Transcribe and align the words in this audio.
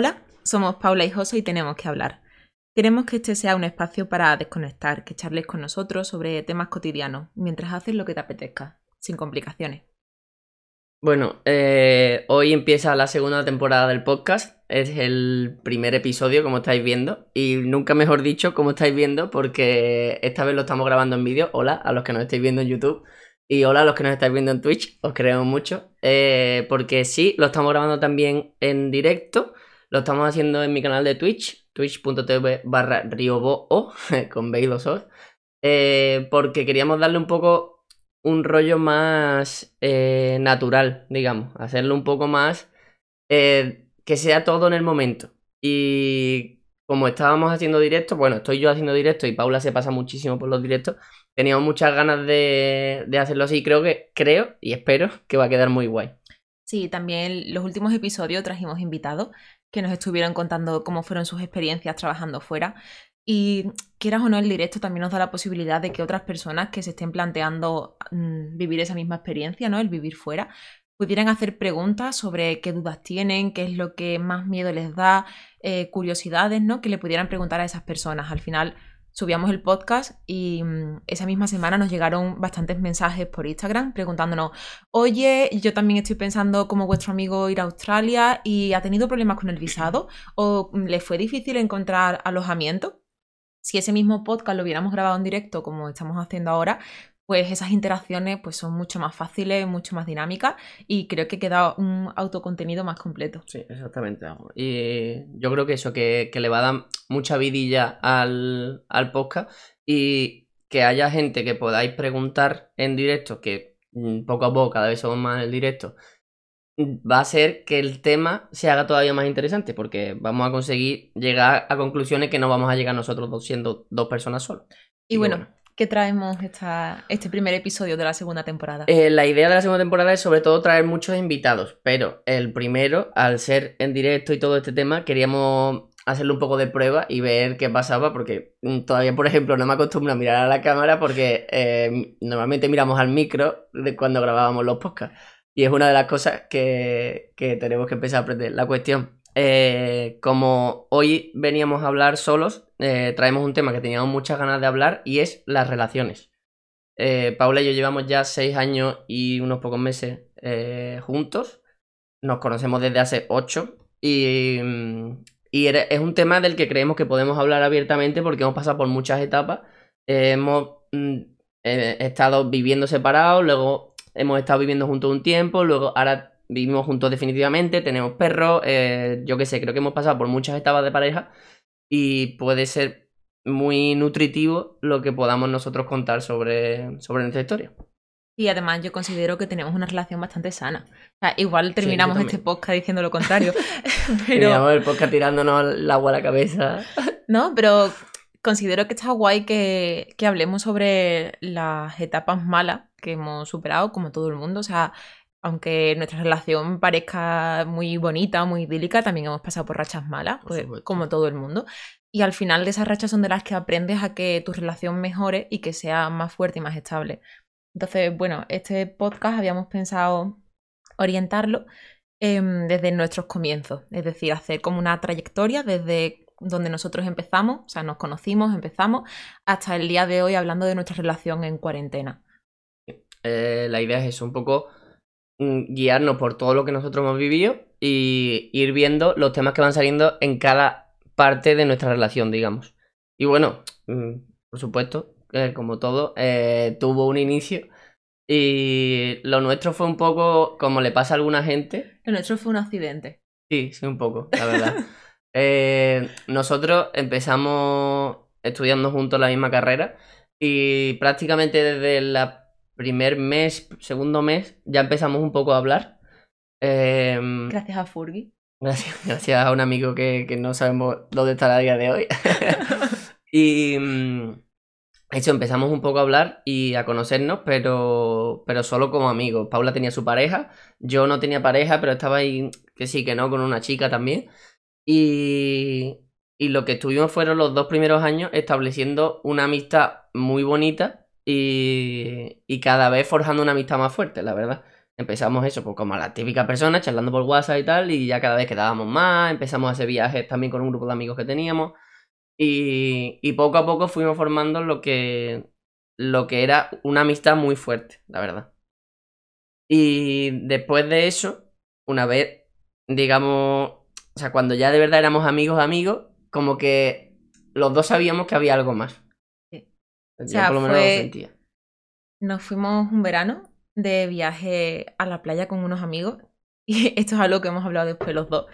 Hola, 0.00 0.22
somos 0.44 0.76
Paula 0.76 1.04
y 1.04 1.10
José 1.10 1.38
y 1.38 1.42
tenemos 1.42 1.74
que 1.74 1.88
hablar. 1.88 2.22
Queremos 2.76 3.04
que 3.04 3.16
este 3.16 3.34
sea 3.34 3.56
un 3.56 3.64
espacio 3.64 4.08
para 4.08 4.36
desconectar, 4.36 5.02
que 5.02 5.16
charles 5.16 5.44
con 5.44 5.60
nosotros 5.60 6.06
sobre 6.06 6.40
temas 6.44 6.68
cotidianos, 6.68 7.30
mientras 7.34 7.72
haces 7.72 7.96
lo 7.96 8.04
que 8.04 8.14
te 8.14 8.20
apetezca, 8.20 8.78
sin 9.00 9.16
complicaciones. 9.16 9.82
Bueno, 11.02 11.42
eh, 11.44 12.26
hoy 12.28 12.52
empieza 12.52 12.94
la 12.94 13.08
segunda 13.08 13.44
temporada 13.44 13.88
del 13.88 14.04
podcast. 14.04 14.62
Es 14.68 14.90
el 14.90 15.58
primer 15.64 15.96
episodio, 15.96 16.44
como 16.44 16.58
estáis 16.58 16.84
viendo. 16.84 17.26
Y 17.34 17.56
nunca 17.56 17.96
mejor 17.96 18.22
dicho, 18.22 18.54
como 18.54 18.70
estáis 18.70 18.94
viendo, 18.94 19.32
porque 19.32 20.20
esta 20.22 20.44
vez 20.44 20.54
lo 20.54 20.60
estamos 20.60 20.86
grabando 20.86 21.16
en 21.16 21.24
vídeo. 21.24 21.50
Hola 21.52 21.74
a 21.74 21.92
los 21.92 22.04
que 22.04 22.12
nos 22.12 22.22
estáis 22.22 22.40
viendo 22.40 22.62
en 22.62 22.68
YouTube. 22.68 23.02
Y 23.48 23.64
hola 23.64 23.80
a 23.80 23.84
los 23.84 23.96
que 23.96 24.04
nos 24.04 24.12
estáis 24.12 24.32
viendo 24.32 24.52
en 24.52 24.60
Twitch. 24.60 25.00
Os 25.00 25.12
queremos 25.12 25.44
mucho. 25.44 25.90
Eh, 26.02 26.66
porque 26.68 27.04
sí, 27.04 27.34
lo 27.36 27.46
estamos 27.46 27.72
grabando 27.72 27.98
también 27.98 28.54
en 28.60 28.92
directo. 28.92 29.54
Lo 29.90 30.00
estamos 30.00 30.28
haciendo 30.28 30.62
en 30.62 30.72
mi 30.72 30.82
canal 30.82 31.04
de 31.04 31.14
Twitch, 31.14 31.66
twitch.tv 31.72 32.60
barra 32.64 33.02
rioboo, 33.02 33.92
con 34.30 34.50
B 34.52 34.60
y 34.60 34.66
dos 34.66 34.86
eh, 35.62 36.28
porque 36.30 36.66
queríamos 36.66 37.00
darle 37.00 37.18
un 37.18 37.26
poco 37.26 37.84
un 38.22 38.44
rollo 38.44 38.78
más 38.78 39.76
eh, 39.80 40.38
natural, 40.40 41.06
digamos, 41.08 41.54
hacerlo 41.56 41.94
un 41.94 42.04
poco 42.04 42.26
más 42.26 42.70
eh, 43.30 43.86
que 44.04 44.16
sea 44.16 44.44
todo 44.44 44.66
en 44.66 44.74
el 44.74 44.82
momento. 44.82 45.30
Y 45.62 46.60
como 46.86 47.08
estábamos 47.08 47.50
haciendo 47.52 47.80
directo, 47.80 48.16
bueno, 48.16 48.36
estoy 48.36 48.60
yo 48.60 48.70
haciendo 48.70 48.92
directo 48.92 49.26
y 49.26 49.32
Paula 49.32 49.60
se 49.60 49.72
pasa 49.72 49.90
muchísimo 49.90 50.38
por 50.38 50.48
los 50.48 50.62
directos, 50.62 50.96
teníamos 51.34 51.64
muchas 51.64 51.94
ganas 51.94 52.26
de, 52.26 53.04
de 53.08 53.18
hacerlo 53.18 53.44
así. 53.44 53.62
Creo 53.62 53.82
que, 53.82 54.10
creo 54.14 54.56
y 54.60 54.74
espero 54.74 55.10
que 55.26 55.38
va 55.38 55.44
a 55.44 55.48
quedar 55.48 55.70
muy 55.70 55.86
guay. 55.86 56.10
Sí, 56.68 56.90
también 56.90 57.54
los 57.54 57.64
últimos 57.64 57.94
episodios 57.94 58.44
trajimos 58.44 58.78
invitados 58.78 59.30
que 59.70 59.82
nos 59.82 59.92
estuvieron 59.92 60.34
contando 60.34 60.84
cómo 60.84 61.02
fueron 61.02 61.26
sus 61.26 61.40
experiencias 61.40 61.96
trabajando 61.96 62.40
fuera. 62.40 62.74
Y 63.24 63.66
quieras 63.98 64.22
o 64.22 64.28
no, 64.30 64.38
el 64.38 64.48
directo 64.48 64.80
también 64.80 65.02
nos 65.02 65.12
da 65.12 65.18
la 65.18 65.30
posibilidad 65.30 65.82
de 65.82 65.92
que 65.92 66.02
otras 66.02 66.22
personas 66.22 66.70
que 66.70 66.82
se 66.82 66.90
estén 66.90 67.12
planteando 67.12 67.98
mm, 68.10 68.56
vivir 68.56 68.80
esa 68.80 68.94
misma 68.94 69.16
experiencia, 69.16 69.68
¿no? 69.68 69.78
El 69.78 69.90
vivir 69.90 70.16
fuera, 70.16 70.48
pudieran 70.96 71.28
hacer 71.28 71.58
preguntas 71.58 72.16
sobre 72.16 72.60
qué 72.60 72.72
dudas 72.72 73.02
tienen, 73.02 73.52
qué 73.52 73.64
es 73.64 73.76
lo 73.76 73.94
que 73.94 74.18
más 74.18 74.46
miedo 74.46 74.72
les 74.72 74.94
da, 74.96 75.26
eh, 75.60 75.90
curiosidades, 75.90 76.62
¿no? 76.62 76.80
Que 76.80 76.88
le 76.88 76.98
pudieran 76.98 77.28
preguntar 77.28 77.60
a 77.60 77.64
esas 77.64 77.82
personas. 77.82 78.32
Al 78.32 78.40
final, 78.40 78.76
subíamos 79.18 79.50
el 79.50 79.60
podcast 79.60 80.12
y 80.26 80.62
mm, 80.62 81.00
esa 81.08 81.26
misma 81.26 81.48
semana 81.48 81.76
nos 81.76 81.90
llegaron 81.90 82.40
bastantes 82.40 82.78
mensajes 82.78 83.26
por 83.26 83.48
Instagram 83.48 83.92
preguntándonos, 83.92 84.52
oye, 84.92 85.50
yo 85.60 85.74
también 85.74 85.98
estoy 85.98 86.14
pensando 86.14 86.68
como 86.68 86.86
vuestro 86.86 87.10
amigo 87.10 87.50
ir 87.50 87.60
a 87.60 87.64
Australia 87.64 88.40
y 88.44 88.74
ha 88.74 88.80
tenido 88.80 89.08
problemas 89.08 89.36
con 89.36 89.50
el 89.50 89.58
visado 89.58 90.06
o 90.36 90.70
mm, 90.72 90.84
le 90.84 91.00
fue 91.00 91.18
difícil 91.18 91.56
encontrar 91.56 92.20
alojamiento. 92.24 93.02
Si 93.60 93.76
ese 93.76 93.92
mismo 93.92 94.22
podcast 94.22 94.56
lo 94.56 94.62
hubiéramos 94.62 94.92
grabado 94.92 95.16
en 95.16 95.24
directo 95.24 95.64
como 95.64 95.88
estamos 95.88 96.16
haciendo 96.24 96.52
ahora, 96.52 96.78
pues 97.28 97.52
esas 97.52 97.72
interacciones 97.72 98.38
pues 98.42 98.56
son 98.56 98.72
mucho 98.72 98.98
más 98.98 99.14
fáciles, 99.14 99.66
mucho 99.66 99.94
más 99.94 100.06
dinámicas 100.06 100.54
y 100.86 101.06
creo 101.08 101.28
que 101.28 101.38
queda 101.38 101.74
un 101.76 102.10
autocontenido 102.16 102.84
más 102.84 102.98
completo. 102.98 103.42
Sí, 103.44 103.66
exactamente. 103.68 104.26
Y 104.54 105.26
yo 105.38 105.52
creo 105.52 105.66
que 105.66 105.74
eso, 105.74 105.92
que, 105.92 106.30
le 106.32 106.48
va 106.48 106.60
a 106.60 106.72
dar 106.72 106.86
mucha 107.10 107.36
vidilla 107.36 107.98
al, 108.00 108.82
al 108.88 109.12
podcast 109.12 109.50
y 109.84 110.48
que 110.70 110.84
haya 110.84 111.10
gente 111.10 111.44
que 111.44 111.54
podáis 111.54 111.92
preguntar 111.92 112.72
en 112.78 112.96
directo, 112.96 113.42
que 113.42 113.76
mm, 113.92 114.24
poco 114.24 114.46
a 114.46 114.54
poco 114.54 114.70
cada 114.70 114.88
vez 114.88 115.00
somos 115.00 115.18
más 115.18 115.36
en 115.36 115.42
el 115.42 115.50
directo, 115.50 115.96
va 116.78 117.20
a 117.20 117.26
ser 117.26 117.66
que 117.66 117.78
el 117.78 118.00
tema 118.00 118.48
se 118.52 118.70
haga 118.70 118.86
todavía 118.86 119.12
más 119.12 119.26
interesante 119.26 119.74
porque 119.74 120.16
vamos 120.18 120.48
a 120.48 120.50
conseguir 120.50 121.12
llegar 121.14 121.66
a 121.68 121.76
conclusiones 121.76 122.30
que 122.30 122.38
no 122.38 122.48
vamos 122.48 122.70
a 122.70 122.76
llegar 122.76 122.94
nosotros 122.94 123.28
dos 123.28 123.44
siendo 123.44 123.86
dos 123.90 124.08
personas 124.08 124.44
solos. 124.44 124.64
Y, 125.10 125.18
bueno 125.18 125.57
¿Qué 125.78 125.86
traemos 125.86 126.42
esta, 126.42 127.04
este 127.08 127.30
primer 127.30 127.54
episodio 127.54 127.96
de 127.96 128.02
la 128.02 128.12
segunda 128.12 128.42
temporada? 128.42 128.86
Eh, 128.88 129.10
la 129.10 129.26
idea 129.26 129.48
de 129.48 129.54
la 129.54 129.62
segunda 129.62 129.78
temporada 129.78 130.12
es 130.12 130.18
sobre 130.18 130.40
todo 130.40 130.60
traer 130.60 130.82
muchos 130.84 131.16
invitados, 131.16 131.78
pero 131.84 132.20
el 132.26 132.52
primero, 132.52 133.12
al 133.14 133.38
ser 133.38 133.76
en 133.78 133.94
directo 133.94 134.32
y 134.32 134.40
todo 134.40 134.56
este 134.56 134.72
tema, 134.72 135.04
queríamos 135.04 135.84
hacerle 136.04 136.32
un 136.32 136.40
poco 136.40 136.56
de 136.56 136.66
prueba 136.66 137.06
y 137.08 137.20
ver 137.20 137.56
qué 137.56 137.70
pasaba, 137.70 138.12
porque 138.12 138.56
mm, 138.60 138.86
todavía, 138.86 139.14
por 139.14 139.28
ejemplo, 139.28 139.56
no 139.56 139.66
me 139.66 139.74
acostumbro 139.74 140.12
a 140.12 140.16
mirar 140.16 140.44
a 140.44 140.48
la 140.48 140.62
cámara 140.62 140.98
porque 140.98 141.46
eh, 141.52 142.16
normalmente 142.20 142.68
miramos 142.68 142.98
al 142.98 143.10
micro 143.10 143.68
de 143.72 143.94
cuando 143.94 144.20
grabábamos 144.20 144.64
los 144.64 144.78
podcasts. 144.78 145.16
Y 145.54 145.62
es 145.62 145.70
una 145.70 145.86
de 145.86 145.94
las 145.94 146.06
cosas 146.06 146.42
que, 146.50 147.32
que 147.36 147.54
tenemos 147.54 147.86
que 147.86 147.94
empezar 147.94 148.18
a 148.18 148.22
aprender. 148.22 148.50
La 148.50 148.66
cuestión 148.66 149.17
eh, 149.40 150.18
como 150.20 150.88
hoy 150.90 151.30
veníamos 151.32 151.84
a 151.84 151.86
hablar 151.86 152.16
solos, 152.16 152.68
eh, 152.80 153.12
traemos 153.16 153.44
un 153.44 153.54
tema 153.54 153.72
que 153.72 153.80
teníamos 153.80 154.08
muchas 154.08 154.36
ganas 154.36 154.60
de 154.60 154.66
hablar 154.66 155.00
y 155.04 155.20
es 155.20 155.44
las 155.46 155.70
relaciones. 155.70 156.32
Eh, 156.96 157.36
Paula 157.38 157.60
y 157.60 157.66
yo 157.66 157.70
llevamos 157.70 158.08
ya 158.08 158.24
seis 158.24 158.56
años 158.56 158.98
y 159.06 159.38
unos 159.38 159.60
pocos 159.60 159.78
meses 159.78 160.22
juntos. 161.02 161.62
Nos 162.20 162.40
conocemos 162.40 162.80
desde 162.80 162.98
hace 162.98 163.26
ocho 163.28 163.76
y, 164.00 164.58
y 165.52 165.66
es 165.68 166.00
un 166.00 166.14
tema 166.14 166.40
del 166.40 166.56
que 166.56 166.66
creemos 166.66 166.96
que 166.96 167.06
podemos 167.06 167.38
hablar 167.38 167.62
abiertamente 167.62 168.22
porque 168.22 168.42
hemos 168.42 168.56
pasado 168.56 168.76
por 168.76 168.88
muchas 168.88 169.20
etapas. 169.20 169.60
hemos 170.08 170.78
mm, 170.90 171.20
estado 171.62 172.50
viviendo 172.50 172.88
separados, 172.88 173.44
luego 173.44 173.94
hemos 174.14 174.40
estado 174.40 174.58
viviendo 174.58 174.88
juntos 174.88 175.12
un 175.12 175.22
tiempo, 175.22 175.62
luego 175.62 175.96
ahora 175.96 176.37
vivimos 176.48 176.86
juntos 176.86 177.10
definitivamente, 177.10 177.82
tenemos 177.82 178.12
perros, 178.12 178.62
eh, 178.64 179.22
yo 179.26 179.36
qué 179.36 179.46
sé, 179.46 179.60
creo 179.60 179.72
que 179.72 179.78
hemos 179.78 179.92
pasado 179.92 180.18
por 180.18 180.28
muchas 180.28 180.56
etapas 180.56 180.84
de 180.84 180.90
pareja 180.90 181.30
y 181.90 182.38
puede 182.38 182.66
ser 182.66 183.10
muy 183.44 183.94
nutritivo 183.94 184.78
lo 184.82 185.02
que 185.02 185.12
podamos 185.12 185.48
nosotros 185.48 185.86
contar 185.86 186.22
sobre, 186.22 187.00
sobre 187.00 187.22
nuestra 187.22 187.42
historia. 187.42 187.72
Y 188.36 188.46
además 188.46 188.82
yo 188.82 188.92
considero 188.92 189.36
que 189.36 189.48
tenemos 189.48 189.74
una 189.74 189.86
relación 189.86 190.20
bastante 190.20 190.52
sana. 190.52 190.86
O 190.88 191.18
sea, 191.20 191.34
igual 191.36 191.74
terminamos 191.74 192.20
este 192.20 192.38
podcast 192.38 192.74
diciendo 192.74 193.02
lo 193.02 193.10
contrario. 193.10 193.52
pero... 194.06 194.26
Terminamos 194.26 194.72
el 194.72 194.82
podcast 194.82 195.10
tirándonos 195.10 195.74
el 195.74 195.90
agua 195.90 196.12
a 196.12 196.14
la 196.18 196.22
cabeza. 196.22 196.84
no, 197.28 197.52
pero 197.56 197.92
considero 198.40 198.86
que 198.86 198.94
está 198.94 199.10
guay 199.10 199.44
que, 199.44 200.14
que 200.16 200.26
hablemos 200.28 200.62
sobre 200.62 201.36
las 201.40 201.98
etapas 201.98 202.44
malas 202.44 202.82
que 203.00 203.12
hemos 203.12 203.48
superado, 203.48 203.90
como 203.90 204.12
todo 204.12 204.28
el 204.28 204.36
mundo. 204.36 204.60
O 204.60 204.64
sea, 204.64 204.92
aunque 205.42 205.94
nuestra 205.96 206.22
relación 206.22 206.80
parezca 206.80 207.64
muy 207.66 207.96
bonita, 207.96 208.44
muy 208.44 208.62
idílica, 208.62 209.02
también 209.02 209.26
hemos 209.26 209.40
pasado 209.40 209.66
por 209.66 209.76
rachas 209.76 210.06
malas, 210.06 210.40
pues, 210.46 210.66
como 210.84 211.08
todo 211.08 211.28
el 211.28 211.34
mundo. 211.34 211.66
Y 212.12 212.22
al 212.22 212.32
final 212.32 212.64
de 212.64 212.70
esas 212.70 212.88
rachas 212.88 213.10
son 213.10 213.22
de 213.22 213.28
las 213.28 213.42
que 213.44 213.54
aprendes 213.54 214.02
a 214.02 214.14
que 214.14 214.42
tu 214.44 214.52
relación 214.52 215.00
mejore 215.00 215.46
y 215.50 215.60
que 215.60 215.72
sea 215.72 216.10
más 216.10 216.32
fuerte 216.34 216.58
y 216.58 216.62
más 216.62 216.76
estable. 216.76 217.20
Entonces, 217.74 218.16
bueno, 218.16 218.44
este 218.48 218.86
podcast 218.86 219.38
habíamos 219.38 219.66
pensado 219.68 220.38
orientarlo 220.96 221.66
em, 222.20 222.66
desde 222.66 222.92
nuestros 222.92 223.26
comienzos, 223.26 223.84
es 223.90 224.04
decir, 224.04 224.32
hacer 224.32 224.60
como 224.60 224.78
una 224.78 225.00
trayectoria 225.00 225.62
desde 225.62 226.26
donde 226.40 226.70
nosotros 226.70 227.06
empezamos, 227.06 227.60
o 227.66 227.68
sea, 227.68 227.82
nos 227.82 227.96
conocimos, 227.96 228.54
empezamos, 228.54 229.08
hasta 229.46 229.76
el 229.76 229.88
día 229.88 230.06
de 230.06 230.22
hoy 230.22 230.34
hablando 230.34 230.66
de 230.66 230.74
nuestra 230.74 230.96
relación 230.96 231.44
en 231.44 231.58
cuarentena. 231.58 232.22
Eh, 233.22 233.68
la 233.70 233.80
idea 233.80 233.98
es 233.98 234.14
eso, 234.14 234.24
un 234.24 234.32
poco 234.32 234.68
guiarnos 235.38 236.16
por 236.16 236.36
todo 236.36 236.54
lo 236.54 236.64
que 236.64 236.72
nosotros 236.72 237.04
hemos 237.04 237.18
vivido 237.18 237.60
y 237.80 238.50
ir 238.52 238.72
viendo 238.72 239.14
los 239.16 239.32
temas 239.32 239.54
que 239.54 239.60
van 239.60 239.72
saliendo 239.72 240.18
en 240.20 240.38
cada 240.38 240.92
parte 241.14 241.54
de 241.54 241.64
nuestra 241.64 241.90
relación, 241.90 242.30
digamos. 242.30 242.74
Y 243.18 243.24
bueno, 243.24 243.62
mm, 243.86 244.14
por 244.50 244.60
supuesto, 244.60 245.14
eh, 245.32 245.52
como 245.54 245.78
todo, 245.78 246.14
eh, 246.16 246.76
tuvo 246.80 247.06
un 247.06 247.18
inicio 247.18 247.68
y 248.28 249.20
lo 249.22 249.40
nuestro 249.40 249.72
fue 249.72 249.86
un 249.86 249.96
poco 249.96 250.58
como 250.58 250.80
le 250.80 250.92
pasa 250.92 251.14
a 251.14 251.16
alguna 251.16 251.42
gente. 251.42 252.00
Lo 252.04 252.12
nuestro 252.12 252.36
fue 252.36 252.50
un 252.50 252.56
accidente. 252.56 253.20
Sí, 253.50 253.72
sí, 253.72 253.86
un 253.86 253.98
poco, 253.98 254.28
la 254.32 254.46
verdad. 254.46 254.74
Eh, 255.34 256.08
nosotros 256.26 256.88
empezamos 256.94 258.16
estudiando 258.42 258.90
juntos 258.90 259.20
la 259.20 259.28
misma 259.28 259.50
carrera 259.50 259.98
y 260.40 260.94
prácticamente 260.94 261.62
desde 261.62 262.00
la 262.00 262.37
primer 262.78 263.18
mes, 263.18 263.68
segundo 263.80 264.22
mes, 264.22 264.56
ya 264.64 264.80
empezamos 264.80 265.20
un 265.20 265.32
poco 265.32 265.52
a 265.52 265.58
hablar. 265.58 265.98
Em, 266.62 267.48
gracias 267.50 267.76
a 267.76 267.84
Furgi. 267.84 268.32
Gracias, 268.60 268.96
gracias, 269.04 269.44
a 269.44 269.52
un 269.52 269.60
amigo 269.60 269.94
que, 269.94 270.26
no 270.40 270.54
sabemos 270.54 270.96
dónde 271.10 271.32
está 271.32 271.54
a 271.54 271.58
día 271.58 271.76
de 271.76 271.90
hoy. 271.90 272.06
y 273.32 273.76
mm, 273.78 274.42
eso, 275.10 275.30
empezamos 275.32 275.70
un 275.72 275.82
poco 275.82 275.98
a 275.98 276.02
hablar 276.02 276.42
y 276.44 276.76
a 276.76 276.84
conocernos, 276.84 277.40
pero, 277.44 278.44
pero 278.46 278.62
solo 278.62 278.90
como 278.92 279.10
amigos. 279.10 279.48
Paula 279.50 279.72
tenía 279.72 279.90
su 279.90 280.04
pareja, 280.04 280.50
yo 280.78 281.08
no 281.08 281.18
tenía 281.18 281.42
pareja, 281.42 281.80
pero 281.80 281.92
estaba 281.92 282.18
ahí, 282.18 282.50
que 282.76 282.86
sí, 282.86 283.04
que 283.04 283.16
no, 283.16 283.28
con 283.28 283.40
una 283.40 283.60
chica 283.60 283.90
también. 283.90 284.28
Y, 284.86 285.98
y 286.38 286.48
lo 286.50 286.64
que 286.64 286.72
estuvimos 286.72 287.10
fueron 287.10 287.38
los 287.38 287.54
dos 287.54 287.66
primeros 287.66 288.04
años 288.04 288.30
estableciendo 288.32 289.20
una 289.24 289.44
amistad 289.44 290.04
muy 290.14 290.44
bonita 290.44 291.07
y, 291.30 292.60
cada 292.60 292.88
vez 292.88 293.06
forjando 293.06 293.42
una 293.42 293.52
amistad 293.52 293.78
más 293.78 293.94
fuerte, 293.94 294.22
la 294.22 294.34
verdad. 294.34 294.64
empezamos 294.96 295.44
eso, 295.44 295.62
pues 295.62 295.76
como 295.76 295.94
a 295.94 295.98
la 295.98 296.14
típica 296.14 296.46
persona, 296.46 296.80
charlando 296.80 297.12
por 297.12 297.22
WhatsApp 297.22 297.58
y 297.60 297.64
tal, 297.64 297.90
y 297.90 298.06
ya 298.06 298.20
cada 298.20 298.36
vez 298.36 298.46
quedábamos 298.46 298.86
más, 298.86 299.30
empezamos 299.30 299.68
a 299.68 299.72
hacer 299.72 299.86
viajes 299.86 300.26
también 300.26 300.50
con 300.50 300.62
un 300.62 300.70
grupo 300.70 300.86
de 300.86 300.92
amigos 300.92 301.16
que 301.16 301.24
teníamos, 301.24 301.72
y, 302.38 303.18
y 303.22 303.32
poco 303.34 303.58
a 303.58 303.66
poco 303.66 303.88
fuimos 303.88 304.16
formando 304.16 304.62
lo 304.64 304.80
que, 304.80 305.50
lo 305.98 306.26
que 306.26 306.44
era 306.44 306.70
una 306.82 307.02
amistad 307.02 307.36
muy 307.36 307.56
fuerte, 307.56 308.02
la 308.08 308.20
verdad. 308.20 308.52
Y 309.70 310.46
después 310.46 310.88
de 310.88 311.08
eso, 311.08 311.44
una 311.86 312.06
vez, 312.06 312.44
digamos, 312.88 313.70
o 313.70 314.18
sea, 314.18 314.32
cuando 314.32 314.54
ya 314.54 314.70
de 314.72 314.78
verdad 314.78 315.00
éramos 315.00 315.26
amigos, 315.26 315.60
amigos, 315.60 316.06
como 316.30 316.56
que 316.58 317.16
los 317.54 317.74
dos 317.74 317.86
sabíamos 317.88 318.26
que 318.26 318.34
había 318.34 318.54
algo 318.54 318.72
más. 318.74 319.02
O 320.18 320.26
sea, 320.26 320.46
por 320.46 320.54
lo 320.56 320.60
menos 320.62 320.76
lo 320.76 320.82
sentía. 320.82 321.30
Nos 322.20 322.42
fuimos 322.42 322.90
un 322.92 323.02
verano 323.02 323.42
de 323.74 324.06
viaje 324.08 324.86
a 324.98 325.06
la 325.06 325.22
playa 325.22 325.48
con 325.48 325.60
unos 325.60 325.82
amigos. 325.82 326.18
Y 326.70 326.92
esto 327.00 327.14
es 327.14 327.20
algo 327.22 327.40
que 327.40 327.48
hemos 327.48 327.64
hablado 327.64 327.86
después 327.86 328.14
los 328.14 328.28
dos. 328.28 328.44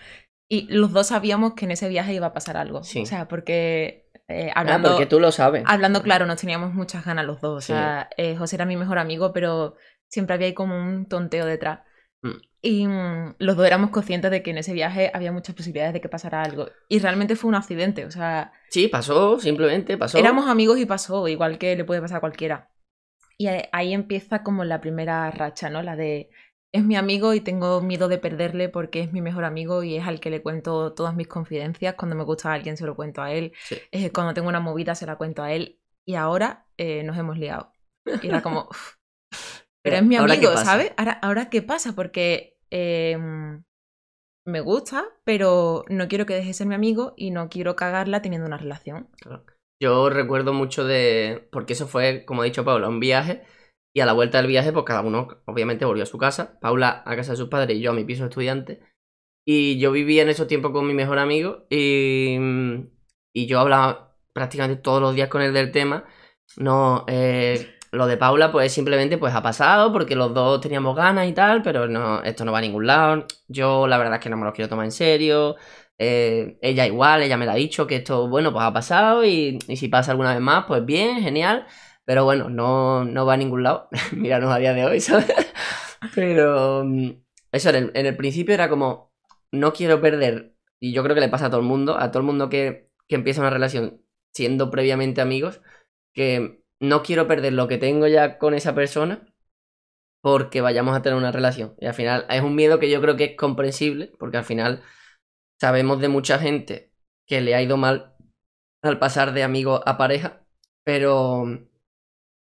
Y 0.48 0.68
los 0.72 0.92
dos 0.92 1.08
sabíamos 1.08 1.54
que 1.54 1.64
en 1.64 1.72
ese 1.72 1.88
viaje 1.88 2.14
iba 2.14 2.28
a 2.28 2.32
pasar 2.32 2.56
algo. 2.56 2.84
Sí. 2.84 3.02
O 3.02 3.06
sea, 3.06 3.26
porque 3.26 4.08
eh, 4.28 4.50
Ah, 4.54 4.60
hablando, 4.60 4.90
porque 4.90 5.06
tú 5.06 5.18
lo 5.18 5.32
sabes. 5.32 5.64
hablando 5.66 6.00
claro, 6.00 6.24
nos 6.24 6.40
teníamos 6.40 6.72
muchas 6.74 7.04
ganas 7.04 7.26
los 7.26 7.40
dos. 7.40 7.56
O 7.56 7.60
Sí. 7.60 7.72
sea, 7.72 8.08
eh, 8.16 8.36
José 8.36 8.54
era 8.54 8.66
mi 8.66 8.76
mejor 8.76 8.98
amigo, 8.98 9.32
pero 9.32 9.74
siempre 10.08 10.34
había 10.34 10.46
ahí 10.46 10.54
como 10.54 10.76
un 10.76 11.06
tonteo 11.08 11.44
detrás. 11.44 11.80
Mm. 12.24 12.40
Y 12.62 12.86
mm, 12.86 13.34
los 13.38 13.56
dos 13.56 13.66
éramos 13.66 13.90
conscientes 13.90 14.30
de 14.30 14.42
que 14.42 14.50
en 14.50 14.58
ese 14.58 14.72
viaje 14.72 15.10
había 15.12 15.30
muchas 15.32 15.54
posibilidades 15.54 15.92
de 15.92 16.00
que 16.00 16.08
pasara 16.08 16.42
algo. 16.42 16.66
Y 16.88 16.98
realmente 16.98 17.36
fue 17.36 17.48
un 17.50 17.54
accidente. 17.54 18.06
O 18.06 18.10
sea, 18.10 18.52
Sí, 18.70 18.88
pasó, 18.88 19.38
simplemente 19.38 19.98
pasó. 19.98 20.16
Éramos 20.16 20.48
amigos 20.48 20.78
y 20.78 20.86
pasó, 20.86 21.28
igual 21.28 21.58
que 21.58 21.76
le 21.76 21.84
puede 21.84 22.00
pasar 22.00 22.16
a 22.18 22.20
cualquiera. 22.20 22.70
Y 23.36 23.48
ahí- 23.48 23.92
empieza 23.92 24.42
como 24.42 24.64
la 24.64 24.80
primera 24.80 25.30
racha, 25.30 25.68
¿no? 25.68 25.82
La 25.82 25.96
de 25.96 26.30
es 26.72 26.82
mi 26.84 26.96
amigo 26.96 27.34
y 27.34 27.40
tengo 27.40 27.80
miedo 27.82 28.08
de 28.08 28.18
perderle 28.18 28.68
porque 28.68 29.00
es 29.00 29.12
mi 29.12 29.20
mejor 29.20 29.44
amigo 29.44 29.84
y 29.84 29.96
es 29.96 30.06
al 30.06 30.18
que 30.18 30.30
le 30.30 30.42
cuento 30.42 30.94
todas 30.94 31.14
mis 31.14 31.28
confidencias. 31.28 31.94
Cuando 31.96 32.16
me 32.16 32.24
gusta 32.24 32.50
a 32.50 32.54
alguien 32.54 32.76
se 32.78 32.86
lo 32.86 32.96
cuento 32.96 33.20
a 33.22 33.32
él. 33.32 33.52
Sí. 33.64 33.76
Eh, 33.92 34.10
cuando 34.10 34.32
tengo 34.34 34.48
una 34.48 34.60
movida 34.60 34.94
se 34.94 35.04
la 35.06 35.16
cuento 35.16 35.42
a 35.42 35.52
él. 35.52 35.78
Y 36.06 36.14
ahora 36.14 36.66
eh, 36.78 37.02
nos 37.02 37.18
hemos 37.18 37.36
liado. 37.38 37.72
Y 38.22 38.28
era 38.28 38.40
como, 38.42 38.68
"Uf, 38.70 38.94
pero 39.84 39.96
es 39.96 40.02
mi 40.04 40.16
¿Ahora 40.16 40.40
qué 40.40 40.46
amigo? 40.46 40.64
¿sabes? 40.64 40.92
Ahora, 40.96 41.12
ahora 41.12 41.50
qué 41.50 41.60
pasa, 41.60 41.94
porque 41.94 42.56
eh, 42.70 43.18
me 44.46 44.60
gusta, 44.60 45.04
pero 45.24 45.84
no 45.88 46.08
quiero 46.08 46.24
que 46.24 46.34
deje 46.34 46.48
de 46.48 46.54
ser 46.54 46.66
mi 46.66 46.74
amigo 46.74 47.12
y 47.18 47.30
no 47.30 47.50
quiero 47.50 47.76
cagarla 47.76 48.22
teniendo 48.22 48.46
una 48.46 48.56
relación. 48.56 49.08
Yo 49.82 50.08
recuerdo 50.08 50.54
mucho 50.54 50.84
de. 50.84 51.48
Porque 51.52 51.74
eso 51.74 51.86
fue, 51.86 52.24
como 52.24 52.40
ha 52.42 52.46
dicho 52.46 52.64
Paula, 52.64 52.88
un 52.88 53.00
viaje. 53.00 53.42
Y 53.94 54.00
a 54.00 54.06
la 54.06 54.14
vuelta 54.14 54.38
del 54.38 54.46
viaje, 54.46 54.72
pues 54.72 54.86
cada 54.86 55.02
uno, 55.02 55.28
obviamente, 55.44 55.84
volvió 55.84 56.02
a 56.02 56.06
su 56.06 56.18
casa. 56.18 56.58
Paula 56.60 57.02
a 57.04 57.14
casa 57.14 57.32
de 57.32 57.36
sus 57.36 57.48
padres 57.48 57.76
y 57.76 57.80
yo 57.80 57.90
a 57.90 57.94
mi 57.94 58.04
piso 58.04 58.22
de 58.22 58.30
estudiante. 58.30 58.80
Y 59.46 59.78
yo 59.78 59.92
vivía 59.92 60.22
en 60.22 60.30
esos 60.30 60.46
tiempos 60.46 60.72
con 60.72 60.86
mi 60.86 60.94
mejor 60.94 61.18
amigo. 61.18 61.66
Y, 61.68 62.38
y 63.34 63.46
yo 63.46 63.60
hablaba 63.60 64.16
prácticamente 64.32 64.82
todos 64.82 65.02
los 65.02 65.14
días 65.14 65.28
con 65.28 65.42
él 65.42 65.52
del 65.52 65.72
tema. 65.72 66.06
No, 66.56 67.04
eh, 67.08 67.73
lo 67.94 68.06
de 68.06 68.16
Paula, 68.16 68.52
pues 68.52 68.72
simplemente 68.72 69.18
pues 69.18 69.34
ha 69.34 69.42
pasado 69.42 69.92
porque 69.92 70.16
los 70.16 70.34
dos 70.34 70.60
teníamos 70.60 70.96
ganas 70.96 71.28
y 71.28 71.32
tal, 71.32 71.62
pero 71.62 71.88
no, 71.88 72.22
esto 72.22 72.44
no 72.44 72.52
va 72.52 72.58
a 72.58 72.60
ningún 72.62 72.86
lado. 72.86 73.26
Yo 73.48 73.86
la 73.86 73.98
verdad 73.98 74.14
es 74.14 74.20
que 74.20 74.30
no 74.30 74.36
me 74.36 74.44
lo 74.44 74.52
quiero 74.52 74.68
tomar 74.68 74.84
en 74.84 74.92
serio. 74.92 75.56
Eh, 75.98 76.58
ella 76.60 76.86
igual, 76.86 77.22
ella 77.22 77.36
me 77.36 77.46
lo 77.46 77.52
ha 77.52 77.54
dicho 77.54 77.86
que 77.86 77.96
esto, 77.96 78.28
bueno, 78.28 78.52
pues 78.52 78.64
ha 78.64 78.72
pasado 78.72 79.24
y, 79.24 79.58
si 79.76 79.88
pasa 79.88 80.10
alguna 80.10 80.32
vez 80.32 80.40
más, 80.40 80.64
pues 80.66 80.84
bien, 80.84 81.20
genial. 81.22 81.66
Pero 82.04 82.24
bueno, 82.24 82.50
no, 82.50 83.04
no 83.04 83.26
va 83.26 83.34
a 83.34 83.36
ningún 83.36 83.62
lado. 83.62 83.88
Míranos 84.12 84.52
a 84.52 84.58
día 84.58 84.74
de 84.74 84.84
hoy, 84.84 85.00
¿sabes? 85.00 85.32
Pero 86.14 86.84
mm, 86.84 87.10
eso 87.52 87.70
en 87.70 87.76
el, 87.76 87.90
en 87.94 88.06
el 88.06 88.16
principio 88.16 88.54
era 88.54 88.68
como, 88.68 89.12
no 89.52 89.72
quiero 89.72 90.00
perder, 90.00 90.54
y 90.80 90.92
yo 90.92 91.02
creo 91.02 91.14
que 91.14 91.20
le 91.22 91.28
pasa 91.28 91.46
a 91.46 91.50
todo 91.50 91.60
el 91.60 91.66
mundo, 91.66 91.98
a 91.98 92.10
todo 92.10 92.20
el 92.20 92.26
mundo 92.26 92.48
que, 92.50 92.90
que 93.08 93.14
empieza 93.14 93.40
una 93.40 93.50
relación 93.50 94.02
siendo 94.34 94.70
previamente 94.70 95.20
amigos, 95.20 95.62
que 96.12 96.63
no 96.88 97.02
quiero 97.02 97.26
perder 97.26 97.52
lo 97.52 97.68
que 97.68 97.78
tengo 97.78 98.06
ya 98.06 98.38
con 98.38 98.54
esa 98.54 98.74
persona 98.74 99.26
porque 100.24 100.62
vayamos 100.62 100.96
a 100.96 101.02
tener 101.02 101.18
una 101.18 101.32
relación. 101.32 101.74
Y 101.78 101.84
al 101.84 101.92
final 101.92 102.24
es 102.30 102.40
un 102.40 102.54
miedo 102.54 102.78
que 102.78 102.88
yo 102.88 103.02
creo 103.02 103.14
que 103.14 103.24
es 103.24 103.36
comprensible, 103.36 104.10
porque 104.18 104.38
al 104.38 104.44
final 104.44 104.82
sabemos 105.60 106.00
de 106.00 106.08
mucha 106.08 106.38
gente 106.38 106.94
que 107.26 107.42
le 107.42 107.54
ha 107.54 107.60
ido 107.60 107.76
mal 107.76 108.16
al 108.80 108.98
pasar 108.98 109.34
de 109.34 109.42
amigo 109.42 109.86
a 109.86 109.98
pareja, 109.98 110.46
pero 110.82 111.44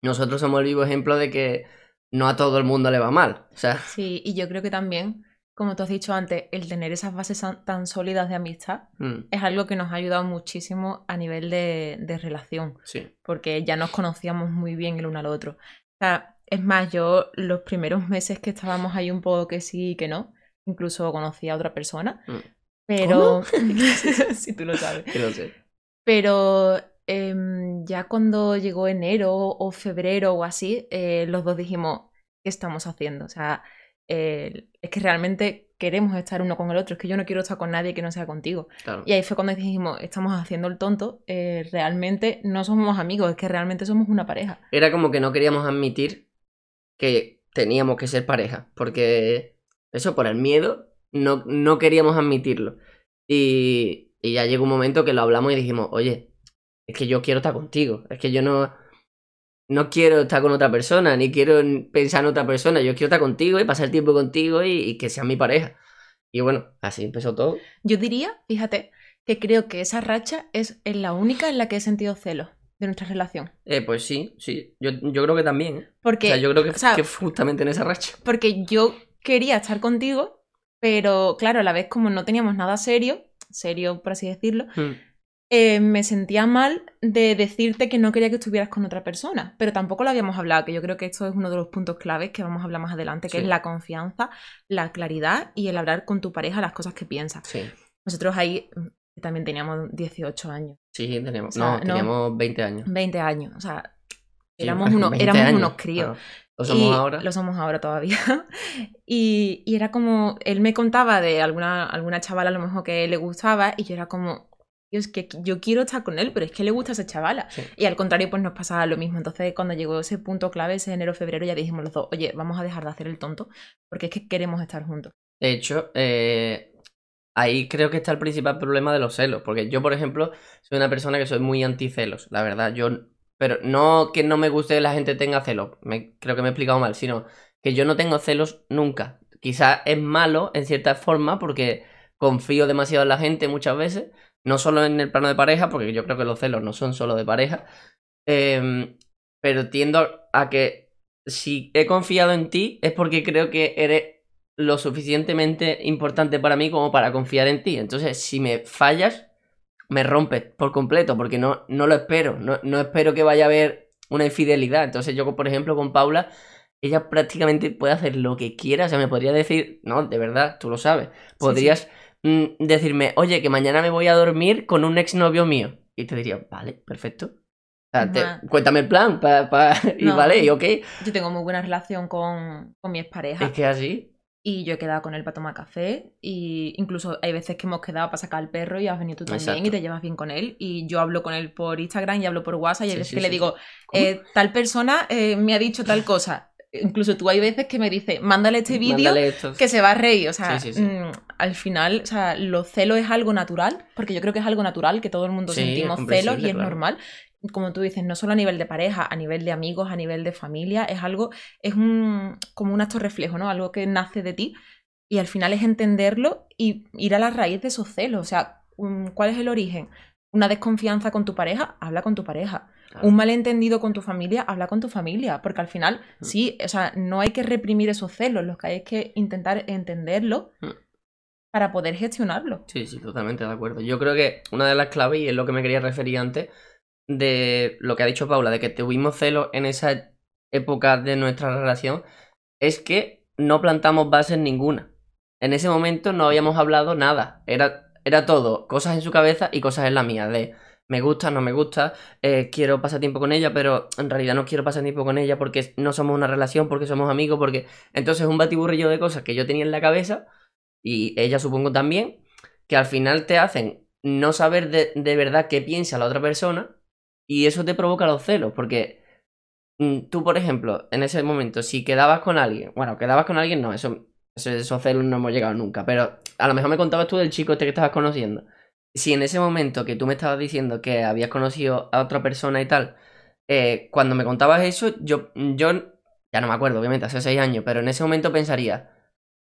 nosotros 0.02 0.40
somos 0.40 0.58
el 0.58 0.66
vivo 0.66 0.82
ejemplo 0.82 1.16
de 1.16 1.30
que 1.30 1.66
no 2.10 2.26
a 2.26 2.34
todo 2.34 2.58
el 2.58 2.64
mundo 2.64 2.90
le 2.90 2.98
va 2.98 3.12
mal. 3.12 3.46
Sí, 3.78 4.22
y 4.24 4.34
yo 4.34 4.48
creo 4.48 4.60
que 4.60 4.70
también, 4.70 5.24
como 5.58 5.74
tú 5.74 5.82
has 5.82 5.88
dicho 5.88 6.14
antes, 6.14 6.44
el 6.52 6.68
tener 6.68 6.92
esas 6.92 7.12
bases 7.12 7.42
tan- 7.64 7.88
sólidas 7.88 8.28
de 8.28 8.36
amistad 8.36 8.82
mm, 8.98 9.24
es 9.32 9.42
algo 9.42 9.66
que 9.66 9.74
nos 9.74 9.90
ha 9.90 9.96
ayudado 9.96 10.22
muchísimo 10.22 11.04
a 11.08 11.16
nivel 11.16 11.50
de, 11.50 11.96
de 12.00 12.16
relación, 12.16 12.78
sí, 12.84 13.16
porque 13.24 13.64
ya 13.64 13.74
nos 13.74 13.90
conocíamos 13.90 14.50
muy 14.50 14.76
bien 14.76 15.00
el 15.00 15.06
uno 15.06 15.18
al 15.18 15.26
otro. 15.26 15.52
O 15.52 15.98
sea, 15.98 16.36
es 16.46 16.62
más, 16.62 16.92
yo 16.92 17.26
los 17.34 17.62
primeros 17.62 18.08
meses 18.08 18.38
que 18.38 18.50
estábamos 18.50 18.94
ahí 18.94 19.10
un 19.10 19.20
poco 19.20 19.48
que 19.48 19.60
sí 19.60 19.90
y 19.90 19.96
que 19.96 20.06
no, 20.06 20.32
incluso 20.64 21.10
conocí 21.10 21.48
a 21.48 21.56
otra 21.56 21.74
persona, 21.74 22.22
Mm. 22.28 22.36
pero... 22.86 23.42
si 24.34 24.54
tú 24.54 24.64
lo 24.64 24.76
sabes. 24.76 25.04
que 25.12 25.18
lo 25.18 25.30
sé. 25.32 25.52
Pero 26.04 26.78
em, 27.06 27.84
ya 27.84 28.04
cuando 28.04 28.56
llegó 28.56 28.86
enero 28.86 29.34
o 29.34 29.70
febrero 29.72 30.34
o 30.34 30.44
así, 30.44 30.86
eh, 30.92 31.26
los 31.28 31.44
dos 31.44 31.56
dijimos, 31.56 32.02
¿qué 32.44 32.48
estamos 32.48 32.86
haciendo? 32.86 33.24
O 33.24 33.28
sea, 33.28 33.62
eh, 34.08 34.68
es 34.80 34.90
que 34.90 35.00
realmente 35.00 35.68
queremos 35.78 36.16
estar 36.16 36.42
uno 36.42 36.56
con 36.56 36.70
el 36.70 36.76
otro, 36.76 36.94
es 36.94 37.00
que 37.00 37.08
yo 37.08 37.16
no 37.16 37.24
quiero 37.24 37.42
estar 37.42 37.56
con 37.56 37.70
nadie 37.70 37.94
que 37.94 38.02
no 38.02 38.10
sea 38.10 38.26
contigo. 38.26 38.68
Claro. 38.82 39.04
Y 39.06 39.12
ahí 39.12 39.22
fue 39.22 39.36
cuando 39.36 39.54
dijimos, 39.54 39.98
estamos 40.00 40.32
haciendo 40.32 40.66
el 40.66 40.76
tonto, 40.76 41.22
eh, 41.26 41.68
realmente 41.70 42.40
no 42.42 42.64
somos 42.64 42.98
amigos, 42.98 43.30
es 43.30 43.36
que 43.36 43.48
realmente 43.48 43.86
somos 43.86 44.08
una 44.08 44.26
pareja. 44.26 44.60
Era 44.72 44.90
como 44.90 45.10
que 45.10 45.20
no 45.20 45.32
queríamos 45.32 45.64
admitir 45.66 46.28
que 46.98 47.42
teníamos 47.52 47.96
que 47.96 48.08
ser 48.08 48.26
pareja, 48.26 48.70
porque 48.74 49.56
eso 49.92 50.14
por 50.14 50.26
el 50.26 50.34
miedo 50.34 50.88
no, 51.12 51.44
no 51.46 51.78
queríamos 51.78 52.16
admitirlo. 52.16 52.78
Y, 53.28 54.12
y 54.20 54.32
ya 54.32 54.46
llegó 54.46 54.64
un 54.64 54.70
momento 54.70 55.04
que 55.04 55.12
lo 55.12 55.22
hablamos 55.22 55.52
y 55.52 55.56
dijimos, 55.56 55.88
oye, 55.92 56.32
es 56.86 56.96
que 56.96 57.06
yo 57.06 57.22
quiero 57.22 57.38
estar 57.38 57.52
contigo, 57.52 58.04
es 58.10 58.18
que 58.18 58.32
yo 58.32 58.42
no, 58.42 58.72
no 59.68 59.90
quiero 59.90 60.22
estar 60.22 60.42
con 60.42 60.52
otra 60.52 60.70
persona, 60.70 61.16
ni 61.16 61.30
quiero 61.30 61.58
en- 61.60 61.90
pensar 61.90 62.20
en 62.24 62.26
otra 62.30 62.46
persona, 62.46 62.80
yo 62.80 62.92
quiero 62.94 63.06
estar 63.06 63.20
contigo 63.20 63.60
y 63.60 63.64
pasar 63.64 63.90
tiempo 63.90 64.12
contigo 64.14 64.62
y, 64.62 64.70
y 64.82 64.98
que 64.98 65.08
seas 65.10 65.26
mi 65.26 65.36
pareja. 65.36 65.76
Y 66.32 66.40
bueno, 66.40 66.66
así 66.80 67.04
empezó 67.04 67.34
todo. 67.34 67.58
Yo 67.82 67.96
diría, 67.96 68.40
fíjate, 68.48 68.90
que 69.24 69.38
creo 69.38 69.68
que 69.68 69.80
esa 69.80 70.00
racha 70.00 70.46
es, 70.52 70.80
la 70.84 71.12
única 71.12 71.48
en 71.48 71.58
la 71.58 71.68
que 71.68 71.76
he 71.76 71.80
sentido 71.80 72.14
celos 72.14 72.48
de 72.78 72.86
nuestra 72.86 73.06
relación. 73.08 73.50
Eh, 73.64 73.82
pues 73.82 74.04
sí, 74.04 74.34
sí, 74.38 74.74
yo, 74.80 74.90
yo 74.90 75.22
creo 75.24 75.34
que 75.36 75.42
también. 75.42 75.78
¿eh? 75.78 75.88
O 75.90 76.02
Porque 76.02 76.28
sea, 76.28 76.36
yo 76.36 76.50
creo 76.50 76.64
que, 76.64 76.70
o 76.70 76.74
sea, 76.78 76.94
que 76.96 77.02
justamente 77.02 77.62
en 77.62 77.68
esa 77.70 77.84
racha. 77.84 78.12
porque 78.24 78.64
yo 78.64 78.94
quería 79.22 79.56
estar 79.56 79.80
contigo, 79.80 80.42
pero 80.80 81.36
claro, 81.38 81.60
a 81.60 81.62
la 81.62 81.72
vez 81.72 81.88
como 81.88 82.08
no 82.10 82.24
teníamos 82.24 82.54
nada 82.54 82.76
serio, 82.76 83.24
serio 83.50 84.02
por 84.02 84.12
así 84.12 84.28
decirlo, 84.28 84.66
Mm, 84.76 84.92
eh, 85.50 85.80
me 85.80 86.02
sentía 86.04 86.46
mal 86.46 86.82
de 87.00 87.34
decirte 87.34 87.88
que 87.88 87.98
no 87.98 88.12
quería 88.12 88.28
que 88.28 88.36
estuvieras 88.36 88.68
con 88.68 88.84
otra 88.84 89.02
persona, 89.04 89.54
pero 89.58 89.72
tampoco 89.72 90.04
lo 90.04 90.10
habíamos 90.10 90.36
hablado, 90.38 90.64
que 90.64 90.72
yo 90.74 90.82
creo 90.82 90.96
que 90.96 91.06
esto 91.06 91.26
es 91.26 91.34
uno 91.34 91.48
de 91.50 91.56
los 91.56 91.68
puntos 91.68 91.96
claves 91.96 92.30
que 92.30 92.42
vamos 92.42 92.60
a 92.60 92.64
hablar 92.64 92.80
más 92.82 92.92
adelante, 92.92 93.28
que 93.28 93.38
Sí. 93.38 93.42
es 93.44 93.48
la 93.48 93.62
confianza, 93.62 94.28
la 94.68 94.92
claridad 94.92 95.52
y 95.54 95.68
el 95.68 95.78
hablar 95.78 96.04
con 96.04 96.20
tu 96.20 96.32
pareja 96.32 96.60
las 96.60 96.72
cosas 96.72 96.92
que 96.94 97.06
piensas. 97.06 97.46
Sí. 97.46 97.62
Nosotros 98.04 98.36
ahí 98.36 98.68
mm, 98.76 99.20
también 99.22 99.44
teníamos 99.44 99.88
18 99.92 100.50
años, 100.50 100.76
Sí, 100.92 101.06
teníamos. 101.24 101.56
O 101.56 101.58
sea, 101.60 101.64
no, 101.72 101.78
no. 101.78 101.80
teníamos 101.86 102.36
20 102.36 102.62
años. 102.62 102.82
20 102.92 103.18
años, 103.20 103.52
o 103.56 103.60
sea, 103.60 103.94
Sí, 104.10 104.64
éramos, 104.64 104.90
unos, 104.94 105.10
20 105.10 105.22
éramos 105.24 105.42
años, 105.42 105.58
unos 105.60 105.72
críos. 105.76 106.04
claro. 106.06 106.18
Lo 106.58 106.64
somos 106.64 106.82
Y 106.82 106.92
ahora. 106.92 107.22
Lo 107.22 107.30
somos 107.32 107.56
ahora 107.56 107.80
todavía. 107.80 108.18
Y, 109.06 109.62
y 109.64 109.76
era 109.76 109.90
como, 109.90 110.36
él 110.44 110.60
me 110.60 110.74
contaba 110.74 111.20
de 111.22 111.40
alguna, 111.40 111.86
alguna 111.86 112.20
chavala 112.20 112.50
a 112.50 112.52
lo 112.52 112.58
mejor 112.60 112.82
que 112.82 113.08
le 113.08 113.16
gustaba 113.16 113.72
y 113.76 113.84
yo 113.84 113.94
era 113.94 114.06
como, 114.06 114.47
Dios, 114.90 115.08
que 115.08 115.28
yo 115.42 115.60
quiero 115.60 115.82
estar 115.82 116.02
con 116.02 116.18
él, 116.18 116.32
pero 116.32 116.46
es 116.46 116.52
que 116.52 116.64
le 116.64 116.70
gusta 116.70 116.92
esa 116.92 117.04
chavala. 117.04 117.50
Sí. 117.50 117.62
Y 117.76 117.84
al 117.84 117.96
contrario, 117.96 118.30
pues 118.30 118.42
nos 118.42 118.52
pasaba 118.52 118.86
lo 118.86 118.96
mismo. 118.96 119.18
Entonces, 119.18 119.52
cuando 119.54 119.74
llegó 119.74 120.00
ese 120.00 120.18
punto 120.18 120.50
clave, 120.50 120.74
ese 120.74 120.92
enero-febrero, 120.92 121.44
ya 121.44 121.54
dijimos 121.54 121.84
los 121.84 121.92
dos, 121.92 122.08
oye, 122.10 122.32
vamos 122.34 122.58
a 122.58 122.62
dejar 122.62 122.84
de 122.84 122.90
hacer 122.90 123.06
el 123.06 123.18
tonto, 123.18 123.48
porque 123.90 124.06
es 124.06 124.12
que 124.12 124.28
queremos 124.28 124.62
estar 124.62 124.84
juntos. 124.84 125.12
De 125.40 125.50
hecho, 125.52 125.90
eh, 125.94 126.72
ahí 127.34 127.68
creo 127.68 127.90
que 127.90 127.98
está 127.98 128.12
el 128.12 128.18
principal 128.18 128.58
problema 128.58 128.92
de 128.92 128.98
los 128.98 129.14
celos. 129.14 129.42
Porque 129.42 129.68
yo, 129.68 129.82
por 129.82 129.92
ejemplo, 129.92 130.32
soy 130.62 130.78
una 130.78 130.90
persona 130.90 131.18
que 131.18 131.26
soy 131.26 131.38
muy 131.38 131.62
anticelos, 131.62 132.26
la 132.30 132.42
verdad. 132.42 132.74
Yo, 132.74 132.88
pero 133.36 133.58
no 133.62 134.10
que 134.12 134.24
no 134.24 134.36
me 134.36 134.48
guste 134.48 134.74
que 134.74 134.80
la 134.80 134.94
gente 134.94 135.14
tenga 135.14 135.42
celos. 135.42 135.78
Me, 135.82 136.16
creo 136.18 136.34
que 136.34 136.42
me 136.42 136.48
he 136.48 136.50
explicado 136.50 136.80
mal, 136.80 136.94
sino 136.94 137.26
que 137.62 137.74
yo 137.74 137.84
no 137.84 137.96
tengo 137.96 138.18
celos 138.18 138.64
nunca. 138.68 139.20
Quizás 139.40 139.80
es 139.86 139.98
malo 139.98 140.50
en 140.54 140.66
cierta 140.66 140.94
forma 140.94 141.38
porque 141.38 141.84
confío 142.16 142.66
demasiado 142.66 143.04
en 143.04 143.08
la 143.08 143.18
gente 143.18 143.46
muchas 143.48 143.76
veces. 143.76 144.10
No 144.48 144.58
solo 144.58 144.84
en 144.84 144.98
el 145.00 145.10
plano 145.12 145.28
de 145.28 145.34
pareja, 145.34 145.68
porque 145.68 145.92
yo 145.92 146.04
creo 146.04 146.16
que 146.16 146.24
los 146.24 146.38
celos 146.38 146.62
no 146.62 146.72
son 146.72 146.94
solo 146.94 147.14
de 147.14 147.24
pareja. 147.24 147.66
em, 148.26 148.98
pero 149.40 149.70
tiendo 149.70 150.28
a 150.32 150.50
que 150.50 150.90
si 151.26 151.70
he 151.74 151.86
confiado 151.86 152.32
en 152.32 152.50
ti 152.50 152.78
es 152.82 152.92
porque 152.92 153.22
creo 153.22 153.50
que 153.50 153.74
eres 153.76 154.18
lo 154.56 154.76
suficientemente 154.78 155.78
importante 155.82 156.40
para 156.40 156.56
mí 156.56 156.70
como 156.70 156.90
para 156.90 157.12
confiar 157.12 157.46
en 157.48 157.62
ti. 157.62 157.78
Entonces, 157.78 158.20
si 158.20 158.40
me 158.40 158.60
fallas, 158.60 159.28
me 159.88 160.02
rompes 160.02 160.42
por 160.42 160.72
completo, 160.72 161.16
porque 161.16 161.38
no, 161.38 161.64
no 161.68 161.86
lo 161.86 161.94
espero. 161.94 162.38
No, 162.40 162.58
no 162.62 162.80
espero 162.80 163.14
que 163.14 163.22
vaya 163.22 163.44
a 163.44 163.46
haber 163.46 163.92
una 164.10 164.24
infidelidad. 164.24 164.84
Entonces, 164.84 165.14
yo, 165.14 165.36
por 165.36 165.46
ejemplo, 165.46 165.76
con 165.76 165.92
Paula, 165.92 166.30
ella 166.82 167.08
prácticamente 167.08 167.70
puede 167.70 167.92
hacer 167.94 168.16
lo 168.16 168.36
que 168.36 168.56
quiera. 168.56 168.86
O 168.86 168.88
sea, 168.88 168.98
me 168.98 169.08
podría 169.08 169.32
decir, 169.32 169.80
no, 169.84 170.06
de 170.06 170.18
verdad, 170.18 170.58
tú 170.58 170.70
lo 170.70 170.78
sabes. 170.78 171.08
Podrías 171.38 171.88
mm, 172.22 172.44
decirme, 172.60 173.12
oye, 173.16 173.42
que 173.42 173.50
mañana 173.50 173.82
me 173.82 173.90
voy 173.90 174.06
a 174.08 174.14
dormir 174.14 174.66
con 174.66 174.84
un 174.84 174.98
exnovio 174.98 175.46
mío. 175.46 175.78
Y 175.96 176.06
te 176.06 176.14
diría, 176.16 176.46
vale, 176.50 176.74
perfecto. 176.74 177.26
O 177.26 177.90
sea, 177.92 178.12
te- 178.12 178.20
Ajá. 178.20 178.40
cuéntame 178.48 178.80
el 178.80 178.88
plan, 178.88 179.18
pa, 179.20 179.48
pa- 179.50 179.74
y 179.98 180.04
No. 180.04 180.16
vale, 180.16 180.38
y 180.44 180.50
ok. 180.50 180.62
Yo 181.04 181.12
tengo 181.12 181.30
muy 181.30 181.42
buena 181.42 181.62
relación 181.62 182.06
con, 182.08 182.74
con 182.80 182.92
mi 182.92 182.98
expareja. 183.00 183.44
Es 183.46 183.52
que 183.52 183.66
así. 183.66 184.14
Y 184.42 184.64
yo 184.64 184.74
he 184.74 184.78
quedado 184.78 185.02
con 185.02 185.14
él 185.14 185.24
para 185.24 185.34
tomar 185.34 185.54
café. 185.54 186.14
Y 186.20 186.74
incluso 186.76 187.18
hay 187.22 187.32
veces 187.32 187.56
que 187.56 187.66
hemos 187.66 187.80
quedado 187.80 188.08
para 188.08 188.18
sacar 188.18 188.38
al 188.38 188.50
perro 188.50 188.80
y 188.80 188.88
has 188.88 188.98
venido 188.98 189.16
tú 189.16 189.24
también 189.24 189.48
Exacto. 189.48 189.68
y 189.68 189.70
te 189.70 189.80
llevas 189.80 190.00
bien 190.00 190.16
con 190.16 190.30
él. 190.30 190.56
Y 190.58 190.86
yo 190.86 191.00
hablo 191.00 191.22
con 191.22 191.34
él 191.34 191.52
por 191.52 191.80
Instagram 191.80 192.22
y 192.22 192.26
hablo 192.26 192.42
por 192.44 192.54
WhatsApp. 192.54 192.86
Y 192.86 192.90
hay 192.90 192.92
Sí, 192.92 192.98
veces 192.98 193.10
sí, 193.10 193.16
que 193.16 193.20
sí, 193.20 193.26
le 193.26 193.30
digo, 193.30 193.54
eh, 193.92 194.22
tal 194.34 194.52
persona 194.52 195.06
eh, 195.10 195.36
me 195.36 195.54
ha 195.54 195.58
dicho 195.58 195.84
tal 195.84 196.04
cosa. 196.04 196.52
Incluso 196.72 197.16
tú 197.16 197.28
hay 197.30 197.40
veces 197.40 197.66
que 197.66 197.78
me 197.78 197.88
dices, 197.88 198.20
mándale 198.20 198.58
este 198.58 198.78
vídeo 198.78 199.14
que 199.56 199.68
se 199.68 199.80
va 199.80 199.92
a 199.92 199.94
reír. 199.94 200.28
O 200.28 200.32
sea, 200.32 200.60
Sí, 200.60 200.72
sí, 200.72 200.80
sí. 200.80 200.82
mm, 200.82 201.12
al 201.38 201.54
final, 201.54 202.00
o 202.02 202.06
sea, 202.06 202.36
los 202.36 202.68
celos 202.70 202.98
es 202.98 203.10
algo 203.10 203.32
natural, 203.32 203.86
porque 203.94 204.12
yo 204.12 204.20
creo 204.20 204.32
que 204.32 204.40
es 204.40 204.46
algo 204.46 204.62
natural, 204.62 205.00
que 205.00 205.08
todo 205.10 205.24
el 205.24 205.32
mundo 205.32 205.52
sentimos 205.52 206.00
celos 206.06 206.38
y 206.38 206.46
es 206.46 206.52
claro. 206.52 206.68
normal. 206.68 206.98
Como 207.52 207.72
tú 207.72 207.80
dices, 207.80 208.04
no 208.04 208.16
solo 208.16 208.32
a 208.32 208.36
nivel 208.36 208.58
de 208.58 208.66
pareja, 208.66 209.06
a 209.08 209.16
nivel 209.16 209.44
de 209.44 209.52
amigos, 209.52 209.90
a 209.90 209.96
nivel 209.96 210.24
de 210.24 210.32
familia, 210.32 210.84
es 210.84 211.02
algo, 211.02 211.30
es 211.62 211.74
un, 211.74 212.36
como 212.54 212.74
un 212.74 212.80
acto 212.80 212.98
reflejo, 212.98 213.38
¿no? 213.38 213.48
Algo 213.48 213.70
que 213.72 213.86
nace 213.86 214.22
de 214.22 214.32
ti 214.32 214.54
y 215.08 215.18
al 215.18 215.26
final 215.26 215.52
es 215.52 215.62
entenderlo 215.62 216.46
y 216.58 216.84
ir 216.92 217.14
a 217.14 217.18
la 217.18 217.30
raíz 217.30 217.62
de 217.62 217.68
esos 217.68 217.88
celos. 217.88 218.20
O 218.20 218.24
sea, 218.24 218.62
mm, 218.76 219.08
¿cuál 219.14 219.30
es 219.30 219.38
el 219.38 219.48
origen? 219.48 219.88
Una 220.32 220.48
desconfianza 220.48 221.10
con 221.10 221.24
tu 221.24 221.34
pareja, 221.34 221.76
habla 221.80 222.02
con 222.02 222.14
tu 222.14 222.24
pareja. 222.24 222.70
Claro. 222.90 223.06
Un 223.06 223.14
malentendido 223.16 223.80
con 223.80 223.92
tu 223.92 224.00
familia, 224.02 224.42
habla 224.42 224.66
con 224.66 224.80
tu 224.80 224.88
familia. 224.88 225.42
Porque 225.42 225.60
al 225.60 225.68
final, 225.68 226.00
Mm. 226.20 226.24
sí, 226.24 226.58
o 226.64 226.68
sea, 226.68 226.92
no 226.96 227.20
hay 227.20 227.30
que 227.30 227.42
reprimir 227.42 227.88
esos 227.90 228.12
celos, 228.12 228.44
lo 228.44 228.56
que 228.56 228.66
hay 228.66 228.76
es 228.76 228.82
que 228.84 229.12
intentar 229.14 229.64
entenderlo 229.66 230.52
Mm. 230.60 230.70
para 231.52 231.70
poder 231.72 231.94
gestionarlo. 231.96 232.64
Sí, 232.66 232.86
sí, 232.86 232.98
totalmente 233.00 233.44
de 233.44 233.50
acuerdo. 233.52 233.80
Yo 233.80 233.98
creo 233.98 234.14
que 234.14 234.42
una 234.52 234.66
de 234.66 234.74
las 234.74 234.88
claves, 234.88 235.20
y 235.20 235.28
es 235.28 235.34
lo 235.34 235.44
que 235.46 235.52
me 235.52 235.62
quería 235.62 235.80
referir 235.80 236.18
antes, 236.18 236.48
de 237.08 237.76
lo 237.80 237.96
que 237.96 238.02
ha 238.02 238.06
dicho 238.06 238.28
Paula, 238.28 238.50
de 238.50 238.60
que 238.60 238.68
tuvimos 238.68 239.16
celos 239.16 239.48
en 239.52 239.64
esa 239.66 240.10
época 240.52 240.96
de 240.98 241.16
nuestra 241.16 241.58
relación, 241.58 242.02
es 242.60 242.78
que 242.80 243.24
no 243.38 243.60
plantamos 243.60 244.10
bases 244.10 244.38
ninguna. 244.38 244.90
En 245.40 245.52
ese 245.52 245.68
momento 245.68 246.12
no 246.12 246.26
habíamos 246.26 246.56
hablado 246.56 246.94
nada. 246.94 247.42
Era, 247.46 247.92
era 248.04 248.26
todo 248.26 248.66
cosas 248.66 248.94
en 248.96 249.02
su 249.02 249.10
cabeza 249.10 249.48
y 249.52 249.60
cosas 249.60 249.86
en 249.86 249.94
la 249.94 250.02
mía. 250.02 250.26
De 250.28 250.54
me 250.88 251.00
gusta, 251.02 251.30
no 251.30 251.40
me 251.42 251.52
gusta, 251.52 251.94
eh, 252.22 252.50
quiero 252.50 252.80
pasar 252.80 253.00
tiempo 253.00 253.20
con 253.20 253.32
ella, 253.32 253.52
pero 253.52 253.88
en 253.98 254.08
realidad 254.10 254.34
no 254.34 254.44
quiero 254.46 254.64
pasar 254.64 254.82
tiempo 254.82 255.04
con 255.04 255.18
ella 255.18 255.38
porque 255.38 255.74
no 255.76 255.92
somos 255.92 256.14
una 256.14 256.26
relación, 256.26 256.68
porque 256.68 256.86
somos 256.86 257.10
amigos, 257.10 257.38
porque... 257.38 257.66
Entonces 257.92 258.26
un 258.26 258.38
batiburrillo 258.38 258.88
de 258.88 258.98
cosas 258.98 259.22
que 259.22 259.34
yo 259.34 259.46
tenía 259.46 259.64
en 259.64 259.70
la 259.70 259.80
cabeza 259.82 260.26
y 260.82 261.14
ella 261.20 261.38
supongo 261.38 261.72
también, 261.72 262.22
que 262.66 262.76
al 262.76 262.86
final 262.86 263.26
te 263.26 263.38
hacen 263.38 263.86
no 264.02 264.32
saber 264.32 264.70
de, 264.70 264.92
de 264.94 265.16
verdad 265.16 265.48
qué 265.48 265.62
piensa 265.62 265.98
la 265.98 266.06
otra 266.06 266.20
persona 266.22 266.76
y 267.26 267.46
eso 267.46 267.64
te 267.64 267.74
provoca 267.74 268.06
los 268.06 268.22
celos, 268.22 268.52
porque 268.54 269.02
mm, 269.78 270.08
tú, 270.10 270.24
por 270.24 270.36
ejemplo, 270.38 270.88
en 270.90 271.02
ese 271.02 271.22
momento, 271.22 271.62
si 271.62 271.84
quedabas 271.84 272.20
con 272.20 272.38
alguien, 272.38 272.72
bueno, 272.76 272.98
quedabas 272.98 273.26
con 273.26 273.38
alguien, 273.38 273.62
no, 273.62 273.72
eso, 273.72 274.06
eso- 274.34 274.50
esos 274.50 274.82
celos 274.82 275.04
no 275.04 275.16
hemos 275.16 275.32
llegado 275.32 275.54
nunca, 275.54 275.84
pero 275.86 276.18
a 276.38 276.48
lo 276.48 276.54
mejor 276.54 276.70
me 276.70 276.76
contabas 276.76 277.06
tú 277.08 277.16
del 277.16 277.30
chico 277.30 277.52
este 277.52 277.64
que 277.64 277.70
estabas 277.70 277.90
conociendo. 277.90 278.44
Si 278.98 279.12
en 279.12 279.22
ese 279.22 279.40
momento 279.40 279.84
que 279.84 279.96
tú 279.96 280.06
me 280.06 280.14
estabas 280.14 280.38
diciendo 280.38 280.82
que 280.82 281.04
habías 281.04 281.30
conocido 281.30 281.88
a 281.92 282.02
otra 282.02 282.22
persona 282.22 282.60
y 282.60 282.66
tal, 282.66 282.96
eh, 283.48 283.88
cuando 283.90 284.14
me 284.14 284.24
contabas 284.24 284.62
eso, 284.62 284.94
yo, 285.00 285.30
yo, 285.34 285.72
ya 286.32 286.40
no 286.40 286.48
me 286.48 286.54
acuerdo, 286.54 286.80
obviamente, 286.80 287.06
hace 287.06 287.20
seis 287.20 287.38
años, 287.40 287.64
pero 287.64 287.80
en 287.80 287.88
ese 287.88 288.02
momento 288.02 288.32
pensaría, 288.32 288.90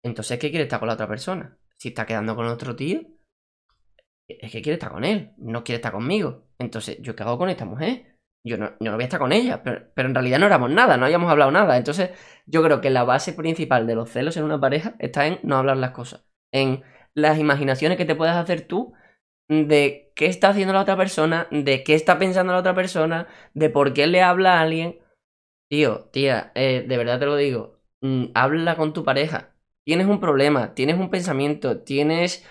entonces, 0.04 0.38
¿qué 0.40 0.52
quiere 0.52 0.64
estar 0.64 0.80
con 0.80 0.88
la 0.88 0.94
otra 0.94 1.08
persona? 1.08 1.58
Si 1.78 1.90
está 1.90 2.06
quedando 2.06 2.36
con 2.36 2.46
otro 2.46 2.76
tío, 2.76 3.02
es 4.28 4.52
que 4.52 4.62
quiere 4.62 4.76
estar 4.76 4.92
con 4.92 5.04
él, 5.04 5.34
no 5.38 5.64
quiere 5.64 5.78
estar 5.78 5.92
conmigo. 5.92 6.48
Entonces, 6.60 6.98
¿yo 7.02 7.16
qué 7.16 7.24
hago 7.24 7.38
con 7.38 7.50
esta 7.50 7.66
mujer? 7.66 8.18
Yo 8.44 8.58
no, 8.58 8.72
yo 8.80 8.92
no 8.92 8.94
voy 8.94 9.04
a 9.04 9.06
estar 9.06 9.20
con 9.20 9.32
ella, 9.32 9.64
pero, 9.64 9.92
pero 9.96 10.08
en 10.08 10.16
realidad 10.16 10.40
no 10.40 10.46
éramos 10.46 10.70
nada, 10.70 10.98
no 10.98 11.06
habíamos 11.06 11.32
hablado 11.32 11.52
nada. 11.52 11.78
Entonces, 11.78 12.12
yo 12.46 12.62
creo 12.64 12.82
que 12.82 12.92
la 12.92 13.04
base 13.04 13.34
principal 13.34 13.88
de 13.88 13.96
los 13.96 14.10
celos 14.12 14.38
en 14.38 14.44
una 14.44 14.60
pareja 14.60 14.96
está 15.00 15.26
en 15.26 15.40
no 15.44 15.58
hablar 15.58 15.78
las 15.78 15.92
cosas, 15.92 16.26
en 16.52 16.84
las 17.16 17.40
imaginaciones 17.40 17.98
que 17.98 18.06
te 18.06 18.16
puedas 18.16 18.38
hacer 18.38 18.68
tú 18.68 18.94
de 19.48 20.12
qué 20.16 20.26
está 20.28 20.50
haciendo 20.50 20.74
la 20.74 20.82
otra 20.82 20.98
persona, 20.98 21.48
de 21.52 21.84
qué 21.84 21.94
está 21.96 22.18
pensando 22.18 22.54
la 22.54 22.60
otra 22.60 22.76
persona, 22.76 23.28
de 23.54 23.70
por 23.70 23.94
qué 23.94 24.08
le 24.08 24.22
habla 24.22 24.58
a 24.58 24.62
alguien. 24.62 25.00
Tío, 25.70 26.10
tía, 26.12 26.52
eh, 26.56 26.86
de 26.88 26.98
verdad 26.98 27.20
te 27.20 27.26
lo 27.26 27.36
digo, 27.36 27.80
mm, 28.02 28.26
habla 28.34 28.76
con 28.76 28.94
tu 28.94 29.04
pareja. 29.04 29.56
Tienes 29.86 30.08
un 30.08 30.20
problema, 30.20 30.74
tienes 30.74 30.98
un 30.98 31.10
pensamiento, 31.10 31.82
tienes 31.82 32.46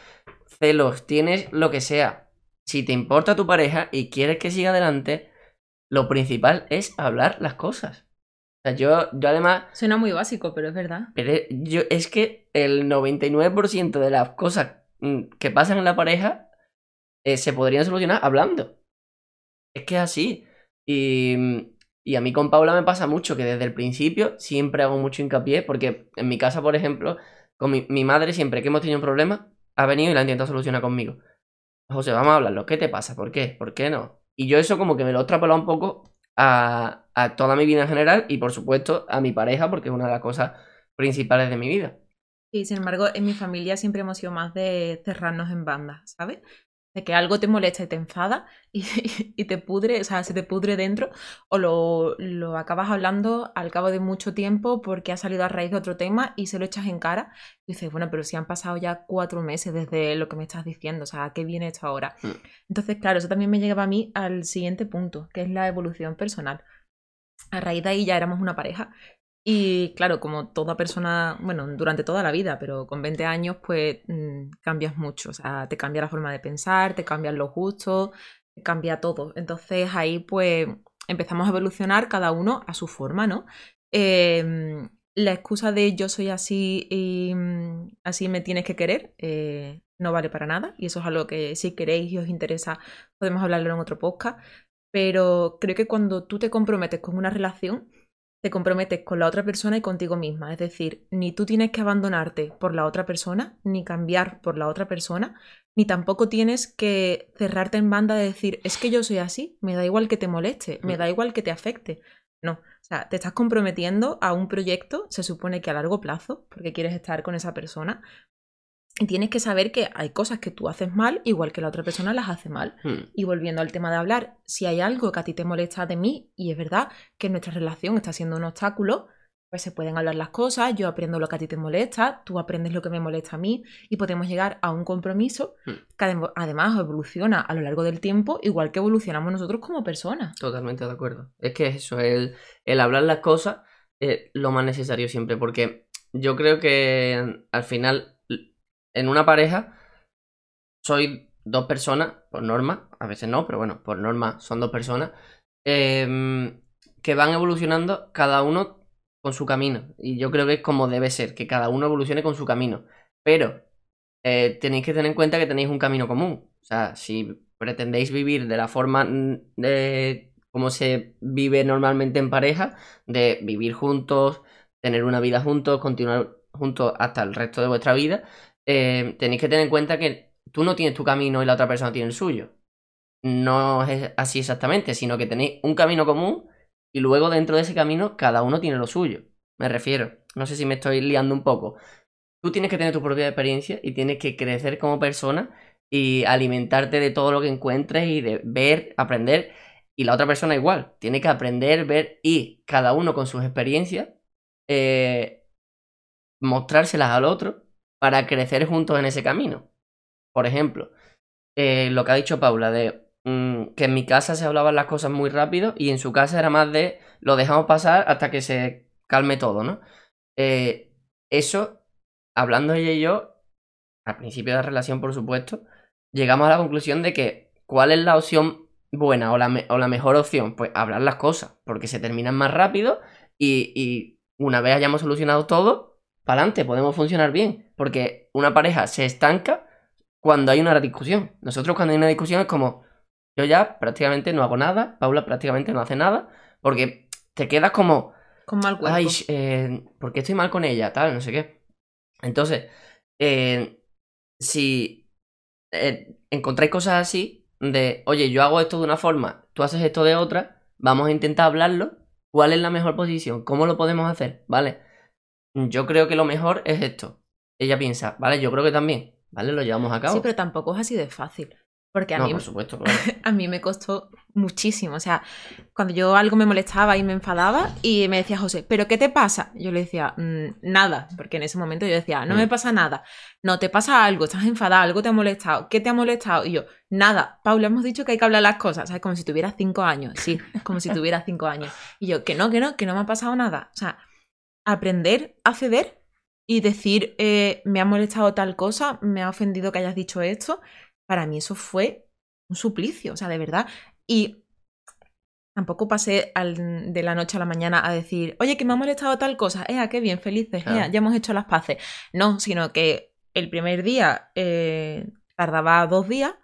celos, 0.46 1.06
tienes 1.06 1.52
lo 1.52 1.70
que 1.70 1.80
sea. 1.80 2.30
Si 2.66 2.84
te 2.84 2.92
importa 2.92 3.36
tu 3.36 3.46
pareja 3.46 3.88
y 3.92 4.10
quieres 4.10 4.38
que 4.38 4.50
siga 4.50 4.70
adelante, 4.70 5.30
lo 5.90 6.08
principal 6.08 6.66
es 6.70 6.98
hablar 6.98 7.36
las 7.40 7.54
cosas. 7.54 8.06
O 8.64 8.68
sea, 8.68 8.76
yo, 8.76 9.10
yo 9.12 9.28
además, 9.28 9.64
Suena 9.72 9.96
muy 9.96 10.12
básico, 10.12 10.54
pero 10.54 10.68
es 10.68 10.74
verdad. 10.74 11.08
pero 11.14 11.34
yo, 11.50 11.82
es 11.90 12.08
que 12.08 12.48
el 12.54 12.88
99% 12.88 14.00
de 14.00 14.10
las 14.10 14.30
cosas 14.30 14.76
mm, 15.00 15.24
que 15.38 15.50
pasan 15.50 15.78
en 15.78 15.84
la 15.84 15.96
pareja 15.96 16.48
eh, 17.24 17.36
se 17.36 17.52
podrían 17.52 17.84
solucionar 17.84 18.20
hablando. 18.22 18.78
Es 19.74 19.84
que 19.84 19.96
es 19.96 20.00
así. 20.00 20.46
Y, 20.86 21.36
y 22.04 22.16
a 22.16 22.20
mí 22.20 22.32
con 22.32 22.50
Paula 22.50 22.74
me 22.74 22.82
pasa 22.82 23.06
mucho 23.06 23.36
que 23.36 23.44
desde 23.44 23.64
el 23.64 23.74
principio 23.74 24.38
siempre 24.38 24.82
hago 24.82 24.98
mucho 24.98 25.22
hincapié, 25.22 25.62
porque 25.62 26.10
en 26.16 26.28
mi 26.28 26.38
casa, 26.38 26.62
por 26.62 26.76
ejemplo, 26.76 27.16
con 27.56 27.70
mi, 27.70 27.86
mi 27.88 28.04
madre 28.04 28.32
siempre 28.32 28.62
que 28.62 28.68
hemos 28.68 28.82
tenido 28.82 28.98
un 28.98 29.04
problema, 29.04 29.52
ha 29.76 29.86
venido 29.86 30.10
y 30.10 30.14
la 30.14 30.20
ha 30.20 30.22
intentado 30.24 30.48
solucionar 30.48 30.82
conmigo. 30.82 31.18
José, 31.88 32.12
vamos 32.12 32.28
a 32.32 32.36
hablarlo. 32.36 32.66
¿Qué 32.66 32.76
te 32.76 32.88
pasa? 32.88 33.16
¿Por 33.16 33.32
qué? 33.32 33.48
¿Por 33.58 33.74
qué 33.74 33.90
no? 33.90 34.20
Y 34.36 34.48
yo 34.48 34.58
eso 34.58 34.78
como 34.78 34.96
que 34.96 35.04
me 35.04 35.12
lo 35.12 35.20
he 35.20 35.22
extrapolado 35.22 35.60
un 35.60 35.66
poco 35.66 36.14
a, 36.36 37.06
a 37.14 37.36
toda 37.36 37.56
mi 37.56 37.66
vida 37.66 37.82
en 37.82 37.88
general 37.88 38.26
y 38.28 38.38
por 38.38 38.52
supuesto 38.52 39.06
a 39.08 39.20
mi 39.20 39.32
pareja, 39.32 39.70
porque 39.70 39.88
es 39.88 39.94
una 39.94 40.06
de 40.06 40.12
las 40.12 40.20
cosas 40.20 40.52
principales 40.96 41.50
de 41.50 41.56
mi 41.56 41.68
vida. 41.68 41.98
Y 42.52 42.66
sin 42.66 42.78
embargo, 42.78 43.06
en 43.12 43.24
mi 43.24 43.32
familia 43.32 43.76
siempre 43.76 44.02
hemos 44.02 44.18
sido 44.18 44.30
más 44.30 44.54
de 44.54 45.02
cerrarnos 45.04 45.50
en 45.50 45.64
bandas, 45.64 46.14
¿sabes? 46.16 46.38
De 46.94 47.02
que 47.02 47.12
algo 47.12 47.40
te 47.40 47.48
molesta 47.48 47.82
y 47.82 47.86
te 47.88 47.96
enfada 47.96 48.46
y, 48.70 48.84
y 49.36 49.44
te 49.46 49.58
pudre, 49.58 50.00
o 50.00 50.04
sea, 50.04 50.22
se 50.22 50.32
te 50.32 50.44
pudre 50.44 50.76
dentro, 50.76 51.10
o 51.48 51.58
lo, 51.58 52.14
lo 52.18 52.56
acabas 52.56 52.90
hablando 52.90 53.50
al 53.54 53.70
cabo 53.70 53.90
de 53.90 54.00
mucho 54.00 54.32
tiempo 54.32 54.80
porque 54.80 55.12
ha 55.12 55.16
salido 55.16 55.44
a 55.44 55.48
raíz 55.48 55.70
de 55.72 55.76
otro 55.76 55.96
tema 55.96 56.34
y 56.36 56.46
se 56.46 56.58
lo 56.58 56.64
echas 56.64 56.86
en 56.86 56.98
cara. 56.98 57.32
Y 57.66 57.72
dices, 57.72 57.90
bueno, 57.90 58.08
pero 58.10 58.22
si 58.22 58.36
han 58.36 58.46
pasado 58.46 58.76
ya 58.76 59.04
cuatro 59.06 59.42
meses 59.42 59.74
desde 59.74 60.14
lo 60.16 60.28
que 60.28 60.36
me 60.36 60.44
estás 60.44 60.64
diciendo, 60.64 61.04
o 61.04 61.06
sea, 61.06 61.24
¿a 61.24 61.32
qué 61.32 61.44
viene 61.44 61.66
esto 61.66 61.86
ahora? 61.86 62.16
Mm. 62.22 62.30
Entonces, 62.68 62.96
claro, 63.00 63.18
eso 63.18 63.28
también 63.28 63.50
me 63.50 63.60
lleva 63.60 63.82
a 63.82 63.86
mí 63.86 64.12
al 64.14 64.44
siguiente 64.44 64.86
punto, 64.86 65.28
que 65.32 65.42
es 65.42 65.50
la 65.50 65.66
evolución 65.68 66.14
personal. 66.16 66.62
A 67.50 67.60
raíz 67.60 67.82
de 67.82 67.90
ahí 67.90 68.04
ya 68.04 68.16
éramos 68.16 68.40
una 68.40 68.56
pareja 68.56 68.94
y 69.44 69.94
claro, 69.94 70.20
como 70.20 70.48
toda 70.48 70.76
persona, 70.76 71.38
bueno, 71.40 71.66
durante 71.76 72.04
toda 72.04 72.22
la 72.22 72.32
vida, 72.32 72.58
pero 72.58 72.86
con 72.86 73.02
20 73.02 73.24
años, 73.26 73.58
pues 73.64 73.98
mm, 74.08 74.50
cambias 74.62 74.96
mucho. 74.96 75.30
O 75.30 75.32
sea, 75.34 75.68
te 75.68 75.76
cambia 75.76 76.02
la 76.02 76.08
forma 76.08 76.32
de 76.32 76.40
pensar, 76.40 76.94
te 76.94 77.04
cambian 77.04 77.36
los 77.36 77.52
gustos, 77.52 78.10
te 78.54 78.62
cambia 78.62 79.00
todo. 79.00 79.32
Entonces 79.36 79.90
ahí, 79.94 80.20
pues, 80.20 80.68
empezamos 81.08 81.46
a 81.46 81.50
evolucionar 81.50 82.08
cada 82.08 82.32
uno 82.32 82.62
a 82.66 82.74
su 82.74 82.86
forma, 82.88 83.26
¿no? 83.26 83.44
Eh, 83.92 84.88
la 85.14 85.32
excusa 85.32 85.72
de 85.72 85.94
yo 85.94 86.08
soy 86.08 86.28
así 86.30 86.86
y 86.90 87.34
mm, 87.34 87.96
así 88.04 88.28
me 88.28 88.40
tienes 88.40 88.64
que 88.64 88.76
querer 88.76 89.14
eh, 89.18 89.82
no 89.98 90.12
vale 90.12 90.30
para 90.30 90.46
nada. 90.46 90.74
Y 90.78 90.86
eso 90.86 91.00
es 91.00 91.06
algo 91.06 91.26
que 91.26 91.56
si 91.56 91.74
queréis 91.74 92.12
y 92.12 92.18
os 92.18 92.28
interesa, 92.28 92.78
podemos 93.18 93.42
hablarlo 93.42 93.72
en 93.74 93.80
otro 93.80 93.98
podcast. 93.98 94.38
Pero 94.90 95.58
creo 95.60 95.74
que 95.74 95.86
cuando 95.86 96.24
tú 96.24 96.38
te 96.38 96.50
comprometes 96.50 97.00
con 97.00 97.16
una 97.16 97.30
relación, 97.30 97.90
te 98.44 98.50
comprometes 98.50 99.04
con 99.04 99.18
la 99.20 99.26
otra 99.26 99.42
persona 99.42 99.78
y 99.78 99.80
contigo 99.80 100.16
misma. 100.16 100.52
Es 100.52 100.58
decir, 100.58 101.06
ni 101.10 101.32
tú 101.32 101.46
tienes 101.46 101.70
que 101.70 101.80
abandonarte 101.80 102.52
por 102.60 102.74
la 102.74 102.84
otra 102.84 103.06
persona, 103.06 103.56
ni 103.64 103.84
cambiar 103.84 104.42
por 104.42 104.58
la 104.58 104.68
otra 104.68 104.86
persona, 104.86 105.40
ni 105.74 105.86
tampoco 105.86 106.28
tienes 106.28 106.66
que 106.66 107.32
cerrarte 107.38 107.78
en 107.78 107.88
banda 107.88 108.16
de 108.16 108.24
decir, 108.26 108.60
es 108.62 108.76
que 108.76 108.90
yo 108.90 109.02
soy 109.02 109.16
así, 109.16 109.56
me 109.62 109.74
da 109.74 109.82
igual 109.86 110.08
que 110.08 110.18
te 110.18 110.28
moleste, 110.28 110.78
me 110.82 110.96
Mm. 110.96 110.98
da 110.98 111.08
igual 111.08 111.32
que 111.32 111.40
te 111.40 111.50
afecte. 111.50 112.02
No, 112.42 112.52
o 112.52 112.58
sea, 112.82 113.08
te 113.08 113.16
estás 113.16 113.32
comprometiendo 113.32 114.18
a 114.20 114.34
un 114.34 114.46
proyecto, 114.46 115.06
se 115.08 115.22
supone 115.22 115.62
que 115.62 115.70
a 115.70 115.72
largo 115.72 116.02
plazo, 116.02 116.44
porque 116.50 116.74
quieres 116.74 116.92
estar 116.92 117.22
con 117.22 117.34
esa 117.34 117.54
persona. 117.54 118.02
Tienes 119.08 119.28
que 119.28 119.40
saber 119.40 119.72
que 119.72 119.88
hay 119.94 120.10
cosas 120.10 120.38
que 120.38 120.52
tú 120.52 120.68
haces 120.68 120.94
mal, 120.94 121.20
igual 121.24 121.50
que 121.50 121.60
la 121.60 121.68
otra 121.68 121.82
persona 121.82 122.14
las 122.14 122.28
hace 122.28 122.48
mal. 122.48 122.76
Hmm. 122.84 123.10
Y 123.12 123.24
volviendo 123.24 123.60
al 123.60 123.72
tema 123.72 123.90
de 123.90 123.96
hablar, 123.96 124.36
si 124.44 124.66
hay 124.66 124.80
algo 124.80 125.10
que 125.10 125.20
a 125.20 125.24
ti 125.24 125.34
te 125.34 125.44
molesta 125.44 125.84
de 125.86 125.96
mí, 125.96 126.30
y 126.36 126.52
es 126.52 126.56
verdad 126.58 126.88
que 127.18 127.28
nuestra 127.28 127.52
relación 127.52 127.96
está 127.96 128.12
siendo 128.12 128.36
un 128.36 128.44
obstáculo, 128.44 129.08
pues 129.50 129.62
se 129.62 129.72
pueden 129.72 129.96
hablar 129.98 130.14
las 130.16 130.30
cosas, 130.30 130.74
yo 130.74 130.88
aprendo 130.88 131.20
lo 131.20 131.28
que 131.28 131.36
a 131.36 131.38
ti 131.38 131.46
te 131.46 131.56
molesta, 131.56 132.22
tú 132.24 132.38
aprendes 132.40 132.72
lo 132.72 132.82
que 132.82 132.90
me 132.90 132.98
molesta 132.98 133.36
a 133.36 133.38
mí 133.38 133.62
y 133.88 133.96
podemos 133.96 134.26
llegar 134.28 134.58
a 134.62 134.70
un 134.72 134.84
compromiso 134.84 135.54
Hmm. 135.66 135.72
que 135.96 136.04
adem- 136.04 136.32
además 136.34 136.78
evoluciona 136.78 137.40
a 137.40 137.54
lo 137.54 137.60
largo 137.62 137.82
del 137.84 138.00
tiempo, 138.00 138.38
igual 138.42 138.70
que 138.72 138.78
evolucionamos 138.80 139.32
nosotros 139.32 139.60
como 139.60 139.82
personas. 139.84 140.34
Totalmente 140.36 140.84
de 140.84 140.90
acuerdo. 140.92 141.30
Es 141.38 141.52
que 141.52 141.66
es 141.68 141.76
eso, 141.76 141.98
el, 142.00 142.34
el 142.64 142.80
hablar 142.80 143.02
las 143.04 143.18
cosas 143.18 143.58
es 144.00 144.30
lo 144.34 144.50
más 144.50 144.64
necesario 144.64 145.08
siempre, 145.08 145.36
porque 145.36 145.86
yo 146.12 146.34
creo 146.36 146.58
que 146.58 147.42
al 147.52 147.62
final, 147.62 148.13
en 148.94 149.08
una 149.08 149.26
pareja, 149.26 149.76
soy 150.84 151.30
dos 151.44 151.66
personas, 151.66 152.14
por 152.30 152.42
norma, 152.42 152.88
a 152.98 153.06
veces 153.06 153.28
no, 153.28 153.46
pero 153.46 153.58
bueno, 153.58 153.82
por 153.82 153.98
norma 153.98 154.40
son 154.40 154.60
dos 154.60 154.70
personas, 154.70 155.12
em, 155.64 156.62
que 157.02 157.14
van 157.14 157.32
evolucionando 157.32 158.12
cada 158.12 158.42
uno 158.42 158.86
con 159.22 159.32
su 159.32 159.46
camino. 159.46 159.94
Y 159.98 160.18
yo 160.18 160.30
creo 160.30 160.46
que 160.46 160.54
es 160.54 160.62
como 160.62 160.88
debe 160.88 161.10
ser, 161.10 161.34
que 161.34 161.46
cada 161.46 161.68
uno 161.68 161.86
evolucione 161.86 162.22
con 162.22 162.34
su 162.34 162.44
camino. 162.44 162.86
Pero 163.22 163.62
eh, 164.24 164.58
tenéis 164.60 164.84
que 164.84 164.92
tener 164.94 165.06
en 165.06 165.14
cuenta 165.14 165.38
que 165.38 165.46
tenéis 165.46 165.68
un 165.68 165.78
camino 165.78 166.08
común. 166.08 166.50
O 166.62 166.64
sea, 166.64 166.96
si 166.96 167.42
pretendéis 167.58 168.10
vivir 168.10 168.48
de 168.48 168.56
la 168.56 168.68
forma 168.68 169.04
de 169.56 170.34
como 170.50 170.70
se 170.70 171.16
vive 171.20 171.64
normalmente 171.64 172.20
en 172.20 172.30
pareja, 172.30 172.76
de 173.06 173.40
vivir 173.42 173.72
juntos, 173.72 174.42
tener 174.80 175.04
una 175.04 175.20
vida 175.20 175.40
juntos, 175.40 175.80
continuar 175.80 176.36
juntos 176.52 176.92
hasta 176.98 177.22
el 177.24 177.34
resto 177.34 177.60
de 177.60 177.68
vuestra 177.68 177.92
vida, 177.92 178.22
eh, 178.66 179.16
tenéis 179.18 179.40
que 179.40 179.48
tener 179.48 179.64
en 179.64 179.70
cuenta 179.70 179.98
que 179.98 180.32
tú 180.52 180.64
no 180.64 180.76
tienes 180.76 180.94
tu 180.94 181.04
camino 181.04 181.42
y 181.42 181.46
la 181.46 181.54
otra 181.54 181.68
persona 181.68 181.92
tiene 181.92 182.08
el 182.08 182.14
suyo. 182.14 182.52
No 183.22 183.84
es 183.84 184.12
así 184.16 184.40
exactamente, 184.40 184.94
sino 184.94 185.18
que 185.18 185.26
tenéis 185.26 185.60
un 185.62 185.74
camino 185.74 186.06
común 186.06 186.48
y 186.92 187.00
luego 187.00 187.30
dentro 187.30 187.56
de 187.56 187.62
ese 187.62 187.74
camino 187.74 188.16
cada 188.16 188.42
uno 188.42 188.60
tiene 188.60 188.78
lo 188.78 188.86
suyo. 188.86 189.22
Me 189.58 189.68
refiero, 189.68 190.18
no 190.34 190.46
sé 190.46 190.56
si 190.56 190.66
me 190.66 190.74
estoy 190.74 191.00
liando 191.00 191.34
un 191.34 191.42
poco. 191.44 191.76
Tú 192.42 192.52
tienes 192.52 192.70
que 192.70 192.78
tener 192.78 192.92
tu 192.92 193.02
propia 193.02 193.28
experiencia 193.28 193.80
y 193.82 193.92
tienes 193.94 194.18
que 194.18 194.36
crecer 194.36 194.78
como 194.78 194.98
persona 194.98 195.50
y 195.90 196.24
alimentarte 196.26 197.00
de 197.00 197.10
todo 197.10 197.32
lo 197.32 197.40
que 197.40 197.48
encuentres 197.48 198.08
y 198.08 198.20
de 198.20 198.40
ver, 198.44 198.94
aprender. 198.98 199.52
Y 199.96 200.04
la 200.04 200.14
otra 200.14 200.26
persona 200.26 200.54
igual, 200.54 200.94
tiene 200.98 201.20
que 201.20 201.28
aprender, 201.28 201.84
ver 201.86 202.20
y 202.22 202.62
cada 202.66 202.92
uno 202.94 203.14
con 203.14 203.26
sus 203.26 203.44
experiencias 203.44 204.08
eh, 204.68 205.46
mostrárselas 206.40 207.10
al 207.10 207.24
otro 207.24 207.63
para 208.04 208.26
crecer 208.26 208.66
juntos 208.66 208.98
en 208.98 209.06
ese 209.06 209.22
camino. 209.22 209.72
Por 210.34 210.44
ejemplo, 210.44 210.90
eh, 211.56 211.88
lo 211.90 212.04
que 212.04 212.12
ha 212.12 212.16
dicho 212.16 212.38
Paula 212.38 212.70
de 212.70 213.08
mm, 213.24 213.68
que 213.76 213.84
en 213.84 213.94
mi 213.94 214.04
casa 214.04 214.34
se 214.34 214.44
hablaban 214.44 214.74
las 214.74 214.84
cosas 214.84 215.10
muy 215.10 215.30
rápido 215.30 215.72
y 215.74 215.88
en 215.88 215.98
su 215.98 216.12
casa 216.12 216.38
era 216.38 216.50
más 216.50 216.70
de 216.70 217.00
lo 217.20 217.36
dejamos 217.36 217.64
pasar 217.64 218.04
hasta 218.06 218.30
que 218.30 218.42
se 218.42 218.90
calme 219.06 219.38
todo, 219.38 219.64
¿no? 219.64 219.80
Eh, 220.36 220.92
eso, 221.32 221.80
hablando 222.36 222.74
ella 222.74 222.92
y 222.92 223.00
yo, 223.00 223.40
al 224.04 224.18
principio 224.18 224.52
de 224.52 224.58
la 224.58 224.68
relación, 224.68 225.00
por 225.00 225.14
supuesto, 225.14 225.62
llegamos 226.12 226.46
a 226.48 226.50
la 226.50 226.58
conclusión 226.58 227.00
de 227.00 227.14
que 227.14 227.54
cuál 227.64 227.90
es 227.90 228.00
la 228.00 228.18
opción 228.18 228.68
buena 228.92 229.32
o 229.32 229.38
la, 229.38 229.88
mejor 229.88 230.16
opción, 230.16 230.56
pues 230.56 230.72
hablar 230.74 231.00
las 231.00 231.16
cosas, 231.16 231.56
porque 231.64 231.86
se 231.86 232.00
terminan 232.00 232.34
más 232.34 232.52
rápido 232.52 233.00
y 233.38 234.20
una 234.38 234.60
vez 234.60 234.76
hayamos 234.76 235.00
solucionado 235.00 235.46
todo, 235.46 235.93
para 236.24 236.40
adelante, 236.40 236.64
podemos 236.64 236.96
funcionar 236.96 237.32
bien, 237.32 237.72
porque 237.76 238.30
una 238.32 238.54
pareja 238.54 238.86
se 238.86 239.04
estanca 239.04 239.66
cuando 240.20 240.52
hay 240.52 240.60
una 240.60 240.78
discusión. 240.80 241.32
Nosotros 241.42 241.76
cuando 241.76 241.92
hay 241.92 241.98
una 241.98 242.08
discusión 242.08 242.40
es 242.40 242.46
como, 242.46 242.84
yo 243.36 243.44
ya 243.44 243.78
prácticamente 243.78 244.32
no 244.32 244.42
hago 244.42 244.56
nada, 244.56 244.98
Paula 244.98 245.24
prácticamente 245.24 245.72
no 245.72 245.80
hace 245.80 245.96
nada, 245.96 246.28
porque 246.60 247.08
te 247.34 247.46
quedas 247.48 247.72
como, 247.72 248.14
Con 248.46 248.60
mal 248.60 248.78
cuerpo. 248.78 248.96
ay, 248.96 249.06
eh, 249.28 249.84
¿por 249.98 250.12
qué 250.12 250.20
estoy 250.20 250.34
mal 250.34 250.50
con 250.50 250.64
ella? 250.64 250.92
Tal, 250.92 251.12
no 251.12 251.20
sé 251.20 251.32
qué. 251.32 251.62
Entonces, 252.22 252.70
eh, 253.20 253.82
si 254.40 255.10
eh, 255.72 256.16
encontráis 256.30 256.70
cosas 256.70 256.94
así, 256.94 257.46
de, 257.60 258.02
oye, 258.06 258.30
yo 258.30 258.42
hago 258.42 258.60
esto 258.60 258.78
de 258.78 258.84
una 258.84 258.96
forma, 258.96 259.46
tú 259.52 259.62
haces 259.62 259.82
esto 259.82 260.04
de 260.04 260.16
otra, 260.16 260.62
vamos 260.78 261.08
a 261.08 261.10
intentar 261.10 261.46
hablarlo, 261.46 261.98
¿cuál 262.32 262.52
es 262.52 262.60
la 262.60 262.70
mejor 262.70 262.96
posición? 262.96 263.44
¿Cómo 263.44 263.66
lo 263.66 263.76
podemos 263.76 264.10
hacer? 264.10 264.44
¿Vale? 264.48 264.80
Yo 265.54 265.86
creo 265.86 266.08
que 266.08 266.16
lo 266.16 266.24
mejor 266.24 266.62
es 266.64 266.82
esto. 266.82 267.20
Ella 267.58 267.78
piensa, 267.78 268.16
vale, 268.18 268.40
yo 268.40 268.50
creo 268.50 268.64
que 268.64 268.72
también, 268.72 269.14
¿vale? 269.30 269.52
Lo 269.52 269.62
llevamos 269.62 269.92
a 269.92 270.00
cabo. 270.00 270.14
Sí, 270.14 270.20
pero 270.22 270.34
tampoco 270.34 270.74
es 270.74 270.80
así 270.80 270.96
de 270.96 271.06
fácil. 271.08 271.54
Porque 271.92 272.12
a, 272.16 272.18
no, 272.18 272.26
mí, 272.26 272.32
por 272.32 272.42
supuesto, 272.42 272.76
claro. 272.76 272.98
a 273.22 273.30
mí 273.30 273.46
me 273.46 273.60
costó 273.60 274.10
muchísimo. 274.34 274.96
O 274.96 275.00
sea, 275.00 275.22
cuando 275.72 275.94
yo 275.94 276.16
algo 276.16 276.34
me 276.34 276.44
molestaba 276.44 276.96
y 276.96 277.04
me 277.04 277.12
enfadaba 277.12 277.70
y 277.82 278.08
me 278.08 278.16
decía 278.16 278.36
José, 278.36 278.64
¿pero 278.68 278.88
qué 278.88 278.98
te 278.98 279.10
pasa? 279.10 279.52
Yo 279.54 279.70
le 279.70 279.78
decía, 279.84 280.12
"Mm, 280.16 280.56
nada, 280.62 281.06
porque 281.16 281.36
en 281.36 281.44
ese 281.44 281.56
momento 281.56 281.86
yo 281.86 281.94
decía, 281.94 282.26
no 282.26 282.34
me 282.34 282.46
Mm. 282.46 282.48
pasa 282.48 282.72
nada. 282.72 283.04
No, 283.44 283.60
te 283.60 283.68
pasa 283.68 284.04
algo, 284.04 284.24
estás 284.24 284.42
enfadada, 284.44 284.82
algo 284.82 285.02
te 285.02 285.10
ha 285.10 285.12
molestado. 285.12 285.68
¿Qué 285.68 285.78
te 285.78 285.88
ha 285.88 285.94
molestado? 285.94 286.44
Y 286.44 286.50
yo, 286.50 286.64
nada, 286.90 287.38
Paula, 287.44 287.68
hemos 287.68 287.84
dicho 287.84 288.04
que 288.04 288.10
hay 288.10 288.18
que 288.18 288.24
hablar 288.24 288.42
las 288.42 288.56
cosas. 288.56 288.88
¿Sabes? 288.88 289.00
Como 289.00 289.14
si 289.14 289.22
tuviera 289.22 289.52
cinco 289.56 289.82
años. 289.84 290.14
Sí, 290.18 290.40
como 290.64 290.80
si 290.80 290.90
tuviera 290.90 291.22
cinco 291.24 291.46
años. 291.46 291.72
Y 292.00 292.08
yo, 292.08 292.24
que 292.24 292.34
no, 292.34 292.50
que 292.50 292.58
no, 292.58 292.74
que 292.76 292.86
no 292.86 292.94
me 292.94 293.00
ha 293.02 293.06
pasado 293.06 293.36
nada. 293.36 293.70
O 293.72 293.76
sea, 293.76 293.98
aprender 294.64 295.36
a 295.44 295.54
ceder 295.54 296.00
y 296.46 296.60
decir, 296.60 297.14
eh, 297.18 297.62
me 297.64 297.80
ha 297.80 297.84
molestado 297.84 298.34
tal 298.34 298.56
cosa, 298.56 298.98
me 299.02 299.22
ha 299.22 299.28
ofendido 299.30 299.72
que 299.72 299.78
hayas 299.78 299.94
dicho 299.94 300.20
esto, 300.22 300.60
para 301.06 301.26
mí 301.26 301.38
eso 301.38 301.54
fue 301.54 302.06
un 302.48 302.56
suplicio, 302.56 303.14
o 303.14 303.16
sea, 303.16 303.28
de 303.28 303.38
verdad. 303.38 303.66
Y 304.06 304.44
tampoco 305.54 305.86
pasé 305.88 306.32
al- 306.34 306.92
de 306.92 307.02
la 307.02 307.14
noche 307.14 307.36
a 307.36 307.40
la 307.40 307.46
mañana 307.46 307.86
a 307.86 307.92
decir, 307.92 308.36
oye, 308.40 308.56
que 308.56 308.64
me 308.64 308.72
ha 308.72 308.76
molestado 308.76 309.18
tal 309.18 309.36
cosa, 309.36 309.64
¡eh, 309.68 309.88
qué 309.90 310.00
bien, 310.00 310.18
felices! 310.20 310.64
ea, 310.66 310.88
ya 310.88 310.98
hemos 310.98 311.14
hecho 311.14 311.32
las 311.32 311.44
paces. 311.44 311.78
No, 312.12 312.40
sino 312.40 312.72
que 312.72 313.12
el 313.34 313.50
primer 313.50 313.82
día 313.82 314.30
eh, 314.34 315.06
tardaba 315.36 315.86
dos 315.86 316.08
días, 316.08 316.34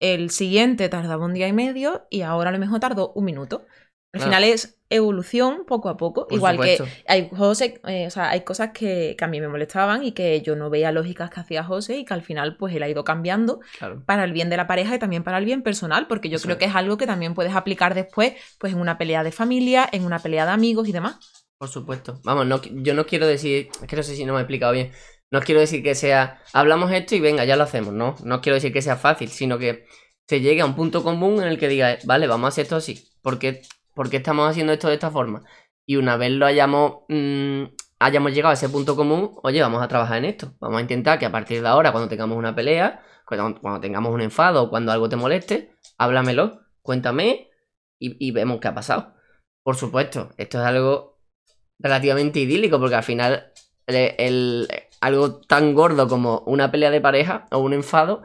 el 0.00 0.30
siguiente 0.30 0.88
tardaba 0.88 1.24
un 1.24 1.34
día 1.34 1.48
y 1.48 1.52
medio 1.52 2.06
y 2.10 2.22
ahora 2.22 2.50
a 2.50 2.52
lo 2.52 2.58
mejor 2.58 2.80
tardó 2.80 3.12
un 3.14 3.24
minuto. 3.24 3.66
Al 4.14 4.20
final 4.20 4.44
es 4.44 4.78
evolución 4.90 5.64
poco 5.66 5.88
a 5.88 5.96
poco, 5.96 6.26
Por 6.28 6.36
igual 6.36 6.58
que 6.60 6.78
hay, 7.08 7.28
José, 7.36 7.80
eh, 7.86 8.06
o 8.06 8.10
sea, 8.10 8.30
hay 8.30 8.42
cosas 8.42 8.70
que, 8.72 9.16
que 9.18 9.24
a 9.24 9.28
mí 9.28 9.40
me 9.40 9.48
molestaban 9.48 10.04
y 10.04 10.12
que 10.12 10.40
yo 10.42 10.54
no 10.56 10.70
veía 10.70 10.92
lógicas 10.92 11.30
que 11.30 11.40
hacía 11.40 11.64
José 11.64 11.98
y 11.98 12.04
que 12.04 12.14
al 12.14 12.22
final 12.22 12.56
pues 12.56 12.74
él 12.74 12.82
ha 12.82 12.88
ido 12.88 13.02
cambiando 13.02 13.60
Claro. 13.78 14.02
para 14.06 14.24
el 14.24 14.32
bien 14.32 14.50
de 14.50 14.56
la 14.56 14.66
pareja 14.66 14.94
y 14.94 14.98
también 14.98 15.24
para 15.24 15.38
el 15.38 15.44
bien 15.44 15.62
personal, 15.62 16.06
porque 16.06 16.28
yo 16.28 16.36
Eso 16.36 16.44
creo 16.44 16.54
es. 16.54 16.58
que 16.60 16.64
es 16.66 16.74
algo 16.76 16.96
que 16.96 17.06
también 17.06 17.34
puedes 17.34 17.54
aplicar 17.54 17.94
después 17.94 18.34
pues 18.58 18.72
en 18.72 18.78
una 18.80 18.96
pelea 18.98 19.24
de 19.24 19.32
familia, 19.32 19.88
en 19.90 20.04
una 20.04 20.18
pelea 20.20 20.46
de 20.46 20.52
amigos 20.52 20.86
y 20.88 20.92
demás. 20.92 21.16
Por 21.58 21.68
supuesto. 21.68 22.20
Vamos, 22.24 22.46
no, 22.46 22.60
yo 22.62 22.94
no 22.94 23.06
quiero 23.06 23.26
decir, 23.26 23.68
es 23.80 23.86
que 23.88 23.96
no 23.96 24.02
sé 24.02 24.14
si 24.14 24.24
no 24.24 24.32
me 24.34 24.40
he 24.40 24.42
explicado 24.42 24.72
bien. 24.72 24.92
No 25.30 25.40
quiero 25.40 25.60
decir 25.60 25.82
que 25.82 25.94
sea, 25.96 26.40
hablamos 26.52 26.92
esto 26.92 27.16
y 27.16 27.20
venga, 27.20 27.44
ya 27.44 27.56
lo 27.56 27.64
hacemos, 27.64 27.92
no. 27.92 28.14
No 28.22 28.40
quiero 28.40 28.54
decir 28.54 28.72
que 28.72 28.82
sea 28.82 28.96
fácil, 28.96 29.28
sino 29.30 29.58
que 29.58 29.86
se 30.28 30.40
llegue 30.40 30.60
a 30.60 30.66
un 30.66 30.76
punto 30.76 31.02
común 31.02 31.42
en 31.42 31.48
el 31.48 31.58
que 31.58 31.68
diga, 31.68 31.98
vale, 32.04 32.26
vamos 32.28 32.44
a 32.44 32.48
hacer 32.48 32.62
esto 32.64 32.76
así. 32.76 33.08
¿Por 33.22 33.38
qué, 33.38 33.62
por 33.94 34.10
qué 34.10 34.18
estamos 34.18 34.48
haciendo 34.48 34.72
esto 34.72 34.88
de 34.88 34.94
esta 34.94 35.10
forma? 35.10 35.42
Y 35.86 35.96
una 35.96 36.16
vez 36.16 36.32
lo 36.32 36.46
hayamos, 36.46 37.02
mm, 37.08 37.64
hayamos 37.98 38.32
llegado 38.32 38.50
a 38.50 38.54
ese 38.54 38.68
punto 38.68 38.96
común, 38.96 39.32
oye, 39.42 39.60
vamos 39.60 39.82
a 39.82 39.88
trabajar 39.88 40.18
en 40.18 40.26
esto. 40.26 40.54
Vamos 40.60 40.78
a 40.78 40.82
intentar 40.82 41.18
que 41.18 41.26
a 41.26 41.32
partir 41.32 41.62
de 41.62 41.68
ahora, 41.68 41.92
cuando 41.92 42.08
tengamos 42.08 42.36
una 42.38 42.54
pelea, 42.54 43.02
cuando, 43.26 43.80
tengamos 43.80 44.12
un 44.12 44.20
enfado 44.20 44.64
o 44.64 44.70
cuando 44.70 44.92
algo 44.92 45.08
te 45.08 45.16
moleste, 45.16 45.74
háblamelo, 45.98 46.60
cuéntame 46.82 47.50
y, 47.98 48.30
vemos 48.32 48.60
qué 48.60 48.68
ha 48.68 48.74
pasado. 48.74 49.14
Por 49.62 49.76
supuesto, 49.76 50.30
esto 50.36 50.60
es 50.60 50.64
algo 50.66 51.18
relativamente 51.78 52.40
idílico, 52.40 52.78
porque 52.78 52.96
al 52.96 53.02
final 53.02 53.52
el- 53.86 54.14
el- 54.18 54.68
algo 55.00 55.40
tan 55.40 55.74
gordo 55.74 56.08
como 56.08 56.42
una 56.46 56.70
pelea 56.70 56.90
de 56.90 57.00
pareja 57.00 57.46
o 57.50 57.58
un 57.58 57.72
enfado 57.72 58.22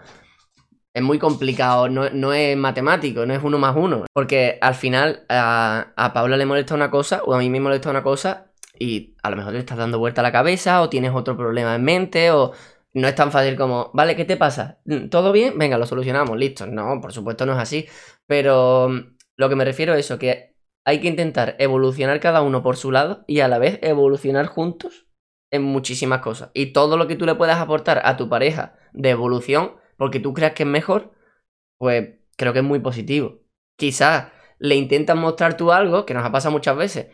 es 0.99 1.03
muy 1.05 1.19
complicado, 1.19 1.89
no, 1.89 2.09
no 2.11 2.33
es 2.33 2.55
matemático, 2.55 3.25
no 3.25 3.33
es 3.33 3.43
uno 3.43 3.57
más 3.57 3.75
uno. 3.75 4.05
Porque 4.13 4.57
al 4.61 4.75
final 4.75 5.25
a, 5.29 5.93
a 5.95 6.13
Paula 6.13 6.37
le 6.37 6.45
molesta 6.45 6.75
una 6.75 6.91
cosa 6.91 7.21
o 7.25 7.33
a 7.33 7.39
mí 7.39 7.49
me 7.49 7.59
molesta 7.59 7.89
una 7.89 8.03
cosa 8.03 8.51
y 8.77 9.15
a 9.23 9.29
lo 9.29 9.35
mejor 9.35 9.53
le 9.53 9.59
estás 9.59 9.77
dando 9.77 9.99
vuelta 9.99 10.21
a 10.21 10.23
la 10.23 10.31
cabeza 10.31 10.81
o 10.81 10.89
tienes 10.89 11.11
otro 11.13 11.35
problema 11.35 11.75
en 11.75 11.83
mente 11.83 12.31
o 12.31 12.53
no 12.93 13.07
es 13.07 13.15
tan 13.15 13.31
fácil 13.31 13.55
como, 13.55 13.91
vale, 13.93 14.15
¿qué 14.15 14.25
te 14.25 14.37
pasa? 14.37 14.79
¿Todo 15.11 15.31
bien? 15.31 15.57
Venga, 15.57 15.77
lo 15.77 15.85
solucionamos, 15.85 16.37
listo. 16.37 16.65
No, 16.65 16.99
por 17.01 17.13
supuesto 17.13 17.45
no 17.45 17.53
es 17.53 17.59
así. 17.59 17.87
Pero 18.25 18.89
mm, 18.89 19.17
lo 19.37 19.49
que 19.49 19.55
me 19.55 19.65
refiero 19.65 19.93
es 19.93 20.05
eso, 20.05 20.17
que 20.17 20.55
hay 20.85 20.99
que 21.01 21.07
intentar 21.07 21.55
evolucionar 21.59 22.19
cada 22.19 22.41
uno 22.41 22.63
por 22.63 22.77
su 22.77 22.91
lado 22.91 23.23
y 23.27 23.41
a 23.41 23.47
la 23.47 23.59
vez 23.59 23.79
evolucionar 23.83 24.47
juntos 24.47 25.07
en 25.51 25.63
muchísimas 25.63 26.21
cosas. 26.21 26.49
Y 26.53 26.73
todo 26.73 26.97
lo 26.97 27.07
que 27.07 27.15
tú 27.15 27.25
le 27.25 27.35
puedas 27.35 27.59
aportar 27.59 28.01
a 28.05 28.17
tu 28.17 28.29
pareja 28.29 28.75
de 28.93 29.09
evolución, 29.11 29.73
porque 29.99 30.19
tú 30.19 30.33
creas 30.33 30.53
que 30.53 30.63
es 30.63 30.69
mejor, 30.69 31.13
pues 31.77 32.19
creo 32.37 32.53
que 32.53 32.59
es 32.59 32.65
muy 32.65 32.79
positivo. 32.79 33.41
Quizás 33.77 34.31
le 34.59 34.75
intentas 34.75 35.17
mostrar 35.17 35.57
tú 35.57 35.71
algo, 35.71 36.05
que 36.05 36.13
nos 36.13 36.25
ha 36.25 36.31
pasado 36.31 36.53
muchas 36.53 36.77
veces, 36.77 37.07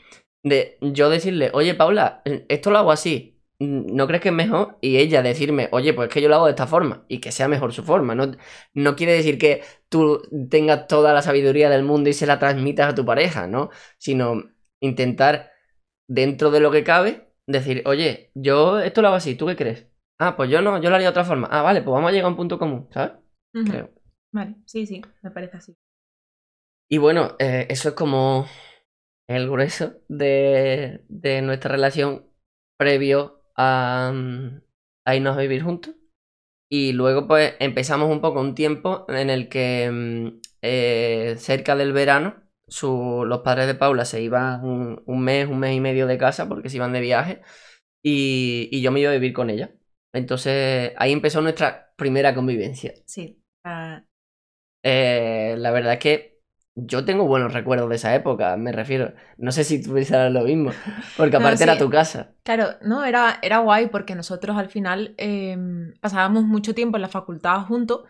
de 0.43 0.77
yo 0.81 1.09
decirle, 1.09 1.51
oye 1.53 1.75
Paula, 1.75 2.21
esto 2.25 2.71
lo 2.71 2.77
hago 2.79 2.91
así, 2.91 3.41
¿no 3.59 4.07
crees 4.07 4.21
que 4.21 4.29
es 4.29 4.35
mejor? 4.35 4.77
Y 4.81 4.97
ella 4.97 5.21
decirme, 5.23 5.69
oye, 5.71 5.93
pues 5.93 6.09
es 6.09 6.13
que 6.13 6.21
yo 6.21 6.29
lo 6.29 6.35
hago 6.35 6.45
de 6.45 6.51
esta 6.51 6.67
forma, 6.67 7.05
y 7.07 7.19
que 7.19 7.31
sea 7.31 7.47
mejor 7.47 7.73
su 7.73 7.83
forma. 7.83 8.15
No, 8.15 8.31
no 8.73 8.95
quiere 8.95 9.13
decir 9.13 9.37
que 9.37 9.63
tú 9.89 10.21
tengas 10.49 10.87
toda 10.87 11.13
la 11.13 11.21
sabiduría 11.21 11.69
del 11.69 11.83
mundo 11.83 12.09
y 12.09 12.13
se 12.13 12.27
la 12.27 12.39
transmitas 12.39 12.91
a 12.91 12.95
tu 12.95 13.05
pareja, 13.05 13.47
¿no? 13.47 13.69
Sino 13.97 14.43
intentar 14.79 15.51
dentro 16.07 16.51
de 16.51 16.59
lo 16.59 16.71
que 16.71 16.83
cabe, 16.83 17.29
decir, 17.47 17.83
oye, 17.85 18.31
yo 18.35 18.79
esto 18.79 19.01
lo 19.01 19.09
hago 19.09 19.17
así, 19.17 19.35
¿tú 19.35 19.47
qué 19.47 19.55
crees? 19.55 19.87
Ah, 20.17 20.35
pues 20.35 20.49
yo 20.49 20.61
no, 20.61 20.81
yo 20.81 20.89
lo 20.89 20.95
haría 20.95 21.07
de 21.07 21.11
otra 21.11 21.25
forma. 21.25 21.47
Ah, 21.51 21.61
vale, 21.61 21.81
pues 21.81 21.93
vamos 21.93 22.09
a 22.09 22.11
llegar 22.11 22.25
a 22.25 22.29
un 22.29 22.35
punto 22.37 22.57
común, 22.59 22.87
¿sabes? 22.91 23.13
Creo. 23.63 23.91
Vale, 24.31 24.57
sí, 24.67 24.85
sí, 24.85 25.01
me 25.23 25.31
parece 25.31 25.57
así. 25.57 25.75
Y 26.87 26.97
bueno, 26.99 27.35
eh, 27.39 27.67
eso 27.69 27.89
es 27.89 27.95
como 27.95 28.47
el 29.27 29.49
grueso 29.49 29.95
de, 30.09 31.05
de 31.09 31.41
nuestra 31.41 31.71
relación 31.71 32.27
previo 32.77 33.43
a, 33.55 34.11
mm, 34.13 34.61
a 35.05 35.15
irnos 35.15 35.37
a 35.37 35.41
vivir 35.41 35.63
juntos. 35.63 35.95
Y 36.69 36.93
luego 36.93 37.27
pues 37.27 37.55
empezamos 37.59 38.11
un 38.11 38.21
poco 38.21 38.41
un 38.41 38.55
tiempo 38.55 39.05
en 39.09 39.29
el 39.31 39.49
que 39.49 39.89
mm, 39.91 40.41
eh, 40.63 41.35
cerca 41.39 41.75
del 41.75 41.93
verano 41.93 42.43
su- 42.67 43.25
los 43.27 43.41
padres 43.41 43.67
de 43.67 43.75
Paula 43.75 44.05
se 44.05 44.21
iban 44.23 44.63
un, 44.65 45.03
un 45.05 45.21
mes, 45.23 45.47
un 45.49 45.59
mes 45.59 45.75
y 45.75 45.81
medio 45.81 46.07
de 46.07 46.17
casa 46.19 46.49
porque 46.49 46.69
se 46.69 46.77
iban 46.77 46.93
de 46.93 47.01
viaje 47.01 47.41
y, 48.03 48.69
y 48.71 48.81
yo 48.81 48.91
me 48.91 49.01
iba 49.01 49.11
a 49.11 49.13
vivir 49.15 49.33
con 49.33 49.49
ella. 49.49 49.75
Entonces 50.15 50.93
ahí 50.97 51.11
empezó 51.11 51.41
nuestra 51.41 51.93
primera 51.95 52.33
convivencia. 52.35 52.93
Sí. 53.05 53.41
ah, 53.63 54.03
Eh, 54.83 55.55
la 55.57 55.71
verdad 55.71 55.93
es 55.93 55.99
que 55.99 56.41
yo 56.75 57.05
tengo 57.05 57.25
buenos 57.25 57.53
recuerdos 57.53 57.89
de 57.89 57.95
esa 57.95 58.13
época, 58.15 58.55
me 58.57 58.71
refiero. 58.71 59.13
No 59.37 59.51
sé 59.51 59.63
si 59.63 59.81
tú 59.81 59.93
pensarás 59.93 60.31
lo 60.31 60.43
mismo, 60.43 60.71
porque 61.17 61.35
No, 61.39 61.45
aparte 61.47 61.63
era 61.63 61.77
tu 61.77 61.89
casa. 61.89 62.35
Claro, 62.43 62.77
no, 62.81 63.03
era, 63.03 63.39
era 63.41 63.59
guay 63.59 63.87
porque 63.87 64.13
nosotros 64.15 64.57
al 64.57 64.69
final 64.69 65.15
em, 65.17 65.93
pasábamos 65.99 66.43
mucho 66.43 66.75
tiempo 66.75 66.97
en 66.97 67.01
la 67.01 67.09
facultad 67.09 67.61
juntos, 67.65 68.03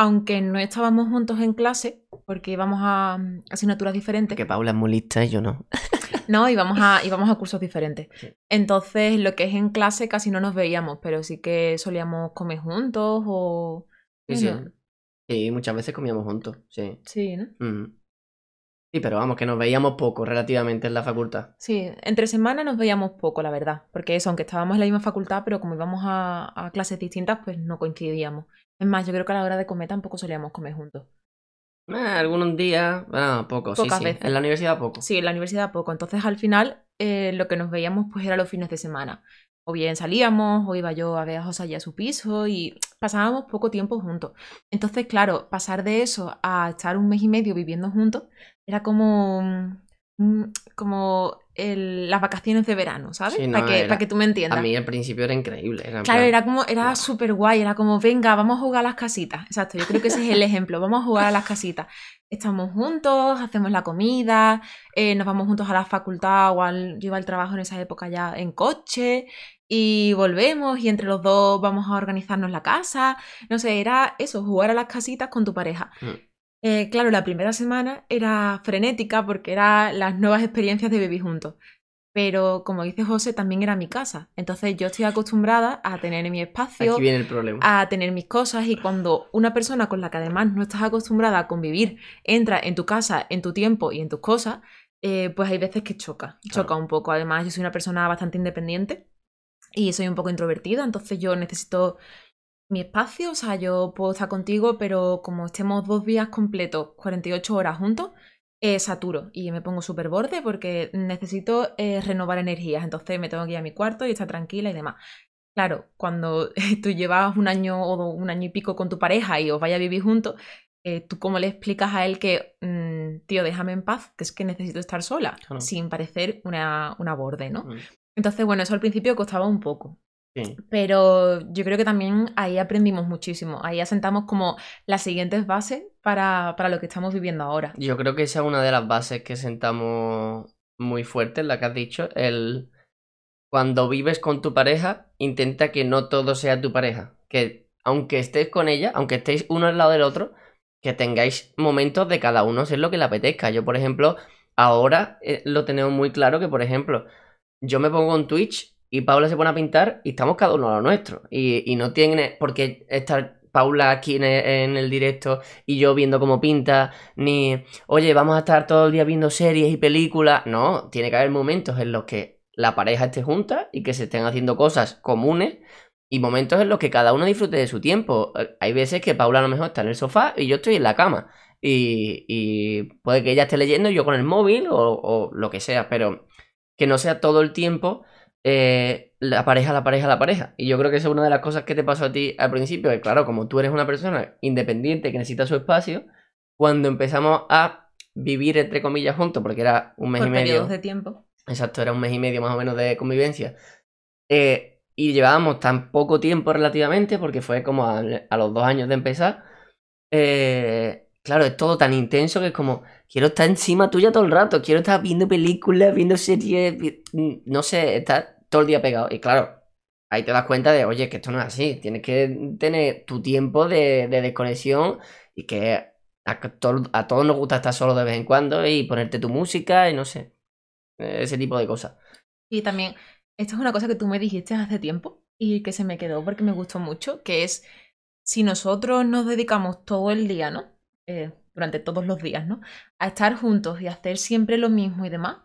aunque 0.00 0.40
no 0.40 0.58
estábamos 0.58 1.10
juntos 1.10 1.40
en 1.40 1.52
clase, 1.52 2.02
porque 2.24 2.52
íbamos 2.52 2.78
a 2.82 3.18
mm, 3.18 3.42
asignaturas 3.50 3.92
diferentes. 3.92 4.34
Que 4.34 4.46
Paula 4.46 4.70
es 4.70 4.76
muy 4.76 4.90
lista 4.90 5.22
y 5.22 5.28
yo 5.28 5.42
no. 5.42 5.66
No, 6.26 6.48
íbamos 6.48 6.78
a, 6.80 7.00
íbamos 7.04 7.28
a 7.28 7.34
cursos 7.34 7.60
diferentes. 7.60 8.08
Entonces, 8.48 9.18
lo 9.18 9.34
que 9.34 9.44
es 9.44 9.54
en 9.54 9.70
clase 9.70 10.08
casi 10.08 10.30
no 10.30 10.40
nos 10.40 10.54
veíamos, 10.54 11.00
pero 11.02 11.24
sí 11.24 11.38
que 11.38 11.76
solíamos 11.76 12.32
comer 12.32 12.60
juntos 12.60 13.24
o... 13.26 13.88
Sí, 14.28 14.36
sí. 14.36 14.50
Sí, 15.28 15.50
muchas 15.50 15.74
veces 15.74 15.92
comíamos 15.92 16.24
juntos, 16.24 16.56
sí. 16.68 17.00
Sí, 17.04 17.36
¿no? 17.36 17.48
Sí, 18.92 19.00
pero 19.00 19.16
vamos, 19.16 19.36
que 19.36 19.44
nos 19.44 19.58
veíamos 19.58 19.94
poco 19.98 20.24
relativamente 20.24 20.86
en 20.86 20.94
la 20.94 21.02
facultad. 21.02 21.56
Sí, 21.58 21.90
entre 22.02 22.28
semana 22.28 22.62
nos 22.62 22.76
veíamos 22.76 23.12
poco, 23.20 23.42
la 23.42 23.50
verdad, 23.50 23.82
porque 23.92 24.14
eso, 24.14 24.30
aunque 24.30 24.44
estábamos 24.44 24.76
en 24.76 24.80
la 24.80 24.86
misma 24.86 25.00
facultad, 25.00 25.42
pero 25.44 25.60
como 25.60 25.74
íbamos 25.74 26.02
a, 26.04 26.52
a 26.54 26.70
clases 26.70 27.00
distintas, 27.00 27.40
pues 27.44 27.58
no 27.58 27.80
coincidíamos. 27.80 28.46
Es 28.80 28.86
más, 28.86 29.06
yo 29.06 29.12
creo 29.12 29.24
que 29.26 29.32
a 29.32 29.36
la 29.36 29.44
hora 29.44 29.58
de 29.58 29.66
comer 29.66 29.88
tampoco 29.88 30.16
solíamos 30.16 30.52
comer 30.52 30.72
juntos. 30.72 31.04
Eh, 31.88 31.94
algunos 31.94 32.56
días, 32.56 33.06
bueno, 33.08 33.46
poco, 33.46 33.76
sí, 33.76 33.82
Pocas 33.82 33.98
sí. 33.98 34.04
veces. 34.04 34.24
En 34.24 34.32
la 34.32 34.38
universidad 34.38 34.78
poco. 34.78 35.02
Sí, 35.02 35.18
en 35.18 35.24
la 35.24 35.32
universidad 35.32 35.70
poco. 35.70 35.92
Entonces, 35.92 36.24
al 36.24 36.36
final, 36.38 36.82
eh, 36.98 37.32
lo 37.34 37.46
que 37.46 37.56
nos 37.56 37.70
veíamos 37.70 38.06
pues 38.12 38.24
era 38.24 38.36
los 38.36 38.48
fines 38.48 38.70
de 38.70 38.78
semana. 38.78 39.22
O 39.64 39.72
bien 39.72 39.96
salíamos, 39.96 40.66
o 40.66 40.74
iba 40.74 40.92
yo 40.92 41.18
a 41.18 41.24
ver 41.26 41.38
a 41.38 41.42
José 41.42 41.64
allá 41.64 41.76
a 41.76 41.80
su 41.80 41.94
piso 41.94 42.46
y 42.46 42.78
pasábamos 42.98 43.44
poco 43.50 43.70
tiempo 43.70 44.00
juntos. 44.00 44.32
Entonces, 44.70 45.06
claro, 45.06 45.48
pasar 45.50 45.84
de 45.84 46.00
eso 46.02 46.38
a 46.42 46.70
estar 46.70 46.96
un 46.96 47.08
mes 47.08 47.22
y 47.22 47.28
medio 47.28 47.54
viviendo 47.54 47.90
juntos 47.90 48.24
era 48.66 48.82
como, 48.82 49.42
mm, 49.42 49.82
como 50.74 51.36
el- 51.54 52.08
las 52.10 52.20
vacaciones 52.20 52.66
de 52.66 52.74
verano, 52.74 53.12
¿sabes? 53.12 53.34
Sí, 53.34 53.46
no, 53.46 53.58
para, 53.58 53.66
que, 53.66 53.78
era- 53.80 53.88
para 53.88 53.98
que 53.98 54.06
tú 54.06 54.16
me 54.16 54.24
entiendas. 54.24 54.58
A 54.58 54.62
mí 54.62 54.74
al 54.76 54.84
principio 54.84 55.24
era 55.24 55.34
increíble. 55.34 55.82
Era 55.86 56.02
Claro, 56.02 56.20
plan, 56.20 56.28
era 56.28 56.44
como, 56.44 56.64
era 56.64 56.82
guau. 56.84 56.96
súper 56.96 57.34
guay, 57.34 57.60
era 57.60 57.74
como, 57.74 57.98
venga, 58.00 58.34
vamos 58.34 58.58
a 58.58 58.60
jugar 58.60 58.80
a 58.80 58.88
las 58.88 58.94
casitas. 58.94 59.44
Exacto, 59.46 59.78
yo 59.78 59.84
creo 59.86 60.00
que 60.00 60.08
ese 60.08 60.24
es 60.24 60.30
el 60.30 60.42
ejemplo, 60.42 60.80
vamos 60.80 61.02
a 61.02 61.04
jugar 61.04 61.26
a 61.26 61.30
las 61.30 61.44
casitas. 61.44 61.86
Estamos 62.30 62.72
juntos, 62.72 63.40
hacemos 63.40 63.70
la 63.70 63.82
comida, 63.82 64.62
eh, 64.94 65.14
nos 65.16 65.26
vamos 65.26 65.46
juntos 65.46 65.68
a 65.68 65.72
la 65.74 65.84
facultad 65.84 66.52
o 66.52 66.62
al, 66.62 66.98
yo 67.00 67.08
iba 67.08 67.16
al 67.16 67.24
trabajo 67.24 67.54
en 67.54 67.60
esa 67.60 67.80
época 67.80 68.08
ya 68.08 68.32
en 68.36 68.52
coche 68.52 69.26
y 69.66 70.12
volvemos 70.14 70.78
y 70.78 70.88
entre 70.88 71.06
los 71.06 71.22
dos 71.22 71.60
vamos 71.60 71.86
a 71.88 71.94
organizarnos 71.96 72.50
la 72.50 72.62
casa. 72.62 73.16
No 73.48 73.58
sé, 73.58 73.80
era 73.80 74.14
eso, 74.18 74.44
jugar 74.44 74.70
a 74.70 74.74
las 74.74 74.86
casitas 74.86 75.28
con 75.28 75.44
tu 75.44 75.52
pareja. 75.52 75.90
Mm. 76.00 76.29
Eh, 76.62 76.90
claro, 76.90 77.10
la 77.10 77.24
primera 77.24 77.52
semana 77.52 78.04
era 78.08 78.60
frenética 78.64 79.24
porque 79.24 79.52
eran 79.52 79.98
las 79.98 80.18
nuevas 80.18 80.42
experiencias 80.42 80.90
de 80.90 80.98
vivir 80.98 81.22
juntos. 81.22 81.54
Pero 82.12 82.64
como 82.64 82.82
dice 82.82 83.04
José, 83.04 83.32
también 83.32 83.62
era 83.62 83.76
mi 83.76 83.86
casa. 83.88 84.30
Entonces 84.34 84.76
yo 84.76 84.88
estoy 84.88 85.04
acostumbrada 85.04 85.80
a 85.84 86.00
tener 86.00 86.28
mi 86.30 86.42
espacio, 86.42 86.94
Aquí 86.94 87.02
viene 87.02 87.18
el 87.18 87.26
problema. 87.26 87.60
a 87.62 87.88
tener 87.88 88.10
mis 88.10 88.26
cosas 88.26 88.66
y 88.66 88.76
cuando 88.76 89.28
una 89.32 89.54
persona 89.54 89.88
con 89.88 90.00
la 90.00 90.10
que 90.10 90.16
además 90.18 90.52
no 90.52 90.62
estás 90.62 90.82
acostumbrada 90.82 91.38
a 91.38 91.46
convivir 91.46 91.98
entra 92.24 92.58
en 92.60 92.74
tu 92.74 92.84
casa, 92.84 93.26
en 93.30 93.42
tu 93.42 93.52
tiempo 93.52 93.92
y 93.92 94.00
en 94.00 94.08
tus 94.08 94.18
cosas, 94.20 94.58
eh, 95.02 95.30
pues 95.30 95.48
hay 95.50 95.58
veces 95.58 95.82
que 95.84 95.96
choca, 95.96 96.40
choca 96.50 96.66
Claro. 96.66 96.82
un 96.82 96.88
poco. 96.88 97.12
Además 97.12 97.44
yo 97.44 97.52
soy 97.52 97.60
una 97.60 97.72
persona 97.72 98.08
bastante 98.08 98.38
independiente 98.38 99.08
y 99.72 99.92
soy 99.92 100.08
un 100.08 100.16
poco 100.16 100.30
introvertida, 100.30 100.82
entonces 100.82 101.20
yo 101.20 101.36
necesito 101.36 101.96
mi 102.70 102.80
espacio, 102.80 103.32
o 103.32 103.34
sea, 103.34 103.56
yo 103.56 103.92
puedo 103.94 104.12
estar 104.12 104.28
contigo, 104.28 104.78
pero 104.78 105.20
como 105.22 105.46
estemos 105.46 105.86
dos 105.86 106.04
días 106.04 106.28
completos, 106.28 106.90
48 106.96 107.56
horas 107.56 107.78
juntos, 107.78 108.12
eh, 108.62 108.78
saturo 108.78 109.30
y 109.32 109.50
me 109.50 109.62
pongo 109.62 109.82
súper 109.82 110.08
borde 110.08 110.42
porque 110.42 110.90
necesito 110.92 111.70
eh, 111.78 112.00
renovar 112.00 112.38
energías, 112.38 112.84
entonces 112.84 113.18
me 113.18 113.28
tengo 113.28 113.44
que 113.46 113.52
ir 113.52 113.56
a 113.58 113.62
mi 113.62 113.72
cuarto 113.72 114.06
y 114.06 114.12
estar 114.12 114.28
tranquila 114.28 114.70
y 114.70 114.74
demás. 114.74 114.96
Claro, 115.54 115.86
cuando 115.96 116.50
tú 116.82 116.90
llevas 116.90 117.36
un 117.36 117.48
año 117.48 117.82
o 117.82 118.10
un 118.14 118.30
año 118.30 118.46
y 118.46 118.50
pico 118.50 118.76
con 118.76 118.88
tu 118.88 118.98
pareja 118.98 119.40
y 119.40 119.50
os 119.50 119.60
vaya 119.60 119.76
a 119.76 119.80
vivir 119.80 120.02
juntos, 120.02 120.36
eh, 120.84 121.00
¿tú 121.00 121.18
cómo 121.18 121.38
le 121.38 121.48
explicas 121.48 121.94
a 121.94 122.06
él 122.06 122.18
que, 122.18 122.56
mm, 122.60 123.26
tío, 123.26 123.42
déjame 123.42 123.72
en 123.72 123.82
paz, 123.82 124.12
que 124.16 124.24
es 124.24 124.32
que 124.32 124.44
necesito 124.44 124.78
estar 124.78 125.02
sola, 125.02 125.36
Claro. 125.46 125.60
sin 125.60 125.88
parecer 125.88 126.40
una, 126.44 126.96
una 126.98 127.14
borde, 127.14 127.50
¿no? 127.50 127.64
Mm, 127.64 127.78
Entonces, 128.16 128.46
bueno, 128.46 128.62
eso 128.62 128.74
al 128.74 128.80
principio 128.80 129.16
costaba 129.16 129.46
un 129.46 129.60
poco. 129.60 129.98
Sí. 130.34 130.56
Pero 130.70 131.40
yo 131.52 131.64
creo 131.64 131.76
que 131.76 131.84
también 131.84 132.32
ahí 132.36 132.58
aprendimos 132.58 133.06
muchísimo. 133.06 133.60
Ahí 133.62 133.80
asentamos 133.80 134.24
como 134.26 134.56
las 134.86 135.02
siguientes 135.02 135.46
bases 135.46 135.84
para, 136.02 136.54
para 136.56 136.68
lo 136.68 136.80
que 136.80 136.86
estamos 136.86 137.14
viviendo 137.14 137.44
ahora. 137.44 137.74
Yo 137.76 137.96
creo 137.96 138.14
que 138.14 138.24
esa 138.24 138.40
es 138.40 138.46
una 138.46 138.62
de 138.62 138.72
las 138.72 138.86
bases 138.86 139.22
que 139.22 139.36
sentamos 139.36 140.54
muy 140.78 141.04
fuerte, 141.04 141.42
la 141.42 141.58
que 141.58 141.66
has 141.66 141.74
dicho. 141.74 142.08
El 142.14 142.70
cuando 143.50 143.88
vives 143.88 144.20
con 144.20 144.42
tu 144.42 144.54
pareja, 144.54 145.10
intenta 145.18 145.72
que 145.72 145.84
no 145.84 146.08
todo 146.08 146.34
sea 146.34 146.60
tu 146.60 146.72
pareja. 146.72 147.16
Que 147.28 147.68
aunque 147.84 148.18
estés 148.18 148.48
con 148.48 148.68
ella, 148.68 148.92
aunque 148.94 149.16
estéis 149.16 149.44
uno 149.48 149.66
al 149.66 149.76
lado 149.76 149.90
del 149.90 150.02
otro, 150.02 150.32
que 150.82 150.92
tengáis 150.92 151.52
momentos 151.56 152.08
de 152.08 152.20
cada 152.20 152.44
uno 152.44 152.62
hacer 152.62 152.78
lo 152.78 152.90
que 152.90 152.98
le 152.98 153.04
apetezca. 153.04 153.50
Yo, 153.50 153.64
por 153.64 153.76
ejemplo, 153.76 154.16
ahora 154.56 155.18
eh, 155.22 155.42
lo 155.44 155.64
tenemos 155.64 155.92
muy 155.92 156.12
claro 156.12 156.38
que, 156.38 156.48
por 156.48 156.62
ejemplo, 156.62 157.06
yo 157.60 157.80
me 157.80 157.90
pongo 157.90 158.16
en 158.16 158.26
Twitch 158.28 158.74
y 158.90 159.02
Paula 159.02 159.28
se 159.28 159.36
pone 159.36 159.50
a 159.50 159.54
pintar 159.54 160.00
y 160.04 160.10
estamos 160.10 160.36
cada 160.36 160.54
uno 160.54 160.68
a 160.68 160.76
lo 160.76 160.82
nuestro. 160.82 161.22
Y, 161.30 161.70
y 161.70 161.76
no 161.76 161.92
tiene 161.92 162.36
por 162.38 162.54
qué 162.54 162.86
estar 162.88 163.40
Paula 163.52 163.90
aquí 163.90 164.16
en 164.16 164.24
el, 164.24 164.90
directo 164.90 165.40
y 165.66 165.78
yo 165.78 165.94
viendo 165.94 166.20
cómo 166.20 166.40
pinta, 166.40 166.92
ni, 167.16 167.64
oye, 167.86 168.14
vamos 168.14 168.36
a 168.36 168.40
estar 168.40 168.66
todo 168.66 168.86
el 168.86 168.92
día 168.92 169.04
viendo 169.04 169.30
series 169.30 169.72
y 169.72 169.76
películas. 169.76 170.46
No, 170.46 170.88
tiene 170.90 171.10
que 171.10 171.16
haber 171.16 171.30
momentos 171.30 171.78
en 171.78 171.92
los 171.92 172.04
que 172.04 172.40
la 172.52 172.74
pareja 172.74 173.06
esté 173.06 173.22
junta 173.22 173.68
y 173.72 173.82
que 173.82 173.94
se 173.94 174.04
estén 174.04 174.24
haciendo 174.24 174.56
cosas 174.56 174.94
comunes 175.02 175.58
y 176.08 176.18
momentos 176.20 176.60
en 176.60 176.68
los 176.68 176.78
que 176.78 176.90
cada 176.90 177.12
uno 177.12 177.24
disfrute 177.24 177.56
de 177.56 177.66
su 177.66 177.80
tiempo. 177.80 178.32
Eh, 178.38 178.56
Hay 178.60 178.72
veces 178.72 179.00
que 179.00 179.14
Paula 179.14 179.40
a 179.40 179.42
lo 179.42 179.48
mejor 179.48 179.66
está 179.66 179.82
en 179.82 179.88
el 179.88 179.96
sofá 179.96 180.34
y 180.36 180.46
yo 180.46 180.56
estoy 180.56 180.76
en 180.76 180.82
la 180.84 180.96
cama. 180.96 181.30
Y, 181.60 182.24
y 182.28 182.84
puede 183.02 183.22
que 183.22 183.32
ella 183.32 183.44
esté 183.44 183.56
leyendo 183.56 183.90
yo 183.90 184.04
con 184.04 184.14
el 184.14 184.22
móvil 184.24 184.66
o 184.70 185.30
lo 185.32 185.50
que 185.50 185.60
sea, 185.60 185.88
pero 185.88 186.26
que 186.76 186.86
no 186.86 186.98
sea 186.98 187.20
todo 187.20 187.42
el 187.42 187.52
tiempo 187.52 188.04
eh, 188.44 189.12
la 189.20 189.44
pareja, 189.44 189.72
la 189.72 189.84
pareja, 189.84 190.08
la 190.08 190.18
pareja. 190.18 190.54
Y 190.56 190.68
yo 190.68 190.78
creo 190.78 190.90
que 190.90 190.96
esa 190.98 191.08
es 191.08 191.12
una 191.12 191.24
de 191.24 191.30
las 191.30 191.40
cosas 191.40 191.64
que 191.64 191.74
te 191.74 191.84
pasó 191.84 192.06
a 192.06 192.12
ti 192.12 192.34
al 192.38 192.50
principio, 192.50 192.90
que 192.90 193.00
claro, 193.00 193.24
como 193.26 193.48
tú 193.48 193.60
eres 193.60 193.70
una 193.72 193.86
persona 193.86 194.36
independiente 194.40 195.12
que 195.12 195.18
necesita 195.18 195.46
su 195.46 195.56
espacio, 195.56 196.04
cuando 196.58 196.88
empezamos 196.88 197.42
a 197.48 197.88
vivir 198.14 198.58
entre 198.58 198.82
comillas 198.82 199.16
juntos, 199.16 199.42
porque 199.42 199.60
era 199.62 199.94
un 199.96 200.10
mes 200.10 200.20
Por 200.20 200.28
y 200.28 200.30
medio. 200.30 200.66
de 200.66 200.78
tiempo. 200.78 201.26
Exacto, 201.46 201.82
era 201.82 201.92
un 201.92 202.00
mes 202.00 202.12
y 202.12 202.18
medio 202.18 202.40
más 202.42 202.54
o 202.54 202.58
menos 202.58 202.76
de 202.76 202.96
convivencia. 202.96 203.56
Eh, 204.30 204.80
y 204.96 205.12
llevábamos 205.12 205.60
tan 205.60 205.90
poco 205.90 206.20
tiempo 206.20 206.52
relativamente, 206.52 207.18
porque 207.18 207.40
fue 207.42 207.62
como 207.62 207.86
a, 207.86 208.00
a 208.30 208.36
los 208.36 208.52
dos 208.54 208.64
años 208.64 208.88
de 208.88 208.94
empezar. 208.94 209.44
eh, 210.12 211.09
claro, 211.30 211.44
es 211.44 211.56
todo 211.56 211.78
tan 211.78 211.92
intenso 211.94 212.40
que 212.40 212.48
es 212.48 212.52
como, 212.52 212.82
quiero 213.08 213.28
estar 213.28 213.48
encima 213.48 213.90
tuya 213.90 214.12
todo 214.12 214.24
el 214.24 214.30
rato, 214.30 214.62
quiero 214.62 214.80
estar 214.80 215.00
viendo 215.02 215.28
películas, 215.28 215.94
viendo 215.94 216.16
series, 216.16 216.74
mm, 217.12 217.32
no 217.46 217.62
sé, 217.62 217.96
estar 217.96 218.38
todo 218.48 218.62
el 218.62 218.66
día 218.68 218.82
pegado. 218.82 219.08
Y 219.10 219.20
claro, 219.20 219.62
ahí 220.10 220.24
te 220.24 220.32
das 220.32 220.46
cuenta 220.46 220.72
de, 220.72 220.84
oye, 220.84 221.08
que 221.08 221.16
esto 221.16 221.30
no 221.30 221.38
es 221.40 221.46
así, 221.46 221.76
tienes 221.80 222.02
que 222.02 222.54
tener 222.58 223.04
tu 223.06 223.22
tiempo 223.22 223.68
de, 223.68 224.08
de 224.08 224.20
desconexión 224.22 224.98
y 225.34 225.46
que 225.46 225.86
a, 226.24 226.40
to- 226.40 226.82
a 226.92 227.06
todos 227.06 227.24
nos 227.26 227.36
gusta 227.36 227.56
estar 227.56 227.72
solo 227.74 227.94
de 227.94 228.04
vez 228.04 228.16
en 228.16 228.24
cuando 228.24 228.66
y 228.66 228.84
ponerte 228.84 229.18
tu 229.18 229.28
música 229.28 229.88
y 229.90 229.94
no 229.94 230.04
sé, 230.04 230.34
ese 230.98 231.38
tipo 231.38 231.58
de 231.58 231.66
cosas. 231.66 231.96
Y 232.48 232.62
también, 232.62 232.94
esto 233.38 233.54
es 233.54 233.60
una 233.60 233.72
cosa 233.72 233.88
que 233.88 233.94
tú 233.94 234.06
me 234.06 234.18
dijiste 234.18 234.54
hace 234.54 234.78
tiempo 234.78 235.22
y 235.38 235.62
que 235.62 235.72
se 235.72 235.84
me 235.84 235.98
quedó 235.98 236.24
porque 236.24 236.42
me 236.44 236.52
gustó 236.52 236.78
mucho, 236.78 237.22
que 237.22 237.44
es 237.44 237.64
si 238.24 238.42
nosotros 238.42 239.04
nos 239.06 239.26
dedicamos 239.26 239.84
todo 239.84 240.10
el 240.10 240.28
día, 240.28 240.50
¿no? 240.50 240.64
Eh, 241.10 241.32
durante 241.52 241.80
todos 241.80 242.06
los 242.06 242.22
días, 242.22 242.46
¿no? 242.46 242.60
A 243.00 243.08
estar 243.08 243.34
juntos 243.34 243.80
y 243.80 243.88
hacer 243.88 244.16
siempre 244.16 244.56
lo 244.56 244.68
mismo 244.70 245.04
y 245.04 245.08
demás, 245.08 245.38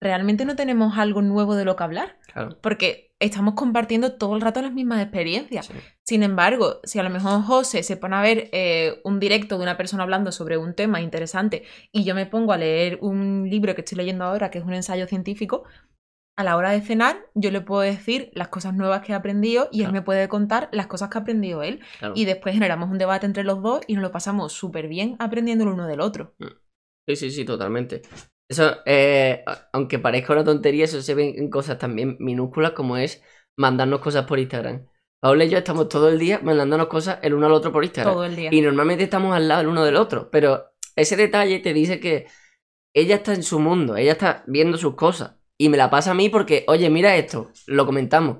realmente 0.00 0.44
no 0.44 0.54
tenemos 0.54 0.96
algo 0.96 1.20
nuevo 1.20 1.56
de 1.56 1.64
lo 1.64 1.74
que 1.74 1.82
hablar. 1.82 2.16
Claro. 2.32 2.56
Porque 2.62 3.12
estamos 3.18 3.54
compartiendo 3.54 4.12
todo 4.12 4.36
el 4.36 4.40
rato 4.40 4.62
las 4.62 4.72
mismas 4.72 5.02
experiencias. 5.02 5.66
sí. 5.66 5.74
Sin 6.04 6.22
embargo, 6.22 6.80
si 6.84 6.98
a 6.98 7.02
lo 7.02 7.10
mejor 7.10 7.42
José 7.42 7.82
se 7.82 7.96
pone 7.96 8.16
a 8.16 8.22
ver 8.22 8.48
eh, 8.52 9.00
un 9.04 9.20
directo 9.20 9.58
de 9.58 9.64
una 9.64 9.76
persona 9.76 10.04
hablando 10.04 10.32
sobre 10.32 10.56
un 10.56 10.74
tema 10.74 11.00
interesante 11.00 11.64
y 11.92 12.04
yo 12.04 12.14
me 12.14 12.26
pongo 12.26 12.52
a 12.52 12.56
leer 12.56 12.98
un 13.00 13.48
libro 13.50 13.74
que 13.74 13.82
estoy 13.82 13.98
leyendo 13.98 14.24
ahora, 14.24 14.50
que 14.50 14.58
es 14.58 14.64
un 14.64 14.74
ensayo 14.74 15.06
científico, 15.06 15.64
a 16.40 16.44
la 16.44 16.56
hora 16.56 16.70
de 16.70 16.80
cenar 16.80 17.26
yo 17.34 17.50
le 17.50 17.60
puedo 17.60 17.82
decir 17.82 18.30
las 18.34 18.48
cosas 18.48 18.74
nuevas 18.74 19.02
que 19.02 19.12
he 19.12 19.14
aprendido 19.14 19.68
y 19.70 19.84
él 19.84 19.92
me 19.92 20.02
puede 20.02 20.28
contar 20.28 20.68
las 20.72 20.86
cosas 20.86 21.10
que 21.10 21.18
ha 21.18 21.20
aprendido 21.20 21.62
él. 21.62 21.80
claro. 21.98 22.14
Y 22.16 22.24
después 22.24 22.54
generamos 22.54 22.90
un 22.90 22.98
debate 22.98 23.26
entre 23.26 23.44
los 23.44 23.62
dos 23.62 23.80
y 23.86 23.94
nos 23.94 24.02
lo 24.02 24.10
pasamos 24.10 24.52
súper 24.52 24.88
bien 24.88 25.16
aprendiendo 25.18 25.64
el 25.64 25.70
uno 25.70 25.86
del 25.86 26.00
otro. 26.00 26.34
Sí, 27.06 27.16
sí, 27.16 27.30
sí, 27.30 27.44
totalmente. 27.44 28.02
Eso, 28.48 28.78
eh, 28.84 29.44
aunque 29.72 29.98
parezca 29.98 30.32
una 30.32 30.44
tontería, 30.44 30.84
eso 30.84 31.02
se 31.02 31.14
ve 31.14 31.34
en 31.36 31.50
cosas 31.50 31.78
también 31.78 32.16
minúsculas 32.18 32.72
como 32.72 32.96
es 32.96 33.22
mandarnos 33.56 34.00
cosas 34.00 34.24
por 34.26 34.38
Instagram. 34.38 34.86
Paula 35.20 35.44
y 35.44 35.50
yo 35.50 35.58
estamos 35.58 35.88
todo 35.88 36.08
el 36.08 36.18
día 36.18 36.40
mandándonos 36.42 36.86
cosas 36.86 37.18
el 37.22 37.34
uno 37.34 37.46
al 37.46 37.52
otro 37.52 37.72
por 37.72 37.84
Instagram. 37.84 38.14
Todo 38.14 38.24
el 38.24 38.36
día. 38.36 38.48
Y 38.52 38.60
normalmente 38.62 39.04
estamos 39.04 39.36
al 39.36 39.46
lado 39.46 39.60
el 39.60 39.68
uno 39.68 39.84
del 39.84 39.96
otro, 39.96 40.30
pero 40.30 40.72
ese 40.96 41.16
detalle 41.16 41.60
te 41.60 41.74
dice 41.74 42.00
que 42.00 42.26
ella 42.94 43.16
está 43.16 43.34
en 43.34 43.42
su 43.42 43.60
mundo, 43.60 43.96
ella 43.96 44.12
está 44.12 44.42
viendo 44.46 44.78
sus 44.78 44.94
cosas. 44.94 45.39
Y 45.60 45.68
me 45.68 45.76
la 45.76 45.90
pasa 45.90 46.12
a 46.12 46.14
mí 46.14 46.28
porque, 46.30 46.64
oye, 46.68 46.88
mira 46.90 47.16
esto, 47.16 47.50
lo 47.66 47.84
comentamos. 47.84 48.38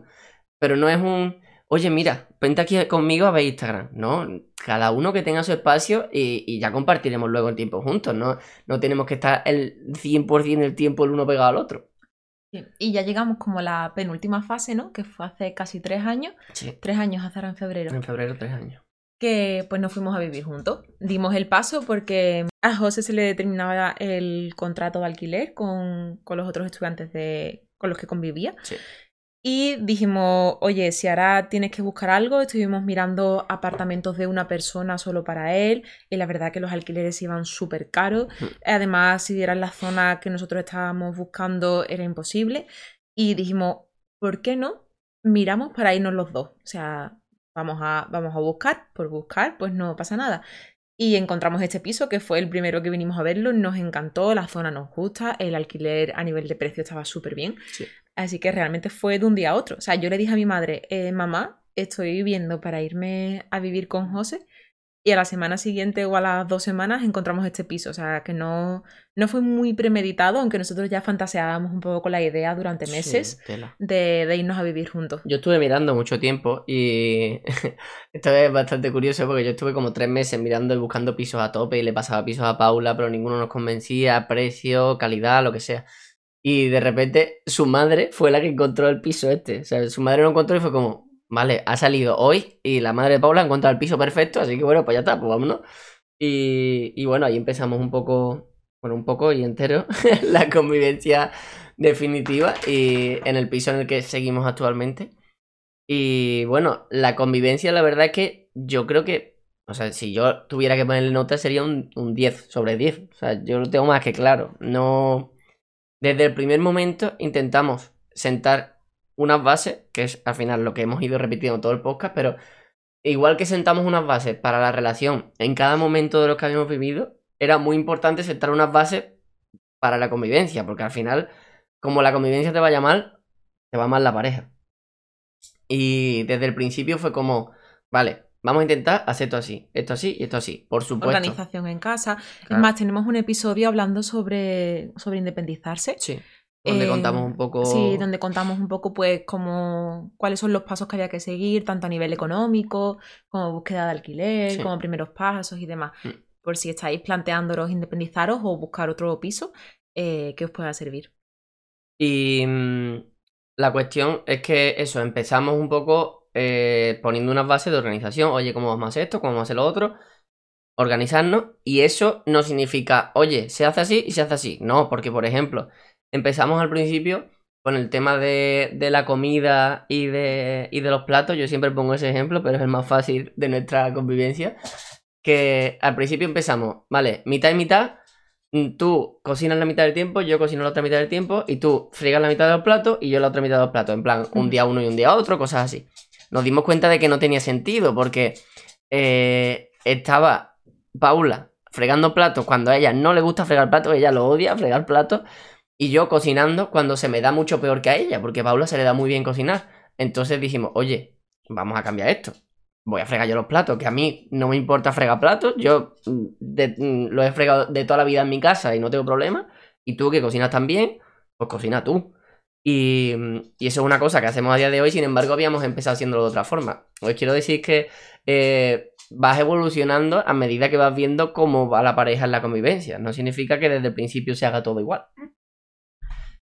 Pero 0.59 0.77
no 0.77 0.89
es 0.89 0.97
un, 0.99 1.41
oye, 1.69 1.91
mira, 1.91 2.29
vente 2.41 2.63
aquí 2.63 2.87
conmigo 2.87 3.27
a 3.27 3.31
ver 3.31 3.45
Instagram. 3.45 3.91
No, 3.93 4.27
cada 4.57 4.91
uno 4.91 5.13
que 5.13 5.23
tenga 5.23 5.43
su 5.43 5.53
espacio 5.53 6.09
y, 6.13 6.45
y 6.47 6.61
ya 6.61 6.73
compartiremos 6.73 7.29
luego 7.29 7.51
el 7.51 7.57
tiempo 7.57 7.83
juntos. 7.83 8.15
No, 8.15 8.39
no 8.67 8.81
tenemos 8.81 9.07
que 9.07 9.15
estar 9.15 9.43
el 9.45 9.93
100% 9.95 10.63
del 10.63 10.75
tiempo 10.75 11.05
el 11.05 11.11
uno 11.11 11.27
pegado 11.27 11.49
al 11.51 11.57
otro. 11.57 11.89
Y 12.79 12.93
ya 12.93 13.03
llegamos 13.03 13.37
como 13.39 13.61
a 13.61 13.63
la 13.63 13.93
penúltima 13.95 14.43
fase, 14.43 14.75
¿no? 14.75 14.93
Que 14.93 15.05
fue 15.05 15.27
hace 15.27 15.55
casi 15.55 15.81
tres 15.81 16.05
años. 16.05 16.35
Sí, 16.53 16.73
Tres 16.81 16.99
años 16.99 17.25
hace 17.25 17.39
ahora 17.39 17.51
en 17.51 17.57
febrero. 17.57 17.95
en 17.95 18.03
febrero 18.03 18.37
tres 18.39 18.53
años. 18.53 18.83
Que 19.21 19.67
pues 19.69 19.81
nos 19.81 19.93
fuimos 19.93 20.17
a 20.17 20.19
vivir 20.19 20.43
juntos. 20.43 20.81
Dimos 20.99 21.35
el 21.35 21.47
paso 21.47 21.83
porque 21.87 22.47
a 22.63 22.75
José 22.75 23.03
se 23.03 23.13
le 23.13 23.35
terminaba 23.35 23.95
el 23.99 24.55
contrato 24.57 24.99
de 25.01 25.07
alquiler 25.07 25.55
con, 25.55 26.17
con 26.25 26.39
los 26.39 26.49
otros 26.49 26.67
estudiantes 26.67 27.13
de, 27.13 27.69
con 27.79 27.91
los 27.91 27.99
que 27.99 28.07
convivía. 28.07 28.57
Sí. 28.63 28.77
Y 29.43 29.77
dijimos, 29.77 30.57
oye, 30.61 30.93
si 30.93 31.09
ahora 31.09 31.49
tienes 31.49 31.71
que 31.71 31.81
buscar 31.81 32.11
algo, 32.11 32.43
estuvimos 32.43 32.83
mirando 32.83 33.47
apartamentos 33.49 34.19
de 34.19 34.27
una 34.27 34.47
persona 34.49 34.99
solo 34.99 35.25
para 35.25 35.57
él, 35.57 35.83
y 36.11 36.17
la 36.17 36.27
verdad 36.27 36.53
que 36.53 36.61
los 36.61 36.73
alquileres 36.73 37.23
iban 37.23 37.47
súper 37.47 37.91
caros. 37.91 38.29
Además, 38.67 39.23
si 39.23 39.43
era 39.43 39.55
en 39.55 39.61
la 39.61 39.71
zona 39.71 40.21
que 40.21 40.29
nosotros 40.29 40.61
estábamos 40.61 41.17
buscando, 41.17 41.87
era 41.89 42.05
imposible. 42.05 42.67
Y 43.17 43.35
dijimos, 43.35 43.79
¿por 44.19 44.43
qué 44.43 44.57
no? 44.57 44.87
Miramos 45.23 45.73
para 45.75 45.95
irnos 45.95 46.13
los 46.13 46.33
dos. 46.33 46.49
O 46.49 46.67
sea, 46.67 47.20
vamos 47.55 47.79
a, 47.81 48.09
vamos 48.11 48.35
a 48.35 48.39
buscar, 48.39 48.89
por 48.93 49.09
buscar, 49.09 49.57
pues 49.59 49.73
no 49.73 49.97
pasa 49.97 50.17
nada. 50.17 50.43
Y 50.97 51.17
encontramos 51.17 51.63
este 51.63 51.81
piso, 51.81 52.09
que 52.09 52.21
fue 52.21 52.39
el 52.39 52.49
primero 52.51 52.83
que 52.83 52.91
vinimos 52.91 53.19
a 53.19 53.23
verlo, 53.23 53.53
nos 53.55 53.77
encantó, 53.77 54.35
la 54.35 54.49
zona 54.49 54.71
nos 54.71 54.91
gusta, 54.91 55.35
el 55.39 55.55
alquiler 55.55 56.13
a 56.15 56.23
nivel 56.25 56.47
de 56.47 56.57
precio 56.57 56.83
estaba 56.83 57.07
súper 57.07 57.35
bien. 57.35 57.57
Sí. 57.73 57.87
Así 58.17 58.39
que 58.39 58.53
realmente 58.53 58.91
fue 58.91 59.19
de 59.19 59.25
un 59.25 59.35
día 59.35 59.51
a 59.51 59.55
otro. 59.55 59.77
O 59.79 59.81
sea, 59.81 59.95
yo 59.95 60.11
le 60.11 60.19
dije 60.19 60.33
a 60.33 60.37
mi 60.37 60.45
madre, 60.45 60.83
eh, 60.91 61.11
mamá, 61.13 61.63
estoy 61.75 62.23
viendo 62.23 62.61
para 62.61 62.83
irme 62.83 63.47
a 63.51 63.61
vivir 63.61 63.89
con 63.89 64.13
José. 64.13 64.47
Y 65.03 65.13
a 65.13 65.17
la 65.17 65.25
semana 65.25 65.57
siguiente 65.57 66.05
o 66.05 66.15
a 66.15 66.21
las 66.21 66.47
dos 66.47 66.63
semanas 66.63 67.03
encontramos 67.03 67.47
este 67.47 67.65
piso. 67.65 67.89
O 67.89 67.95
sea, 67.95 68.23
que 68.23 68.35
no, 68.35 68.85
no 69.17 69.29
fue 69.29 69.41
muy 69.41 69.73
premeditado, 69.73 70.39
aunque 70.39 70.59
nosotros 70.59 70.91
ya 70.91 71.01
fantaseábamos 71.01 71.73
un 71.73 71.81
poco 71.81 72.03
con 72.03 72.13
la 72.13 72.21
idea 72.21 72.55
durante 72.55 72.87
meses 72.87 73.39
Sí, 73.47 73.55
de, 73.79 74.27
de 74.27 74.37
irnos 74.37 74.59
a 74.59 74.63
vivir 74.63 74.91
juntos. 74.91 75.23
Yo 75.25 75.37
estuve 75.37 75.59
mirando 75.59 75.95
mucho 75.95 76.21
tiempo 76.21 76.65
y 76.67 77.41
esto 78.13 78.31
es 78.31 78.53
bastante 78.53 78.93
curioso 78.93 79.27
porque 79.27 79.45
yo 79.45 79.51
estuve 79.51 79.73
como 79.73 79.95
tres 79.95 80.09
meses 80.09 80.39
mirando 80.39 80.75
y 80.75 80.79
buscando 80.79 81.17
pisos 81.17 81.41
a 81.41 81.51
tope 81.51 81.79
y 81.79 81.83
le 81.83 81.95
pasaba 81.95 82.25
pisos 82.25 82.45
a 82.45 82.59
Paula, 82.59 82.95
pero 82.95 83.09
ninguno 83.09 83.39
nos 83.39 83.49
convencía, 83.49 84.29
precio, 84.29 84.99
calidad, 84.99 85.43
lo 85.43 85.53
que 85.53 85.61
sea. 85.61 85.87
Y 86.43 86.69
de 86.69 86.81
repente 86.81 87.43
su 87.47 87.67
madre 87.67 88.11
fue 88.13 88.31
la 88.31 88.41
que 88.41 88.49
encontró 88.49 88.89
el 88.89 89.01
piso 89.01 89.31
este. 89.31 89.61
O 89.61 89.65
sea, 89.65 89.89
su 89.91 90.01
madre 90.03 90.23
lo 90.23 90.31
encontró 90.31 90.57
y 90.57 90.61
fue 90.61 90.73
como, 90.73 91.10
vale, 91.31 91.63
ha 91.67 91.77
salido 91.77 92.17
hoy 92.17 92.61
y 92.63 92.81
la 92.81 92.93
madre 92.93 93.15
de 93.15 93.21
Paula 93.21 93.43
ha 93.43 93.45
encontrado 93.45 93.73
el 93.73 93.79
piso 93.79 93.97
perfecto, 93.99 94.41
así 94.41 94.59
que 94.59 94.65
bueno, 94.65 94.85
pues 94.85 94.97
ya 94.97 95.01
está, 95.01 95.19
pues 95.19 95.31
vámonos. 95.31 95.61
Y, 96.19 96.93
y 96.97 97.07
bueno, 97.07 97.27
ahí 97.27 97.37
empezamos 97.37 97.81
un 97.81 97.91
poco, 97.91 98.53
bueno, 98.83 98.95
un 98.97 99.05
poco 99.05 99.33
y 99.33 99.43
entero 99.45 99.87
la 100.23 100.51
convivencia 100.51 101.33
definitiva 101.77 102.55
y 102.67 103.19
en 103.27 103.37
el 103.37 103.49
piso 103.49 103.71
en 103.71 103.79
el 103.79 103.87
que 103.87 104.03
seguimos 104.03 104.47
actualmente. 104.47 105.11
Y 105.89 106.45
bueno, 106.47 106.87
la 106.91 107.17
convivencia, 107.17 107.73
la 107.73 107.83
verdad 107.83 108.07
es 108.07 108.13
que 108.13 108.51
yo 108.55 108.87
creo 108.87 109.05
que, 109.05 109.41
o 109.67 109.75
sea, 109.75 109.93
si 109.93 110.13
yo 110.13 110.47
tuviera 110.47 110.77
que 110.77 110.87
ponerle 110.87 111.11
nota 111.11 111.39
sería 111.39 111.65
un, 111.65 111.91
un 111.97 112.15
10 112.15 112.49
sobre 112.51 112.77
10. 112.77 113.11
O 113.13 113.15
sea, 113.15 113.43
yo 113.45 113.59
lo 113.59 113.71
tengo 113.71 113.87
más 113.87 114.03
que 114.05 114.13
claro. 114.13 114.57
No. 114.61 115.33
Desde 116.01 116.27
el 116.27 116.35
primer 116.35 116.61
momento 116.61 117.15
intentamos 117.19 117.93
sentar 118.15 118.80
unas 119.21 119.43
bases, 119.43 119.83
que 119.93 120.05
es 120.05 120.23
al 120.25 120.35
final 120.35 120.65
lo 120.65 120.73
que 120.73 120.83
hemos 120.83 121.03
ido 121.03 121.19
repitiendo 121.19 121.61
todo 121.61 121.73
el 121.73 121.83
podcast, 121.83 122.15
pero 122.15 122.37
igual 123.03 123.37
que 123.37 123.45
sentamos 123.45 123.85
unas 123.85 124.07
bases 124.07 124.35
para 124.35 124.61
la 124.61 124.73
relación 124.73 125.33
en 125.39 125.55
cada 125.55 125.77
momento 125.77 126.23
de 126.23 126.29
lo 126.29 126.37
que 126.39 126.47
habíamos 126.47 126.69
vivido, 126.69 127.19
era 127.39 127.59
muy 127.59 127.77
importante 127.77 128.23
sentar 128.23 128.51
unas 128.51 128.73
bases 128.73 129.13
para 129.79 129.99
la 129.99 130.09
convivencia, 130.09 130.65
porque 130.65 130.85
al 130.85 130.91
final, 130.91 131.29
como 131.81 132.01
la 132.01 132.13
convivencia 132.13 132.53
te 132.53 132.61
vaya 132.61 132.81
mal, 132.81 133.19
te 133.71 133.79
va 133.79 133.89
mal 133.89 134.05
la 134.05 134.15
pareja. 134.15 134.51
Y 135.69 136.23
desde 136.25 136.47
el 136.47 136.55
principio 136.55 136.99
fue 136.99 137.13
como, 137.13 137.53
vale, 137.91 138.25
vamos 138.43 138.61
a 138.61 138.65
intentar 138.65 139.05
hacer 139.07 139.27
esto 139.27 139.37
así, 139.37 139.69
esto 139.75 139.93
así 139.93 140.17
y 140.19 140.25
esto 140.25 140.39
así, 140.39 140.67
por 140.69 140.83
supuesto. 140.83 141.09
Organización 141.17 141.67
en 141.67 141.79
casa. 141.79 142.17
Es 142.41 142.47
Claro. 142.47 142.63
más, 142.63 142.75
tenemos 142.75 143.07
un 143.07 143.17
episodio 143.17 143.69
hablando 143.69 144.03
sobre, 144.03 144.93
sobre 144.97 145.19
independizarse. 145.19 145.97
Sí, 145.99 146.21
donde 146.65 146.85
Eh, 146.85 146.89
contamos 146.89 147.25
un 147.25 147.37
poco... 147.37 147.65
Sí, 147.65 147.97
donde 147.99 148.19
contamos 148.19 148.59
un 148.59 148.69
poco, 148.69 148.93
pues, 148.93 149.23
cómo, 149.27 150.13
cuáles 150.17 150.41
son 150.41 150.53
los 150.53 150.63
pasos 150.63 150.87
que 150.89 150.97
había 150.97 151.09
que 151.09 151.21
seguir, 151.21 151.65
tanto 151.65 151.87
a 151.87 151.91
nivel 151.91 152.13
económico, 152.13 152.99
como 153.29 153.53
búsqueda 153.53 153.87
de 153.87 153.91
alquiler, 153.93 154.51
Sí. 154.53 154.63
como 154.63 154.79
primeros 154.79 155.11
pasos 155.11 155.59
y 155.59 155.67
demás. 155.67 155.93
Mm. 156.05 156.11
Por 156.43 156.57
si 156.57 156.71
estáis 156.71 157.01
planteándolos 157.03 157.71
independizaros 157.71 158.41
o 158.43 158.57
buscar 158.59 158.89
otro 158.91 159.19
piso 159.21 159.53
eh, 159.95 160.35
que 160.37 160.45
os 160.45 160.51
pueda 160.51 160.73
servir. 160.73 161.13
Y 161.99 162.45
mm, 162.47 163.05
la 163.57 163.73
cuestión 163.73 164.23
es 164.27 164.41
que 164.43 164.75
eso, 164.79 165.01
empezamos 165.01 165.55
un 165.59 165.69
poco 165.69 166.29
eh, 166.35 166.99
poniendo 167.03 167.33
unas 167.33 167.47
bases 167.47 167.73
de 167.73 167.79
organización. 167.79 168.31
Oye, 168.33 168.55
¿cómo 168.55 168.69
vamos 168.69 168.87
a 168.87 168.89
hacer 168.91 169.03
esto? 169.05 169.21
¿Cómo 169.21 169.33
vamos 169.33 169.41
a 169.41 169.45
hacer 169.45 169.57
lo 169.57 169.67
otro? 169.67 169.97
Organizarnos. 170.77 171.45
Y 171.65 171.81
eso 171.81 172.23
no 172.27 172.43
significa, 172.43 173.11
oye, 173.15 173.51
se 173.51 173.67
hace 173.67 173.81
así 173.83 174.05
y 174.07 174.13
se 174.13 174.23
hace 174.23 174.35
así. 174.35 174.59
No, 174.63 174.89
porque 174.89 175.13
por 175.13 175.27
ejemplo, 175.27 175.69
empezamos 176.13 176.61
al 176.61 176.71
principio 176.71 177.31
con 177.63 177.77
el 177.77 177.91
tema 177.91 178.17
de, 178.17 178.71
de 178.75 178.91
la 178.91 179.05
comida 179.05 179.87
y 179.89 180.07
de, 180.07 180.69
y 180.73 180.81
de 180.81 180.91
los 180.91 181.05
platos. 181.05 181.37
Yo 181.37 181.47
siempre 181.49 181.71
pongo 181.71 181.95
ese 181.95 182.09
ejemplo, 182.11 182.43
pero 182.43 182.57
es 182.57 182.63
el 182.63 182.69
más 182.69 182.87
fácil 182.87 183.33
de 183.37 183.49
nuestra 183.49 183.93
convivencia. 183.93 184.57
Que 185.23 185.79
al 185.83 185.95
principio 185.97 186.27
empezamos, 186.27 186.85
vale, 186.89 187.23
mitad 187.27 187.51
y 187.51 187.55
mitad. 187.55 187.97
Mm, 188.53 188.77
Tú 188.77 189.21
cocinas 189.23 189.59
la 189.59 189.67
mitad 189.67 189.85
del 189.85 189.93
tiempo, 189.95 190.23
yo 190.23 190.39
cocino 190.39 190.63
la 190.63 190.71
otra 190.71 190.83
mitad 190.83 190.97
del 190.97 191.09
tiempo, 191.09 191.45
y 191.47 191.57
tú 191.57 191.91
friegas 191.93 192.23
la 192.23 192.29
mitad 192.29 192.47
de 192.47 192.55
los 192.55 192.63
platos 192.63 192.99
y 193.01 193.11
yo 193.11 193.21
la 193.21 193.29
otra 193.29 193.43
mitad 193.43 193.57
de 193.57 193.63
los 193.63 193.71
platos. 193.71 193.95
En 193.95 194.03
plan, 194.03 194.27
un 194.35 194.51
día 194.51 194.65
uno 194.65 194.83
y 194.83 194.87
un 194.87 194.97
día 194.97 195.15
otro, 195.15 195.39
cosas 195.39 195.65
así. 195.67 195.87
Nos 196.31 196.45
dimos 196.45 196.65
cuenta 196.65 196.89
de 196.89 196.99
que 196.99 197.09
no 197.09 197.19
tenía 197.19 197.41
sentido, 197.41 197.95
porque 197.95 198.35
eh, 198.91 199.71
estaba 199.85 200.57
Paula 200.99 201.51
fregando 201.73 202.15
platos 202.15 202.45
cuando 202.45 202.71
a 202.71 202.77
ella 202.77 202.93
no 202.93 203.13
le 203.15 203.21
gusta 203.21 203.45
fregar 203.45 203.71
platos, 203.71 203.95
ella 203.95 204.11
lo 204.11 204.27
odia, 204.27 204.57
fregar 204.57 204.87
platos, 204.87 205.21
y 205.81 205.91
yo 205.91 206.09
cocinando 206.11 206.71
cuando 206.71 206.97
se 206.99 207.09
me 207.09 207.23
da 207.23 207.33
mucho 207.33 207.59
peor 207.61 207.81
que 207.81 207.89
a 207.91 207.97
ella, 207.97 208.21
porque 208.21 208.41
a 208.41 208.45
Paula 208.45 208.67
se 208.67 208.77
le 208.77 208.85
da 208.85 208.93
muy 208.93 209.09
bien 209.09 209.25
cocinar. 209.25 209.69
Entonces 209.97 210.39
dijimos, 210.41 210.73
oye, 210.75 211.17
vamos 211.49 211.79
a 211.79 211.83
cambiar 211.83 212.11
esto. 212.11 212.35
Voy 212.85 213.01
a 213.01 213.07
fregar 213.07 213.27
yo 213.29 213.35
los 213.35 213.47
platos, 213.47 213.79
que 213.79 213.87
a 213.87 213.91
mí 213.91 214.29
no 214.31 214.49
me 214.49 214.57
importa 214.57 214.93
fregar 214.93 215.21
platos, 215.21 215.55
yo 215.57 215.95
mm, 216.07 216.27
de- 216.41 216.75
mm, 216.77 217.07
lo 217.15 217.23
he 217.23 217.33
fregado 217.33 217.67
de 217.67 217.85
toda 217.87 217.97
la 217.99 218.05
vida 218.05 218.23
en 218.23 218.29
mi 218.29 218.41
casa 218.41 218.77
y 218.77 218.81
no 218.81 218.91
tengo 218.91 219.05
problema. 219.07 219.49
Y 219.85 219.97
tú 219.97 220.11
que 220.11 220.21
cocinas 220.21 220.51
también, 220.51 220.99
pues 221.39 221.49
cocina 221.49 221.83
tú. 221.85 222.13
Y, 222.63 223.15
mm, 223.17 223.37
y 223.59 223.67
eso 223.69 223.81
es 223.81 223.87
una 223.87 223.99
cosa 223.99 224.21
que 224.21 224.27
hacemos 224.27 224.53
a 224.55 224.57
día 224.59 224.71
de 224.71 224.83
hoy, 224.83 224.91
sin 224.91 225.05
embargo 225.05 225.33
habíamos 225.33 225.65
empezado 225.65 225.95
haciéndolo 225.95 226.25
de 226.25 226.29
otra 226.31 226.45
forma. 226.45 226.87
Os 227.01 227.15
quiero 227.15 227.33
decir 227.33 227.63
que 227.63 227.89
eh, 228.27 228.91
vas 229.11 229.39
evolucionando 229.41 230.23
a 230.27 230.35
medida 230.35 230.69
que 230.71 230.77
vas 230.77 230.95
viendo 230.95 231.33
cómo 231.33 231.71
va 231.71 231.83
la 231.83 231.97
pareja 231.97 232.27
en 232.27 232.33
la 232.33 232.43
convivencia. 232.43 232.99
No 232.99 233.13
significa 233.15 233.59
que 233.59 233.69
desde 233.71 233.89
el 233.89 233.95
principio 233.95 234.35
se 234.37 234.45
haga 234.47 234.63
todo 234.63 234.81
igual. 234.81 235.07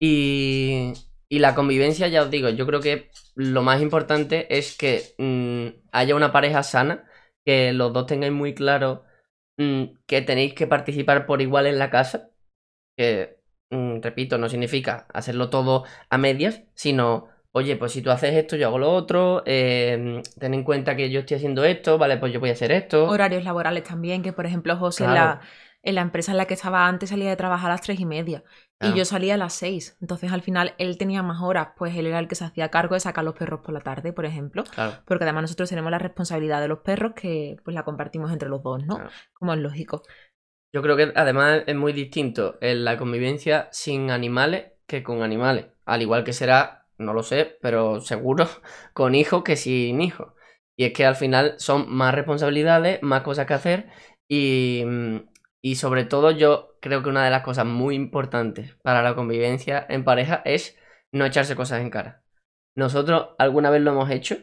Y, 0.04 0.94
y 1.28 1.38
la 1.38 1.54
convivencia, 1.54 2.08
ya 2.08 2.22
os 2.22 2.30
digo, 2.30 2.48
yo 2.48 2.66
creo 2.66 2.80
que 2.80 3.12
lo 3.36 3.62
más 3.62 3.80
importante 3.80 4.58
es 4.58 4.76
que 4.76 5.14
mm, 5.16 5.86
haya 5.92 6.16
una 6.16 6.32
pareja 6.32 6.64
sana, 6.64 7.04
que 7.44 7.72
los 7.72 7.92
dos 7.92 8.06
tengáis 8.06 8.32
muy 8.32 8.52
claro 8.52 9.04
mm, 9.58 9.84
que 10.08 10.20
tenéis 10.22 10.54
que 10.54 10.66
participar 10.66 11.24
por 11.24 11.40
igual 11.40 11.68
en 11.68 11.78
la 11.78 11.88
casa, 11.88 12.30
que 12.96 13.38
mm, 13.70 14.00
repito, 14.02 14.38
no 14.38 14.48
significa 14.48 15.06
hacerlo 15.14 15.50
todo 15.50 15.84
a 16.10 16.18
medias, 16.18 16.64
sino, 16.74 17.28
oye, 17.52 17.76
pues 17.76 17.92
si 17.92 18.02
tú 18.02 18.10
haces 18.10 18.34
esto, 18.34 18.56
yo 18.56 18.66
hago 18.66 18.80
lo 18.80 18.90
otro, 18.92 19.44
eh, 19.46 20.20
ten 20.36 20.54
en 20.54 20.64
cuenta 20.64 20.96
que 20.96 21.10
yo 21.10 21.20
estoy 21.20 21.36
haciendo 21.36 21.62
esto, 21.64 21.96
vale, 21.96 22.16
pues 22.16 22.32
yo 22.32 22.40
voy 22.40 22.48
a 22.50 22.54
hacer 22.54 22.72
esto. 22.72 23.06
Horarios 23.06 23.44
laborales 23.44 23.84
también, 23.84 24.24
que 24.24 24.32
por 24.32 24.46
ejemplo 24.46 24.76
José 24.76 25.04
Claro. 25.04 25.14
la, 25.14 25.40
en 25.82 25.96
la 25.96 26.00
empresa 26.00 26.32
en 26.32 26.38
la 26.38 26.46
que 26.46 26.54
estaba 26.54 26.86
antes 26.86 27.10
salía 27.10 27.28
de 27.28 27.36
trabajar 27.36 27.70
a 27.70 27.74
las 27.74 27.82
tres 27.82 27.98
y 27.98 28.06
media 28.06 28.44
y 28.80 28.94
yo 28.94 29.04
salía 29.04 29.34
a 29.34 29.36
las 29.36 29.52
seis. 29.52 29.96
Entonces 30.00 30.32
al 30.32 30.42
final 30.42 30.74
él 30.78 30.98
tenía 30.98 31.22
más 31.22 31.40
horas, 31.40 31.68
pues 31.76 31.96
él 31.96 32.06
era 32.06 32.18
el 32.18 32.28
que 32.28 32.34
se 32.34 32.44
hacía 32.44 32.70
cargo 32.70 32.94
de 32.94 33.00
sacar 33.00 33.24
los 33.24 33.34
perros 33.34 33.60
por 33.60 33.72
la 33.74 33.80
tarde, 33.80 34.12
por 34.12 34.24
ejemplo. 34.24 34.64
Claro, 34.64 34.98
Porque 35.06 35.24
además 35.24 35.42
nosotros 35.42 35.68
tenemos 35.68 35.90
la 35.90 35.98
responsabilidad 35.98 36.60
de 36.60 36.68
los 36.68 36.80
perros 36.80 37.12
que 37.14 37.56
pues 37.64 37.74
la 37.74 37.84
compartimos 37.84 38.32
entre 38.32 38.48
los 38.48 38.62
dos, 38.62 38.84
¿no? 38.84 38.96
Claro. 38.96 39.10
Como 39.34 39.54
es 39.54 39.60
lógico. 39.60 40.02
Yo 40.72 40.82
creo 40.82 40.96
que 40.96 41.12
además 41.14 41.62
es 41.66 41.76
muy 41.76 41.92
distinto 41.92 42.58
en 42.60 42.84
la 42.84 42.96
convivencia 42.96 43.68
sin 43.72 44.10
animales 44.10 44.72
que 44.86 45.02
con 45.02 45.22
animales. 45.22 45.66
Al 45.84 46.02
igual 46.02 46.24
que 46.24 46.32
será, 46.32 46.86
no 46.98 47.12
lo 47.12 47.22
sé, 47.22 47.58
pero 47.60 48.00
seguro 48.00 48.48
con 48.94 49.14
hijos 49.14 49.42
que 49.42 49.56
sin 49.56 50.00
hijos. 50.00 50.32
Y 50.76 50.84
es 50.84 50.92
que 50.92 51.04
al 51.04 51.16
final 51.16 51.54
son 51.58 51.88
más 51.92 52.14
responsabilidades, 52.14 53.02
más 53.02 53.22
cosas 53.22 53.46
que 53.46 53.54
hacer 53.54 53.90
y, 54.26 54.82
mm, 54.86 55.16
y 55.62 55.76
sobre 55.76 56.04
todo 56.04 56.30
yo 56.32 56.76
creo 56.80 57.02
que 57.02 57.08
una 57.08 57.24
de 57.24 57.30
las 57.30 57.42
cosas 57.42 57.64
muy 57.66 57.94
importantes 57.94 58.74
para 58.82 59.02
la 59.02 59.14
convivencia 59.14 59.86
en 59.88 60.04
pareja 60.04 60.42
es 60.44 60.76
no 61.12 61.24
echarse 61.24 61.56
cosas 61.56 61.80
en 61.80 61.90
cara. 61.90 62.22
Nosotros 62.76 63.30
alguna 63.38 63.70
vez 63.70 63.82
lo 63.82 63.92
hemos 63.92 64.10
hecho, 64.10 64.36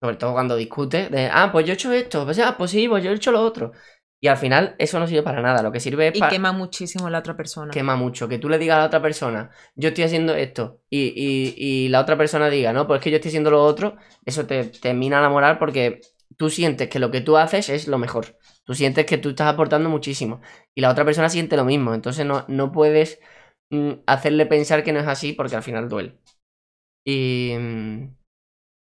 sobre 0.00 0.16
todo 0.16 0.32
cuando 0.32 0.56
discutes, 0.56 1.10
de, 1.10 1.28
ah, 1.32 1.50
pues 1.52 1.66
yo 1.66 1.72
he 1.72 1.74
hecho 1.74 1.92
esto, 1.92 2.24
pues, 2.24 2.38
ah, 2.38 2.56
pues 2.56 2.70
sí, 2.70 2.88
pues 2.88 3.02
yo 3.04 3.10
he 3.10 3.14
hecho 3.14 3.32
lo 3.32 3.40
otro. 3.42 3.72
Y 4.20 4.28
al 4.28 4.36
final 4.36 4.76
eso 4.78 5.00
no 5.00 5.08
sirve 5.08 5.24
para 5.24 5.42
nada. 5.42 5.62
Lo 5.64 5.72
que 5.72 5.80
sirve 5.80 6.06
es 6.08 6.16
Y 6.16 6.20
para 6.20 6.30
quema 6.30 6.52
muchísimo 6.52 7.08
a 7.08 7.10
la 7.10 7.18
otra 7.18 7.36
persona. 7.36 7.72
quema 7.72 7.96
mucho. 7.96 8.28
Que 8.28 8.38
tú 8.38 8.48
le 8.48 8.58
digas 8.58 8.76
a 8.76 8.80
la 8.80 8.86
otra 8.86 9.02
persona, 9.02 9.50
yo 9.74 9.88
estoy 9.88 10.04
haciendo 10.04 10.34
esto, 10.36 10.80
y, 10.88 11.12
y- 11.16 11.54
y 11.56 11.88
la 11.88 12.00
otra 12.00 12.16
persona 12.16 12.48
diga, 12.48 12.72
no, 12.72 12.86
pues 12.86 12.98
es 13.00 13.04
que 13.04 13.10
yo 13.10 13.16
estoy 13.16 13.30
haciendo 13.30 13.50
lo 13.50 13.64
otro, 13.64 13.96
eso 14.24 14.46
te, 14.46 14.64
te 14.66 14.94
mina 14.94 15.20
la 15.20 15.28
moral 15.28 15.58
porque 15.58 16.00
tú 16.36 16.50
sientes 16.50 16.88
que 16.88 16.98
lo 16.98 17.10
que 17.10 17.20
tú 17.20 17.36
haces 17.36 17.68
es 17.68 17.88
lo 17.88 17.98
mejor. 17.98 18.38
Tú 18.64 18.74
sientes 18.74 19.06
que 19.06 19.18
tú 19.18 19.30
estás 19.30 19.52
aportando 19.52 19.88
muchísimo. 19.90 20.40
Y 20.74 20.80
la 20.80 20.90
otra 20.90 21.04
persona 21.04 21.28
siente 21.28 21.56
lo 21.56 21.64
mismo. 21.64 21.94
Entonces 21.94 22.26
no, 22.26 22.44
no 22.48 22.72
puedes 22.72 23.20
mm, 23.70 23.92
hacerle 24.06 24.46
pensar 24.46 24.84
que 24.84 24.92
no 24.92 25.00
es 25.00 25.06
así 25.08 25.32
porque 25.32 25.56
al 25.56 25.62
final 25.62 25.88
duele. 25.88 26.18
Y, 27.04 27.54
mm, 27.58 28.16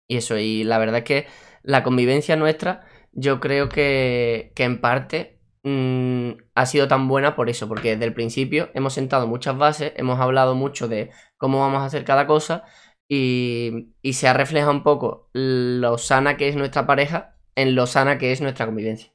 y 0.10 0.18
eso, 0.18 0.38
y 0.38 0.64
la 0.64 0.78
verdad 0.80 1.00
es 1.00 1.04
que 1.06 1.28
la 1.64 1.84
convivencia 1.84 2.36
nuestra, 2.36 2.86
yo 3.14 3.40
creo 3.40 3.70
que, 3.70 4.52
que 4.56 4.64
en 4.64 4.82
parte 4.82 5.40
mm, 5.64 6.32
ha 6.56 6.66
sido 6.66 6.88
tan 6.88 7.08
buena 7.08 7.36
por 7.36 7.50
eso, 7.50 7.68
porque 7.68 7.92
desde 7.92 8.06
el 8.06 8.14
principio 8.14 8.70
hemos 8.74 8.94
sentado 8.94 9.28
muchas 9.28 9.58
bases, 9.58 9.94
hemos 9.98 10.20
hablado 10.20 10.56
mucho 10.56 10.88
de 10.88 11.12
cómo 11.38 11.60
vamos 11.60 11.82
a 11.82 11.86
hacer 11.86 12.06
cada 12.06 12.28
cosa 12.28 12.64
y, 13.08 13.94
y 14.02 14.14
se 14.14 14.28
ha 14.28 14.34
reflejado 14.34 14.72
un 14.72 14.84
poco 14.84 15.30
lo 15.34 15.98
sana 15.98 16.38
que 16.38 16.50
es 16.50 16.56
nuestra 16.56 16.86
pareja 16.88 17.39
en 17.62 17.76
lo 17.76 17.88
sana 17.88 18.18
que 18.18 18.32
es 18.32 18.42
nuestra 18.42 18.66
convivencia. 18.66 19.12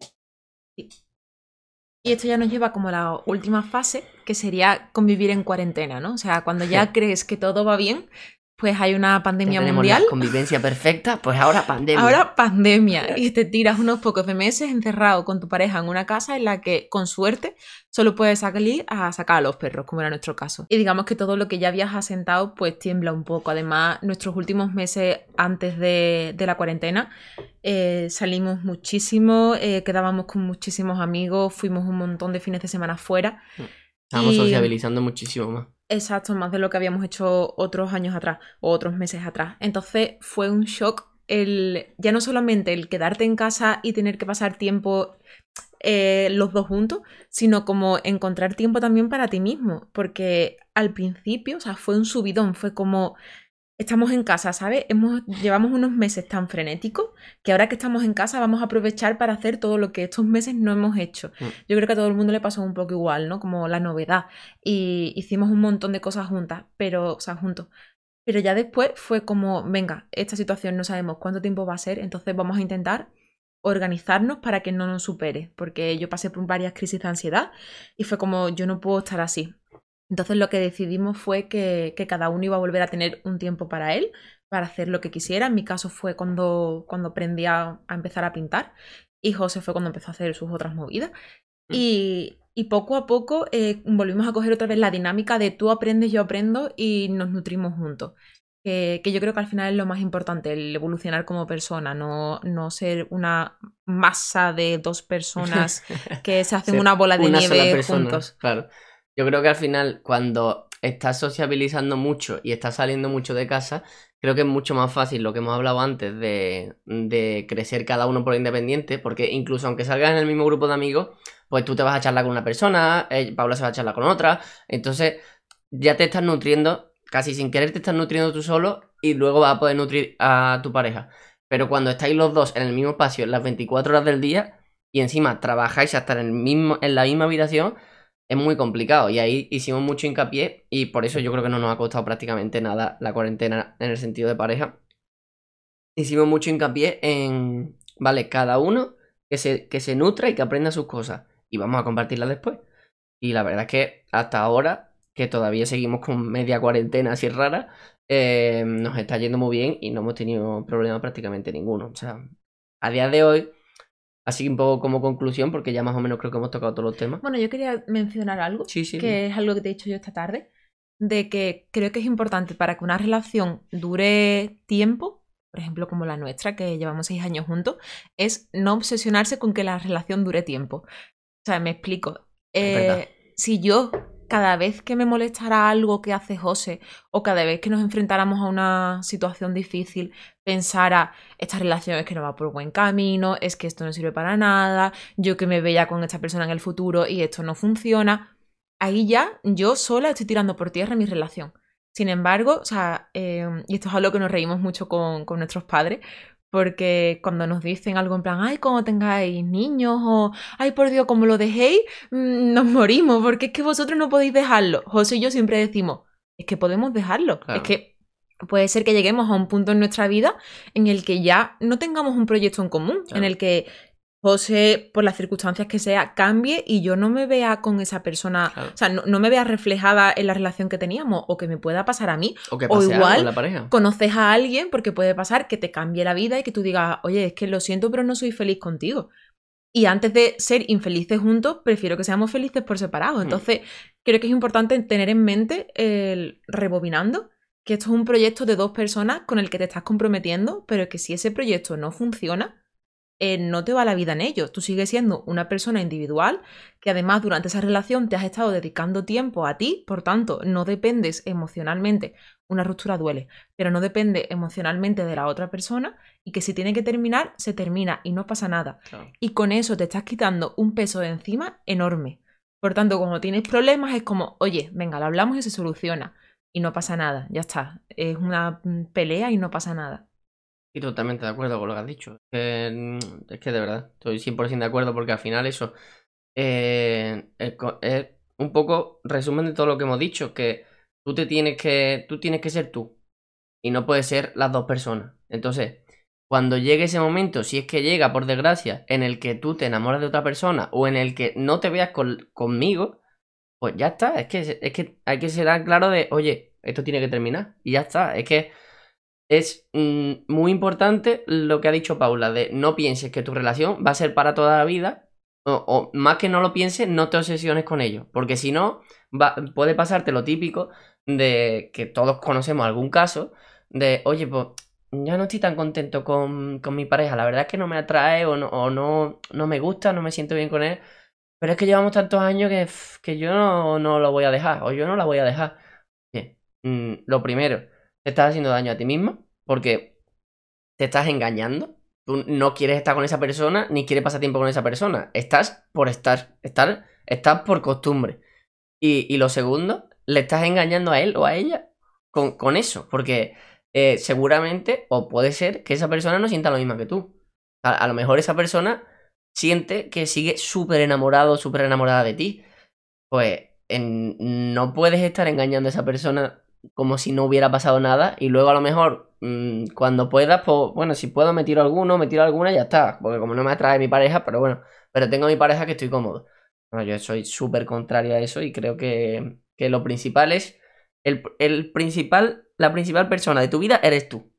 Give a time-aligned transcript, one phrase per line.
[2.07, 6.00] Y esto ya nos lleva como a la última fase, que sería convivir en cuarentena,
[6.00, 6.12] ¿no?
[6.14, 8.11] O sea, cuando ya crees que todo va bien,
[8.56, 10.02] pues hay una Ya pandemia tenemos mundial.
[10.04, 12.00] la convivencia perfecta, pues ahora pandemia.
[12.02, 16.06] Ahora pandemia y te tiras unos pocos de meses encerrado con tu pareja en una
[16.06, 17.56] casa en la que, con suerte,
[17.90, 20.66] solo puedes salir a sacar a los perros, como era nuestro caso.
[20.68, 23.50] Y digamos que todo lo que ya habías asentado, pues tiembla un poco.
[23.50, 27.10] Además, nuestros últimos meses antes de, de la cuarentena
[27.64, 32.96] eh, salimos muchísimo, eh, quedábamos con muchísimos amigos, fuimos un montón de fines de semana
[32.96, 33.42] fuera.
[34.08, 35.66] Estamos y- sociabilizando muchísimo más.
[35.88, 39.56] Exacto, más de lo que habíamos hecho otros años atrás o otros meses atrás.
[39.60, 44.26] Entonces fue un shock el ya no solamente el quedarte en casa y tener que
[44.26, 45.16] pasar tiempo
[45.80, 51.58] eh, los dos juntos, sino como encontrar tiempo también para ti mismo, porque al principio,
[51.58, 53.16] o sea, fue un subidón, fue como
[53.78, 54.87] estamos en casa, ¿sabes?
[54.88, 57.10] Hemos, llevamos unos meses tan frenéticos
[57.42, 60.24] que ahora que estamos en casa vamos a aprovechar para hacer todo lo que estos
[60.24, 61.32] meses no hemos hecho.
[61.40, 61.44] Mm.
[61.68, 63.40] Yo creo que a todo el mundo le pasó un poco igual, ¿no?
[63.40, 64.26] Como la novedad.
[64.62, 67.68] Y hicimos un montón de cosas juntas, pero, o sea, juntos.
[68.24, 71.98] Pero ya después fue como, venga, esta situación no sabemos cuánto tiempo va a ser,
[71.98, 73.10] entonces vamos a intentar
[73.60, 77.50] organizarnos para que no nos supere, porque yo pasé por varias crisis de ansiedad
[77.96, 79.54] y fue como, yo no puedo estar así.
[80.14, 83.40] Entonces lo que decidimos fue que, que cada uno iba a volver a tener un
[83.40, 84.12] tiempo para él,
[84.48, 85.48] para hacer lo que quisiera.
[85.48, 88.74] En mi caso fue cuando, cuando aprendí a, a empezar a pintar
[89.20, 91.11] y José fue cuando empezó a hacer sus otras movidas.
[91.68, 95.72] Y, y poco a poco eh, volvimos a coger otra vez la dinámica de tú
[95.72, 98.12] aprendes, yo aprendo y nos nutrimos juntos.
[98.64, 101.92] Que, que yo creo que al final es lo más importante, el evolucionar como persona,
[101.92, 105.83] no, no ser una masa de dos personas
[106.22, 108.37] que se hacen una bola de una nieve juntos.
[108.38, 108.68] Claro.
[109.16, 113.85] Yo creo que al final, cuando estás sociabilizando mucho y estás saliendo mucho de casa,
[114.20, 118.24] creo que es mucho más fácil lo que hemos hablado antes de, crecer cada uno
[118.24, 121.11] por independiente, porque incluso aunque salgas en el mismo grupo de amigos,
[121.48, 123.94] pues tú te vas a charlar con una persona, eh, Paula se va a charlar
[123.94, 125.20] con otra, entonces
[125.70, 129.57] ya te estás nutriendo, casi sin querer te estás nutriendo tú solo y luego vas
[129.57, 131.11] a poder nutrir a tu pareja.
[131.48, 134.59] Pero cuando estáis los dos en el mismo espacio las 24 horas del día
[134.92, 137.74] y encima trabajáis hasta en, el mismo, en la misma habitación,
[138.28, 139.10] es muy complicado.
[139.10, 142.04] Y ahí hicimos mucho hincapié y por eso yo creo que no nos ha costado
[142.04, 144.80] prácticamente nada la cuarentena en el sentido de pareja.
[145.96, 148.96] Hicimos mucho hincapié en, vale, cada uno
[149.30, 151.26] que se, que se nutra y que aprenda sus cosas.
[151.50, 152.58] Y vamos a compartirlas después.
[153.20, 157.72] Y la verdad es que hasta ahora, que todavía seguimos con media cuarentena así rara,
[158.08, 161.88] eh, nos está yendo muy bien y no hemos tenido problema prácticamente ninguno.
[161.88, 162.29] O sea,
[162.81, 163.50] a día de hoy,
[164.27, 166.90] así un poco como conclusión, porque ya más o menos creo que hemos tocado todos
[166.90, 167.20] los temas.
[167.20, 168.98] Bueno, yo quería mencionar algo, Sí, sí.
[168.98, 170.50] que es algo que te he dicho yo esta tarde,
[171.00, 176.06] de que creo que es importante para que una relación dure tiempo, por ejemplo como
[176.06, 177.77] la nuestra, que llevamos seis años juntos,
[178.18, 180.79] es no obsesionarse con que la relación dure tiempo.
[180.79, 182.27] O sea, me explico.
[182.54, 183.90] Eh, si yo
[184.29, 188.40] cada vez que me molestara algo que hace José o cada vez que nos enfrentáramos
[188.40, 190.12] a una situación difícil
[190.44, 194.12] pensara esta relación es que no va por buen camino, es que esto no sirve
[194.12, 197.54] para nada, yo que me veía con esta persona en el futuro y esto no
[197.54, 198.37] funciona,
[198.79, 201.52] ahí ya yo sola estoy tirando por tierra mi relación.
[201.92, 205.38] Sin embargo, o sea, em, y esto es algo que nos reímos mucho con, con
[205.38, 206.00] nuestros padres,
[206.55, 211.05] porque cuando nos dicen algo en plan, ay, como tengáis niños, o ay, por Dios,
[211.05, 211.81] como lo dejéis,
[212.13, 214.85] mm, nos morimos, porque es que vosotros no podéis dejarlo.
[214.87, 216.02] José y yo siempre decimos,
[216.38, 217.40] es que podemos dejarlo.
[217.48, 217.96] Es que
[218.48, 220.37] puede ser que lleguemos a un punto en nuestra vida
[220.75, 223.67] en el que ya no tengamos un proyecto en común, en el que
[224.25, 228.54] José, por las circunstancias que sea, cambie y yo no me vea con esa persona,
[228.56, 231.85] o sea, no, me vea reflejada en la relación que teníamos, o que me pueda
[231.85, 233.68] pasar a mí, o, que igual la pareja.
[233.68, 237.00] conoces a alguien, porque puede pasar que te cambie la vida y que tú digas,
[237.02, 239.10] oye, es que lo siento, pero no soy feliz contigo.
[239.75, 243.18] Y antes de ser infelices juntos, prefiero que seamos felices por separado.
[243.18, 243.25] Hmm.
[243.25, 243.60] Entonces,
[244.04, 247.29] creo que es importante tener en mente, el, rebobinando,
[247.62, 250.88] que esto es un proyecto de dos personas con el que te estás comprometiendo, pero
[250.88, 252.63] que si ese proyecto no funciona,
[253.21, 254.50] eh, no te va la vida en ello.
[254.50, 256.42] Tú sigues siendo una persona individual
[256.81, 260.65] que además durante esa relación te has estado dedicando tiempo a ti, por tanto, no
[260.65, 262.15] dependes emocionalmente.
[262.48, 266.73] Una ruptura duele, pero no depende emocionalmente de la otra persona y que si tiene
[266.73, 268.81] que terminar, se termina y no pasa nada.
[269.21, 272.21] Y con eso te estás quitando un peso de encima enorme.
[272.60, 276.15] Por tanto, cuando tienes problemas es como, oye, venga, lo hablamos y se soluciona.
[276.52, 277.83] Y no pasa nada, ya está.
[277.88, 280.08] Es una mm, pelea y no pasa nada.
[280.77, 282.18] Y totalmente de acuerdo con lo que has dicho.
[282.33, 282.98] Mm,
[283.31, 285.72] es que de verdad, estoy 100% de acuerdo porque al final eso
[286.37, 288.08] eh, es,
[288.38, 290.66] un poco resumen de todo lo que hemos dicho, que
[291.04, 292.98] tú te tienes que, tú tienes que ser tú
[293.62, 295.14] y no puedes ser las dos personas.
[295.29, 295.85] Entonces,
[296.29, 299.66] cuando llegue ese momento, si es que llega por desgracia, en el que tú te
[299.66, 301.90] enamoras de otra persona o en el que no te veas
[302.33, 303.00] conmigo,
[303.60, 304.14] pues ya está.
[304.20, 307.72] Es que, es que hay que ser claro de, oye, esto tiene que terminar y
[307.72, 308.16] ya está.
[308.16, 308.52] Es que
[309.29, 313.85] es mm, muy importante lo que ha dicho Paula, de no pienses que tu relación
[313.87, 315.08] va a ser para toda la vida,
[315.46, 318.81] o, más que no lo pienses, no te obsesiones con ello, porque si no,
[319.54, 320.70] puede pasarte lo típico
[321.06, 323.33] de que todos conocemos algún caso,
[323.68, 324.48] de, oye, pues
[324.92, 328.27] ya no estoy tan contento con, mi pareja, la verdad es que no me atrae
[328.27, 330.81] o no, no, me gusta, no me siento bien con él,
[331.40, 332.68] pero es que llevamos tantos años que,
[333.02, 335.58] que yo no, no, lo voy a dejar, o yo no la voy a dejar.
[336.62, 337.68] Mm, lo primero,
[338.05, 339.98] te estás haciendo daño a ti mismo porque
[340.79, 341.77] te estás engañando.
[342.07, 345.11] Tú no quieres estar con esa persona ni quieres pasar tiempo con esa persona.
[345.15, 346.37] Estás por estar.
[346.42, 348.21] Estar, estás por costumbre.
[348.81, 351.71] Y, lo segundo, le estás engañando a él o a ella
[352.11, 352.87] con, eso.
[352.90, 353.35] Porque
[353.73, 357.19] eh, seguramente, o puede ser, que esa persona no sienta lo mismo que tú.
[357.63, 358.87] A, lo mejor esa persona
[359.35, 362.44] siente que sigue súper enamorado, súper enamorada de ti.
[363.09, 366.43] Pues no puedes estar engañando a esa persona
[366.75, 370.73] como si no hubiera pasado nada y luego a lo mejor mm, cuando puedas, pues
[370.75, 373.44] bueno, si puedo me tiro alguno, me tiro alguna y ya está, porque como no
[373.44, 374.62] me atrae mi pareja, pero bueno,
[374.92, 376.27] pero tengo mi pareja que estoy cómodo.
[376.87, 380.58] yo soy súper contrario a eso y creo que, que lo principal es,
[381.04, 384.33] el, el, principal, la principal persona de tu vida eres tú.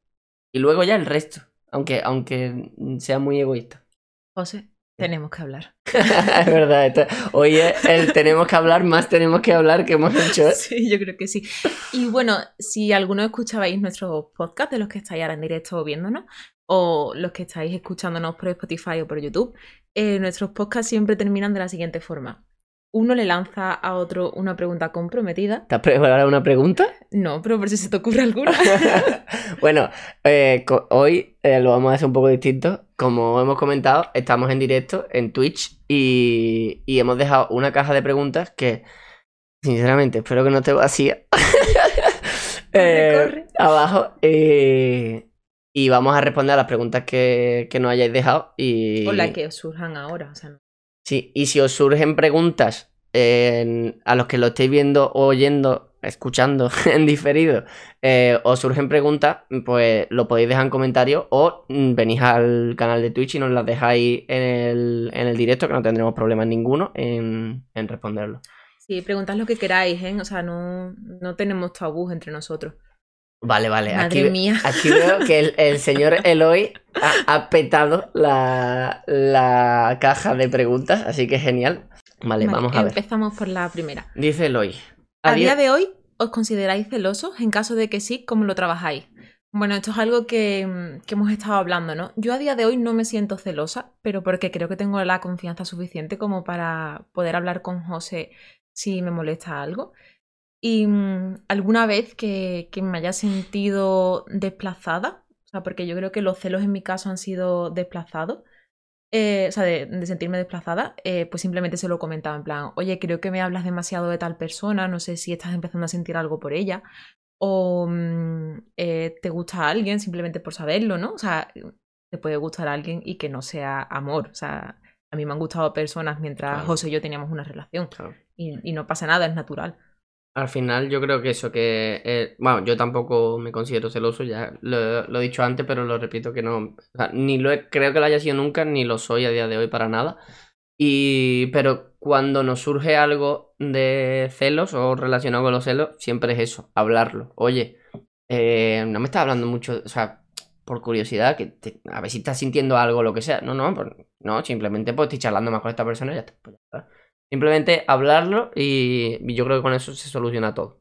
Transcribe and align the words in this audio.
Y 0.51 0.59
luego 0.59 0.83
ya 0.83 0.95
el 0.95 1.05
resto, 1.05 1.41
aunque, 1.71 2.01
aunque 2.03 2.71
sea 2.99 3.19
muy 3.19 3.39
egoísta. 3.41 3.85
José, 4.33 4.69
tenemos 4.97 5.29
que 5.29 5.41
hablar. 5.41 5.75
es 5.85 6.45
verdad. 6.45 7.07
hoy 7.31 7.57
el 7.87 8.13
tenemos 8.13 8.47
que 8.47 8.55
hablar, 8.55 8.83
más 8.83 9.09
tenemos 9.09 9.41
que 9.41 9.53
hablar 9.53 9.85
que 9.85 9.93
hemos 9.93 10.13
hecho. 10.15 10.47
¿eh? 10.47 10.53
Sí, 10.55 10.89
yo 10.89 10.97
creo 10.97 11.15
que 11.17 11.27
sí. 11.27 11.43
Y 11.91 12.05
bueno, 12.05 12.37
si 12.57 12.91
alguno 12.93 13.23
escuchabais 13.23 13.79
nuestro 13.79 14.31
podcast, 14.35 14.71
de 14.71 14.79
los 14.79 14.87
que 14.87 14.99
estáis 14.99 15.21
ahora 15.21 15.33
en 15.33 15.41
directo 15.41 15.83
viéndonos, 15.83 16.23
o 16.65 17.13
los 17.15 17.31
que 17.31 17.43
estáis 17.43 17.73
escuchándonos 17.75 18.35
por 18.35 18.49
Spotify 18.49 19.01
o 19.01 19.07
por 19.07 19.19
YouTube, 19.19 19.53
eh, 19.93 20.19
nuestros 20.19 20.51
podcasts 20.51 20.89
siempre 20.89 21.15
terminan 21.15 21.53
de 21.53 21.59
la 21.59 21.69
siguiente 21.69 21.99
forma 21.99 22.45
uno 22.95 23.13
le 23.13 23.25
lanza 23.25 23.73
a 23.73 23.95
otro 23.95 24.31
una 24.31 24.55
pregunta 24.55 24.93
comprometida. 24.93 25.67
¿Te 25.67 25.75
has 25.75 25.81
preparado 25.81 26.29
una 26.29 26.41
pregunta? 26.41 26.87
No, 27.11 27.41
pero 27.41 27.59
por 27.59 27.69
si 27.69 27.75
se 27.75 27.89
te 27.89 27.97
ocurre 27.97 28.21
alguna. 28.21 28.53
bueno, 29.59 29.89
eh, 30.23 30.63
hoy 30.91 31.37
eh, 31.43 31.59
lo 31.59 31.71
vamos 31.71 31.91
a 31.91 31.95
hacer 31.95 32.07
un 32.07 32.13
poco 32.13 32.29
distinto. 32.29 32.84
Como 32.97 33.41
hemos 33.41 33.57
comentado, 33.57 34.09
estamos 34.13 34.49
en 34.51 34.59
directo 34.59 35.07
en 35.11 35.33
Twitch 35.33 35.81
y, 35.87 36.83
hemos 36.87 37.17
dejado 37.17 37.47
una 37.49 37.73
caja 37.73 37.93
de 37.93 38.01
preguntas 38.01 38.53
que, 38.55 38.83
sinceramente, 39.61 40.19
espero 40.19 40.43
que 40.43 40.49
no 40.49 40.59
esté 40.59 40.73
vacía. 40.73 41.25
eh, 42.73 43.45
Abajo. 43.57 44.13
y 44.21 45.89
vamos 45.89 46.15
a 46.15 46.21
responder 46.21 46.53
a 46.53 46.57
las 46.57 46.67
preguntas 46.67 47.03
que, 47.03 47.67
que 47.69 47.79
nos 47.79 47.91
hayáis 47.91 48.13
dejado. 48.13 48.53
Y... 48.57 49.05
O 49.07 49.11
las 49.11 49.31
que 49.31 49.47
os 49.47 49.55
surjan 49.55 49.97
ahora. 49.97 50.29
O 50.31 50.35
sea, 50.35 50.57
Sí, 51.05 51.31
y 51.35 51.45
si 51.45 51.59
os 51.59 51.71
surgen 51.71 52.15
preguntas 52.15 52.91
a 53.13 54.15
los 54.15 54.25
que 54.25 54.37
lo 54.37 54.47
estéis 54.47 54.69
viendo 54.69 55.11
o 55.13 55.27
oyendo, 55.27 55.94
escuchando 56.05 56.69
en 56.85 57.05
diferido, 57.05 57.65
eh, 58.01 58.39
os 58.43 58.59
surgen 58.59 58.89
preguntas, 58.89 59.37
pues 59.65 60.07
lo 60.09 60.27
podéis 60.27 60.49
dejar 60.49 60.65
en 60.65 60.69
comentarios 60.69 61.25
o 61.29 61.65
mm, 61.69 61.95
venís 61.95 62.21
al 62.21 62.75
canal 62.77 63.01
de 63.01 63.11
Twitch 63.11 63.35
y 63.35 63.39
nos 63.39 63.51
las 63.51 63.65
dejáis 63.65 64.23
en 64.27 64.41
el, 64.41 65.11
en 65.13 65.27
el 65.27 65.37
directo, 65.37 65.67
que 65.67 65.73
no 65.73 65.81
tendremos 65.81 66.13
problemas 66.13 66.47
ninguno 66.47 66.91
en, 66.93 67.65
en 67.73 67.87
responderlo. 67.87 68.41
Sí, 68.79 69.01
preguntad 69.01 69.35
lo 69.35 69.47
que 69.47 69.57
queráis, 69.57 70.01
¿eh? 70.03 70.15
O 70.21 70.25
sea, 70.25 70.43
no, 70.43 70.93
no 71.21 71.35
tenemos 71.35 71.73
tabús 71.73 72.11
entre 72.11 72.31
nosotros. 72.31 72.75
Vale, 73.41 73.69
vale. 73.69 73.95
aquí, 73.95 74.19
aquí 74.63 74.89
veo 74.89 75.19
que 75.25 75.53
el, 75.57 75.79
señor 75.79 76.17
Eloy 76.23 76.73
ha, 77.27 77.49
petado 77.49 78.09
la, 78.13 79.97
caja 79.99 80.35
de 80.35 80.49
preguntas, 80.49 81.03
así 81.05 81.27
que 81.27 81.39
genial. 81.39 81.87
Vale, 82.21 82.47
vamos 82.47 82.75
a 82.75 82.83
ver. 82.83 82.91
Empezamos 82.91 83.37
por 83.37 83.47
la 83.47 83.69
primera. 83.69 84.07
Dice 84.15 84.47
Eloy. 84.47 84.75
A, 85.25 85.33
día 85.33 85.55
de 85.55 85.69
hoy, 85.69 85.89
¿os 86.17 86.29
consideráis 86.29 86.87
celosos? 86.87 87.39
En 87.39 87.51
caso 87.51 87.75
de 87.75 87.89
que 87.89 87.99
sí, 87.99 88.25
¿cómo 88.25 88.43
lo 88.45 88.55
trabajáis? 88.55 89.05
Bueno, 89.51 89.75
esto 89.75 89.91
es 89.91 89.97
algo 89.97 90.27
que, 90.27 90.99
que, 91.05 91.15
hemos 91.15 91.31
estado 91.31 91.55
hablando, 91.55 91.95
¿no? 91.95 92.11
Yo 92.15 92.33
a 92.33 92.37
día 92.37 92.55
de 92.55 92.65
hoy 92.65 92.77
no 92.77 92.93
me 92.93 93.05
siento 93.05 93.37
celosa, 93.37 93.93
pero 94.01 94.21
porque 94.21 94.51
creo 94.51 94.67
que 94.67 94.75
tengo 94.75 95.03
la 95.03 95.21
confianza 95.21 95.65
suficiente 95.65 96.17
como 96.17 96.43
para 96.43 97.07
poder 97.13 97.35
hablar 97.35 97.61
con 97.61 97.83
José 97.83 98.31
si 98.73 99.01
me 99.01 99.11
molesta 99.11 99.61
algo. 99.61 99.93
Y 100.61 100.87
mm, 100.87 101.43
alguna 101.47 101.85
vez 101.85 102.15
que, 102.15 102.69
me 102.81 102.97
haya 102.97 103.13
sentido 103.13 104.25
desplazada, 104.29 105.25
o 105.45 105.47
sea, 105.47 105.63
porque 105.63 105.87
yo 105.87 105.95
creo 105.95 106.11
que 106.11 106.21
los 106.21 106.37
celos 106.37 106.63
en 106.63 106.71
mi 106.71 106.81
caso 106.81 107.09
han 107.09 107.17
sido 107.17 107.69
desplazados, 107.69 108.43
eh, 109.17 109.45
o 109.47 109.51
sea, 109.53 109.63
de, 109.63 109.85
de 109.85 110.05
sentirme 110.05 110.37
desplazada, 110.37 110.93
eh, 111.05 111.25
pues 111.27 111.41
simplemente 111.41 111.77
se 111.77 111.87
lo 111.87 111.99
comentaba 111.99 112.35
en 112.35 112.43
plan, 112.43 112.71
oye, 112.75 112.99
creo 112.99 113.19
que 113.21 113.31
me 113.31 113.41
hablas 113.41 113.63
demasiado 113.63 114.09
de 114.09 114.17
tal 114.17 114.35
persona, 114.35 114.87
no 114.89 114.99
sé 114.99 115.15
si 115.15 115.31
estás 115.31 115.53
empezando 115.53 115.85
a 115.85 115.87
sentir 115.87 116.17
algo 116.17 116.39
por 116.39 116.51
ella, 116.51 116.83
o 117.39 117.87
mm, 117.89 118.57
eh, 118.77 119.15
te 119.21 119.29
gusta 119.29 119.57
a 119.63 119.69
alguien 119.69 119.99
simplemente 119.99 120.39
por 120.39 120.53
saberlo, 120.53 120.97
¿no? 120.97 121.13
O 121.13 121.17
sea, 121.17 121.47
te 122.11 122.17
puede 122.17 122.35
gustar 122.37 122.67
a 122.67 122.73
alguien 122.73 123.01
y 123.05 123.15
que 123.17 123.29
no 123.29 123.41
sea 123.41 123.81
amor, 123.89 124.29
o 124.31 124.35
sea, 124.35 124.81
a 125.11 125.15
mí 125.15 125.25
me 125.25 125.31
han 125.33 125.39
gustado 125.39 125.71
personas 125.71 126.19
mientras 126.19 126.51
Claro. 126.53 126.67
José 126.67 126.89
y 126.89 126.91
yo 126.91 127.01
teníamos 127.01 127.31
una 127.31 127.43
relación 127.43 127.87
Claro. 127.87 128.13
y, 128.35 128.59
y 128.69 128.73
no 128.73 128.85
pasa 128.85 129.07
nada, 129.07 129.25
es 129.27 129.35
natural. 129.35 129.77
Al 130.35 130.49
final 130.49 130.89
yo 130.89 130.99
creo 130.99 131.21
que 131.21 131.29
eso, 131.29 131.49
que... 131.51 132.01
eh, 132.03 132.35
bueno, 132.39 132.65
yo 132.65 132.75
tampoco 132.75 133.37
me 133.39 133.53
considero 133.53 133.89
celoso, 133.89 134.23
ya 134.25 134.51
lo, 134.61 135.05
he 135.19 135.21
dicho 135.23 135.43
antes, 135.43 135.65
pero 135.65 135.85
lo 135.85 135.97
repito 135.97 136.33
que 136.33 136.41
no... 136.41 136.57
o 136.57 136.75
sea, 136.93 137.09
ni 137.13 137.37
lo 137.37 137.51
he- 137.53 137.69
creo 137.69 137.93
que 137.93 137.99
lo 138.01 138.05
haya 138.05 138.19
sido 138.19 138.35
nunca, 138.35 138.65
ni 138.65 138.83
lo 138.83 138.97
soy 138.97 139.23
a 139.25 139.29
día 139.29 139.47
de 139.47 139.57
hoy 139.57 139.67
para 139.67 139.87
nada. 139.87 140.17
Y... 140.77 141.47
Pero 141.47 141.93
cuando 141.99 142.43
nos 142.43 142.61
surge 142.61 142.97
algo 142.97 143.55
de 143.59 144.29
celos 144.31 144.73
o 144.73 144.95
relacionado 144.95 145.43
con 145.45 145.53
los 145.53 145.63
celos, 145.63 145.91
siempre 145.99 146.33
es 146.33 146.39
eso, 146.39 146.71
hablarlo. 146.75 147.31
Oye, 147.35 147.77
eh, 148.29 148.83
no 148.87 148.99
me 148.99 149.05
estás 149.05 149.21
hablando 149.23 149.47
mucho, 149.47 149.81
o 149.85 149.89
sea, 149.89 150.23
por 150.65 150.81
curiosidad, 150.81 151.37
que 151.37 151.45
te- 151.47 151.81
a 151.91 152.01
ver 152.01 152.11
si 152.11 152.17
estás 152.19 152.37
sintiendo 152.39 152.77
algo 152.77 153.03
lo 153.03 153.13
que 153.13 153.21
sea. 153.21 153.41
No, 153.41 153.53
no, 153.53 153.73
pues, 153.73 153.87
no, 154.19 154.43
simplemente 154.45 154.93
pues 154.93 155.07
estoy 155.07 155.19
charlando 155.19 155.51
más 155.51 155.61
con 155.61 155.69
esta 155.71 155.85
persona 155.85 156.11
y 156.13 156.15
ya 156.15 156.21
está. 156.21 156.33
pues 156.41 156.55
ya 156.71 156.79
está. 156.79 156.89
Simplemente 157.35 157.83
hablarlo 157.89 158.49
y, 158.55 159.17
yo 159.35 159.43
creo 159.43 159.57
que 159.57 159.63
con 159.63 159.73
eso 159.73 159.93
se 159.93 160.07
soluciona 160.07 160.53
todo. 160.53 160.79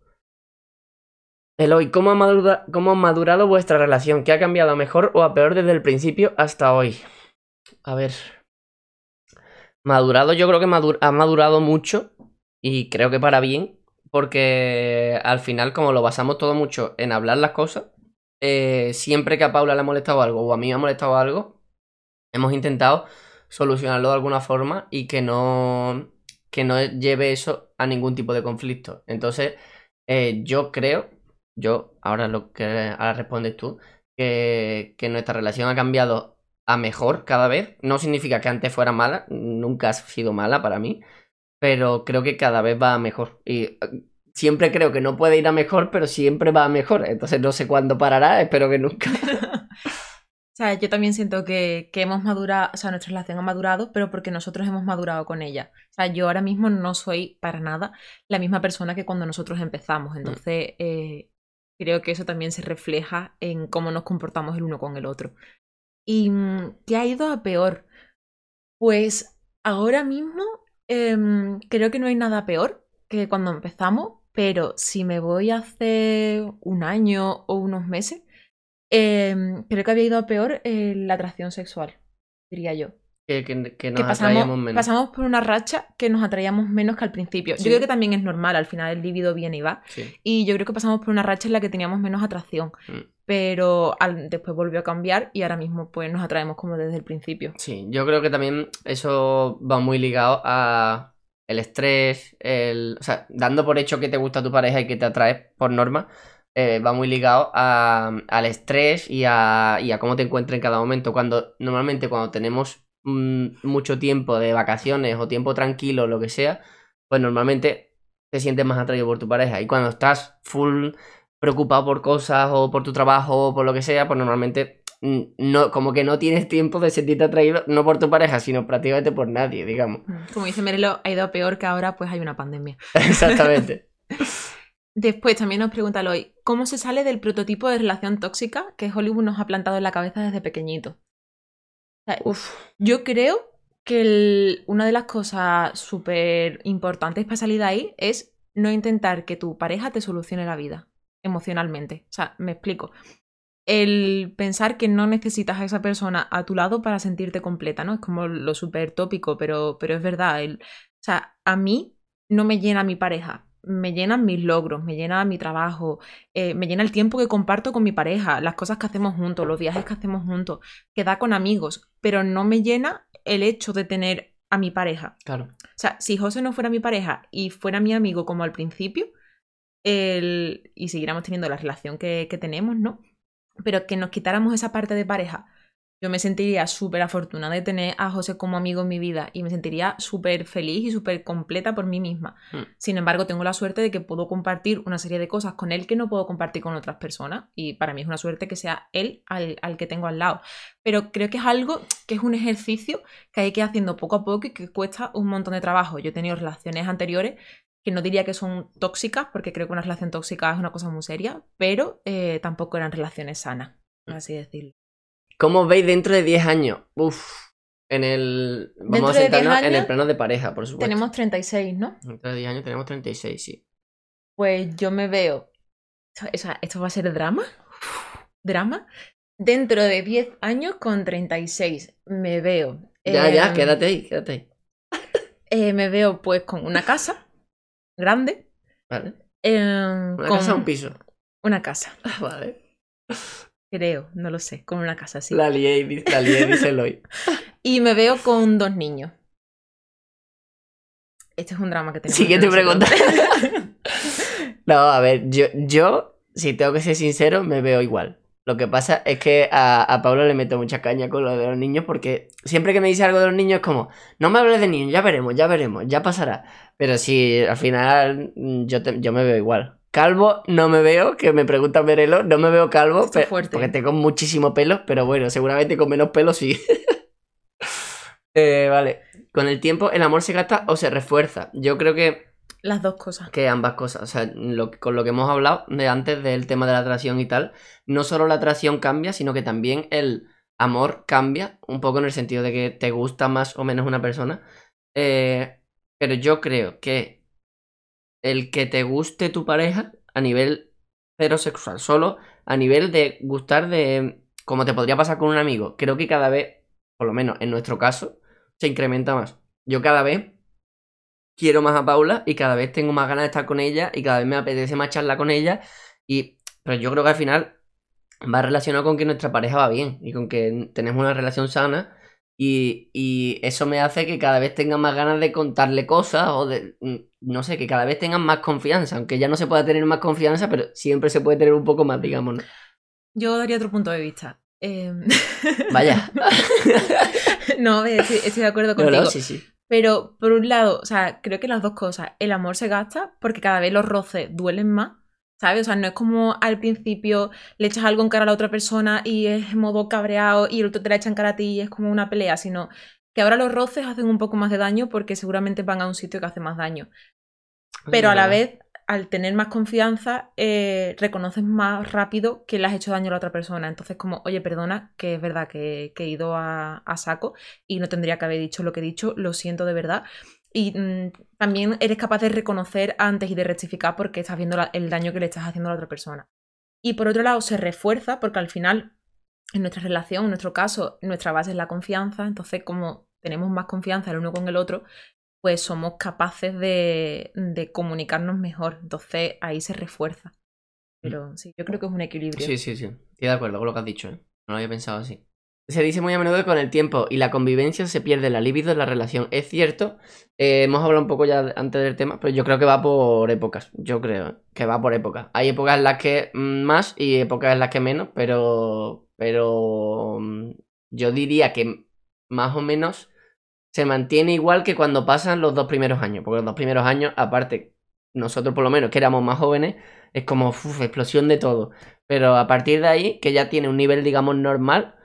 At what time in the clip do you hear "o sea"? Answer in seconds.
50.55-50.75, 52.73-52.91, 55.91-56.07, 103.01-103.25, 152.09-152.35, 160.63-161.37, 175.45-175.97, 226.33-226.59, 284.03-284.29, 340.83-341.21, 345.63-345.77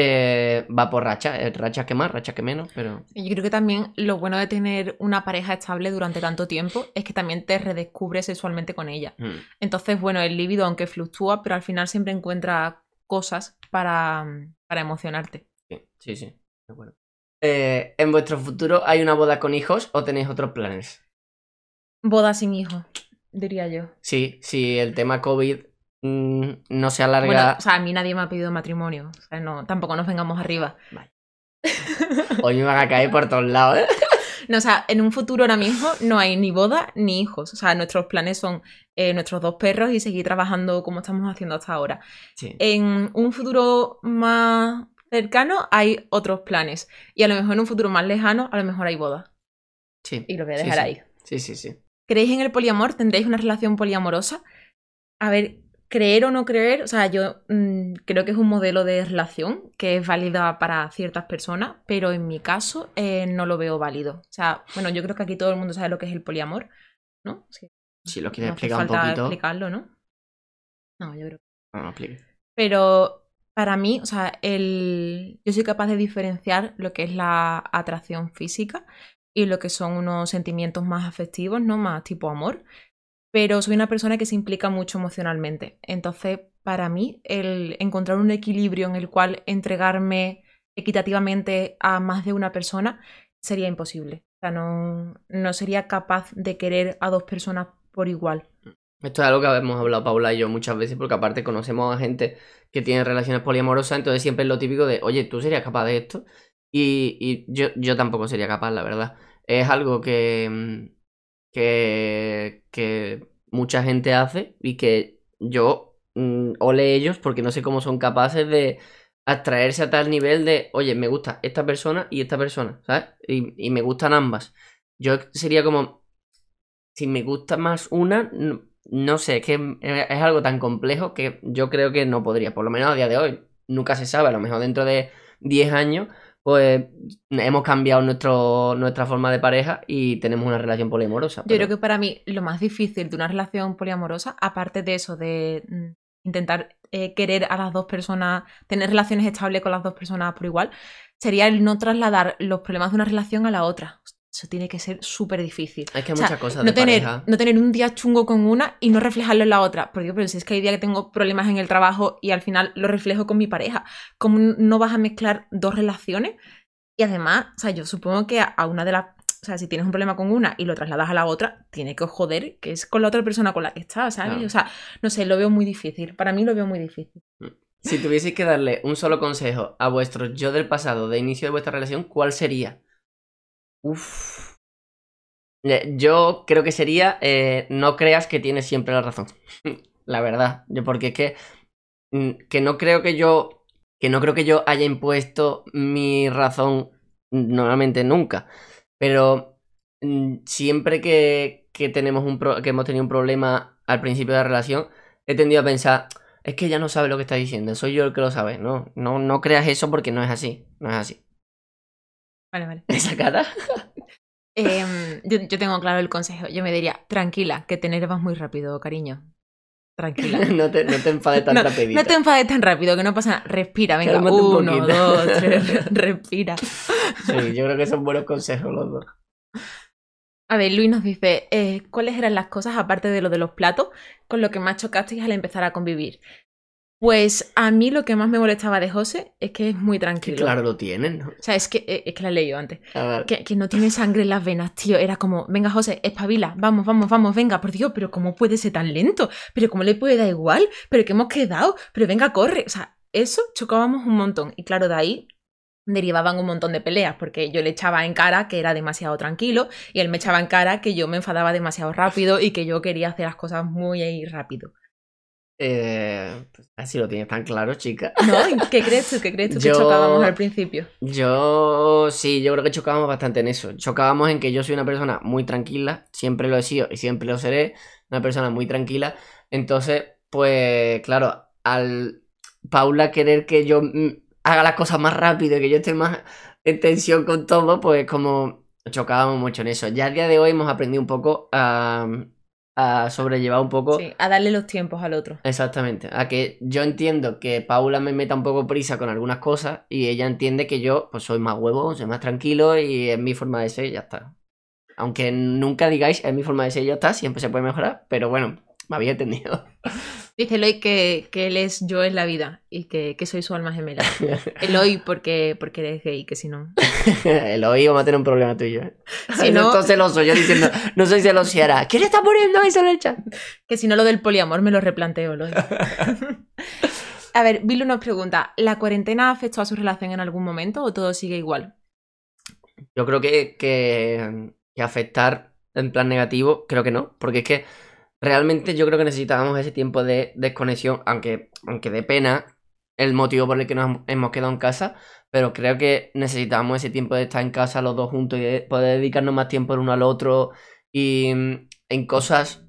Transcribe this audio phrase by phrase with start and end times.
[0.00, 1.38] eh, va por rachas.
[1.40, 3.04] eh, Rachas que más, rachas que menos, pero.
[3.14, 7.02] Yo creo que también lo bueno de tener una pareja estable durante tanto tiempo es
[7.02, 9.14] que también te redescubres sexualmente con ella.
[9.18, 14.24] mm, Entonces, bueno, el líbido, aunque fluctúa, pero al final siempre encuentra cosas para,
[14.68, 15.46] para emocionarte.
[15.68, 16.94] Sí, sí, sí, de acuerdo.
[17.42, 21.02] Eh, ¿En vuestro futuro hay una boda con hijos o tenéis otros planes?
[22.02, 22.84] Boda sin hijos,
[23.32, 23.90] diría yo.
[24.00, 25.60] Sí, si el tema COVID
[26.02, 27.26] no se alarga.
[27.26, 29.10] Bueno, o sea, a mí nadie me ha pedido matrimonio.
[29.16, 30.76] O sea, no, tampoco nos vengamos arriba.
[32.42, 33.86] Hoy me van a caer por todos lados, ¿eh?
[34.48, 37.52] No, o sea, en un futuro ahora mismo no hay ni boda ni hijos.
[37.52, 38.62] O sea, nuestros planes son
[38.96, 42.00] eh, nuestros dos perros y seguir trabajando como estamos haciendo hasta ahora.
[42.34, 42.56] Sí.
[42.58, 46.88] En un futuro más cercano hay otros planes.
[47.14, 49.34] Y a lo mejor en un futuro más lejano, a lo mejor hay boda.
[50.02, 50.24] sí.
[50.26, 50.84] Y lo voy a Sí, dejar sí.
[50.84, 51.02] ahí.
[51.24, 51.76] Sí, sí, sí.
[52.08, 52.94] ¿Creéis en el poliamor?
[52.94, 54.42] ¿Tendréis una relación poliamorosa?
[55.20, 55.58] A ver,
[55.88, 59.70] creer o no creer, o sea, yo mm, creo que es un modelo de relación
[59.78, 64.16] que es válida para ciertas personas, pero en mi caso eh, no lo veo válido.
[64.20, 66.22] O sea, bueno, yo creo que aquí todo el mundo sabe lo que es el
[66.22, 66.68] poliamor,
[67.24, 67.46] ¿no?
[67.50, 67.68] Sí,
[68.04, 69.22] Si lo quieres no explicar un falta poquito.
[69.22, 69.88] explicarlo, ¿no?
[71.00, 72.24] No, yo creo que No, no explique.
[72.54, 73.24] pero
[73.54, 75.40] para mí, o sea, el...
[75.44, 78.86] yo soy capaz de diferenciar lo que es la atracción física
[79.34, 81.76] y lo que son unos sentimientos más afectivos, ¿no?
[81.76, 82.64] Más tipo amor.
[83.30, 85.78] Pero soy una persona que se implica mucho emocionalmente.
[85.82, 90.44] Entonces, para mí, el encontrar un equilibrio en el cual entregarme
[90.76, 93.00] equitativamente a más de una persona
[93.40, 94.24] sería imposible.
[94.36, 98.48] O sea, no, no sería capaz de querer a dos personas por igual.
[99.02, 101.98] Esto es algo que hemos hablado Paula y yo muchas veces, porque aparte conocemos a
[101.98, 102.36] gente
[102.72, 105.96] que tiene relaciones poliamorosas, entonces siempre es lo típico de, oye, ¿tú serías capaz de
[105.98, 106.24] esto?
[106.70, 109.16] Y, y yo, yo tampoco sería capaz, la verdad.
[109.46, 110.97] Es algo que, mm,
[111.52, 117.98] que, mucha gente hace y que yo, mm, ole ellos, porque no sé cómo son
[117.98, 118.78] capaces de
[119.26, 123.06] abstraerse a tal nivel de, oye, me gusta esta persona y esta persona, ¿sabes?
[123.26, 124.54] Y, y me gustan ambas.
[124.98, 126.04] Yo sería como,
[126.94, 131.40] si me gusta más una, no, no sé, es que es algo tan complejo que
[131.42, 133.40] yo creo que no podría, por lo menos a día de hoy.
[133.66, 136.08] Nunca se sabe, a lo mejor dentro de 10 años,
[136.48, 136.86] pues
[137.28, 141.42] hemos cambiado nuestro, nuestra forma de pareja y tenemos una relación poliamorosa.
[141.44, 145.18] Yo creo que para mí lo más difícil de una relación poliamorosa, aparte de eso,
[145.18, 145.88] de mm,
[146.24, 150.46] intentar eh, querer a las dos personas, tener relaciones estables con las dos personas por
[150.46, 150.70] igual,
[151.18, 154.00] sería el no trasladar los problemas de una relación a la otra.
[154.32, 155.86] Eso tiene que ser súper difícil.
[155.94, 157.24] Es que hay O sea, muchas cosas no de tener, pareja.
[157.26, 159.90] no tener un día chungo con una y no reflejarlo en la otra.
[159.92, 162.42] Porque pero si es que hay días que tengo problemas en el trabajo y al
[162.42, 163.84] final lo reflejo con mi pareja.
[164.18, 166.34] ¿Cómo no vas a mezclar dos relaciones?
[166.98, 169.06] Y además, o sea, yo supongo que a- a una de las.
[169.40, 171.94] O sea, si tienes un problema con una y lo trasladas a la otra, tiene
[171.96, 174.32] que joder que es con la otra persona con la que estás, ¿sabes?
[174.32, 174.46] Claro.
[174.46, 174.68] O sea,
[175.00, 176.16] no sé, lo veo muy difícil.
[176.16, 177.22] Para mí lo veo muy difícil.
[177.80, 181.52] Si tuvieseis que darle un solo consejo a vuestro yo del pasado de inicio de
[181.52, 182.82] vuestra relación, ¿cuál sería?
[183.82, 184.54] Uf.
[185.64, 189.26] Eh, Yo creo que sería eh, no creas que tienes siempre la razón.
[190.06, 190.64] la verdad.
[190.68, 191.36] Yo, porque es que.
[192.12, 193.64] mm, Que no creo que yo.
[194.00, 196.90] Que no creo que yo haya impuesto mi razón
[197.32, 198.48] normalmente nunca.
[198.98, 199.58] Pero
[200.02, 204.40] mm, siempre que, que tenemos un pro- que hemos tenido un problema al principio de
[204.40, 204.88] la relación,
[205.26, 206.08] he tendido a pensar.
[206.44, 208.58] Es que ella no sabe lo que está diciendo, soy yo el que lo sabe.
[208.58, 210.66] No, no, no creas eso porque no es así.
[210.80, 211.24] No es así.
[212.52, 212.84] Vale, vale.
[212.88, 213.44] Esa cara.
[214.60, 216.48] Em, yo, yo tengo claro el consejo.
[216.48, 219.22] Yo me diría, tranquila, que te enervas muy rápido, cariño.
[219.96, 220.38] Tranquila.
[220.52, 222.00] no, te, no te enfades tan No, rapidito.
[222.00, 223.44] No te enfades tan rápido, que no pasa nada.
[223.44, 224.14] Respira, venga.
[224.14, 225.84] Cálmate un Uno, dos, tres.
[225.92, 226.56] Respira.
[226.56, 229.06] Sí, yo creo que son buenos consejos los dos.
[230.48, 233.50] A ver, Luis nos dice, eh, ¿cuáles eran las cosas, aparte de lo de los
[233.52, 233.88] platos,
[234.28, 236.20] con lo que más chocasteis al empezar a convivir?
[237.00, 240.00] Pues a mí lo que más me molestaba de José es que es muy Que
[240.00, 240.36] tranquilo.
[240.38, 241.28] claro lo tienen, ¿no?
[241.28, 242.80] O sea, es que, eh, es que la he leído antes.
[242.94, 243.24] A ver.
[243.26, 244.96] Que, que no tiene sangre en las venas, tío.
[244.98, 248.72] Era como, venga, José, espabila, vamos, vamos, vamos, venga, por Dios, pero ¿cómo puede ser
[248.72, 249.30] tan lento?
[249.54, 250.66] ¿Pero cómo le puede dar igual?
[250.90, 251.76] ¿Pero qué hemos quedado?
[251.92, 252.64] Pero venga, corre.
[252.66, 254.52] O sea, eso chocábamos un montón.
[254.56, 255.28] Y claro, de ahí
[255.86, 259.68] derivaban un montón de peleas, porque yo le echaba en cara que era demasiado tranquilo
[259.94, 262.82] y él me echaba en cara que yo me enfadaba demasiado rápido y que yo
[262.82, 264.72] quería hacer las cosas muy rápido.
[265.60, 268.12] Eh, pues, así lo tienes tan claro, chica.
[268.26, 268.68] ¿No?
[268.70, 269.20] ¿Qué crees tú?
[269.20, 270.86] ¿Qué crees tú que chocábamos al principio?
[271.00, 273.72] Yo sí, yo creo que chocábamos bastante en eso.
[273.72, 277.28] Chocábamos en que yo soy una persona muy tranquila, siempre lo he sido y siempre
[277.28, 277.74] lo seré,
[278.10, 279.16] una persona muy tranquila.
[279.50, 282.22] Entonces, pues claro, al
[282.70, 286.20] Paula querer que yo mm, haga las cosas más rápido y que yo esté más
[286.64, 289.88] en tensión con todo, pues como chocábamos mucho en eso.
[289.88, 292.06] Ya a día de hoy hemos aprendido un poco a,
[292.80, 295.38] a sobrellevar un poco Sí, a darle los tiempos al otro.
[295.42, 299.80] Exactamente, a que yo entiendo que Paula me meta un poco prisa con algunas cosas
[299.88, 303.34] y ella entiende que yo pues soy más huevo, soy más tranquilo y es mi
[303.34, 304.36] forma de ser y ya está.
[304.96, 308.06] Aunque nunca digáis es mi forma de ser y ya está, siempre se puede mejorar,
[308.08, 308.58] pero bueno,
[308.88, 309.64] me había entendido.
[310.36, 313.54] Dice Eloy que, que él es yo en la vida y que, que soy su
[313.54, 314.04] alma gemela.
[314.60, 316.72] Eloy porque, porque eres gay, que si no...
[317.24, 318.82] El oído vamos a tener un problema tú y yo.
[318.82, 318.94] ¿eh?
[319.40, 321.26] Si no- Esto celoso, yo diciendo, no soy
[321.60, 323.18] ahora, ¿quién está poniendo eso en el chat?
[323.66, 325.50] Que si no lo del poliamor me lo replanteo, Eloy.
[327.34, 330.92] A ver, Bilu nos pregunta, ¿la cuarentena afectó a su relación en algún momento o
[330.92, 331.74] todo sigue igual?
[332.94, 337.64] Yo creo que, que, que afectar en plan negativo, creo que no, porque es que
[338.20, 342.58] realmente yo creo que necesitábamos ese tiempo de desconexión, aunque, aunque de pena
[342.96, 344.96] el motivo por el que nos hemos quedado en casa,
[345.30, 348.60] pero creo que necesitábamos ese tiempo de estar en casa los dos juntos y de
[348.62, 350.50] poder dedicarnos más tiempo el uno al otro
[350.92, 352.66] y mm, en cosas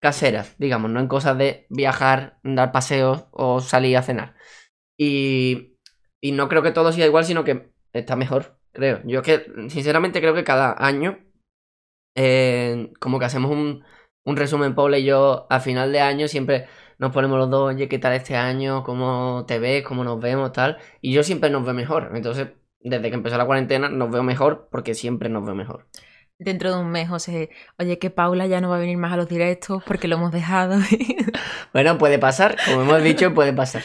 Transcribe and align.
caseras, 0.00 0.56
digamos, 0.58 0.90
no 0.90 1.00
en 1.00 1.08
cosas 1.08 1.38
de 1.38 1.66
viajar, 1.68 2.38
dar 2.42 2.72
paseos 2.72 3.26
o 3.32 3.60
salir 3.60 3.96
a 3.96 4.02
cenar. 4.02 4.36
Y, 4.98 5.78
y 6.20 6.32
no 6.32 6.48
creo 6.48 6.62
que 6.62 6.72
todo 6.72 6.92
sea 6.92 7.06
igual, 7.06 7.24
sino 7.24 7.44
que 7.44 7.72
está 7.92 8.16
mejor, 8.16 8.58
creo. 8.72 9.00
Yo 9.04 9.20
es 9.20 9.24
que, 9.24 9.46
sinceramente, 9.68 10.20
creo 10.20 10.34
que 10.34 10.44
cada 10.44 10.74
año, 10.78 11.18
eh, 12.16 12.92
como 13.00 13.18
que 13.18 13.26
hacemos 13.26 13.50
un, 13.52 13.84
un 14.24 14.36
resumen, 14.36 14.74
Paula 14.74 14.98
y 14.98 15.04
yo, 15.04 15.46
a 15.50 15.60
final 15.60 15.92
de 15.92 16.00
año, 16.00 16.28
siempre 16.28 16.66
nos 16.98 17.12
ponemos 17.12 17.38
los 17.38 17.50
dos, 17.50 17.74
oye, 17.74 17.88
¿qué 17.88 17.98
tal 17.98 18.12
este 18.14 18.36
año? 18.36 18.82
¿Cómo 18.84 19.44
te 19.46 19.58
ves? 19.58 19.82
¿Cómo 19.84 20.04
nos 20.04 20.20
vemos? 20.20 20.52
Tal. 20.52 20.78
Y 21.00 21.12
yo 21.12 21.22
siempre 21.24 21.50
nos 21.50 21.64
veo 21.64 21.74
mejor. 21.74 22.12
Entonces, 22.14 22.48
desde 22.80 23.08
que 23.10 23.14
empezó 23.16 23.36
la 23.38 23.46
cuarentena, 23.46 23.88
nos 23.88 24.10
veo 24.10 24.22
mejor 24.22 24.68
porque 24.70 24.94
siempre 24.94 25.28
nos 25.28 25.44
veo 25.44 25.54
mejor. 25.54 25.88
Dentro 26.38 26.72
de 26.74 26.80
un 26.80 26.90
mes, 26.90 27.08
José, 27.08 27.50
oye, 27.78 27.98
que 27.98 28.10
Paula 28.10 28.46
ya 28.46 28.60
no 28.60 28.68
va 28.68 28.76
a 28.76 28.80
venir 28.80 28.96
más 28.96 29.12
a 29.12 29.16
los 29.16 29.28
directos 29.28 29.82
porque 29.86 30.08
lo 30.08 30.16
hemos 30.16 30.32
dejado. 30.32 30.78
Bueno, 31.72 31.96
puede 31.98 32.18
pasar, 32.18 32.56
como 32.66 32.82
hemos 32.82 33.02
dicho, 33.02 33.32
puede 33.32 33.52
pasar. 33.52 33.82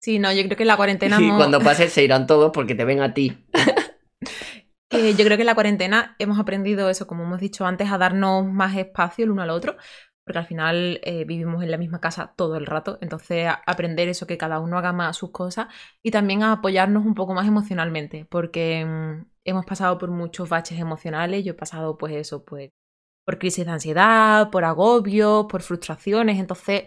sí, 0.00 0.18
no, 0.18 0.32
yo 0.32 0.42
creo 0.44 0.56
que 0.56 0.64
en 0.64 0.68
la 0.68 0.76
cuarentena... 0.76 1.18
Y 1.20 1.24
hemos- 1.24 1.36
cuando 1.36 1.60
pase, 1.60 1.88
se 1.88 2.02
irán 2.02 2.26
todos 2.26 2.50
porque 2.52 2.74
te 2.74 2.84
ven 2.84 3.00
a 3.00 3.14
ti. 3.14 3.46
yo 4.90 5.24
creo 5.24 5.36
que 5.36 5.42
en 5.42 5.46
la 5.46 5.54
cuarentena 5.54 6.16
hemos 6.18 6.38
aprendido 6.38 6.88
eso, 6.88 7.06
como 7.06 7.24
hemos 7.24 7.40
dicho 7.40 7.66
antes, 7.66 7.90
a 7.90 7.98
darnos 7.98 8.46
más 8.46 8.76
espacio 8.76 9.24
el 9.24 9.30
uno 9.30 9.42
al 9.42 9.50
otro, 9.50 9.76
porque 10.24 10.38
al 10.38 10.46
final 10.46 11.00
eh, 11.04 11.24
vivimos 11.24 11.62
en 11.62 11.70
la 11.70 11.78
misma 11.78 12.00
casa 12.00 12.34
todo 12.36 12.56
el 12.56 12.66
rato, 12.66 12.98
entonces 13.00 13.48
aprender 13.66 14.08
eso, 14.08 14.26
que 14.26 14.38
cada 14.38 14.60
uno 14.60 14.78
haga 14.78 14.92
más 14.92 15.16
sus 15.16 15.30
cosas 15.30 15.68
y 16.02 16.10
también 16.10 16.42
a 16.42 16.52
apoyarnos 16.52 17.06
un 17.06 17.14
poco 17.14 17.34
más 17.34 17.46
emocionalmente, 17.48 18.26
porque 18.26 18.84
mm, 18.84 19.26
hemos 19.44 19.64
pasado 19.66 19.98
por 19.98 20.10
muchos 20.10 20.48
baches 20.48 20.78
emocionales, 20.78 21.44
yo 21.44 21.52
he 21.52 21.54
pasado 21.54 21.96
pues 21.98 22.14
eso, 22.14 22.44
pues 22.44 22.70
por 23.24 23.38
crisis 23.38 23.66
de 23.66 23.72
ansiedad, 23.72 24.50
por 24.50 24.64
agobio, 24.64 25.48
por 25.48 25.62
frustraciones, 25.62 26.38
entonces 26.38 26.84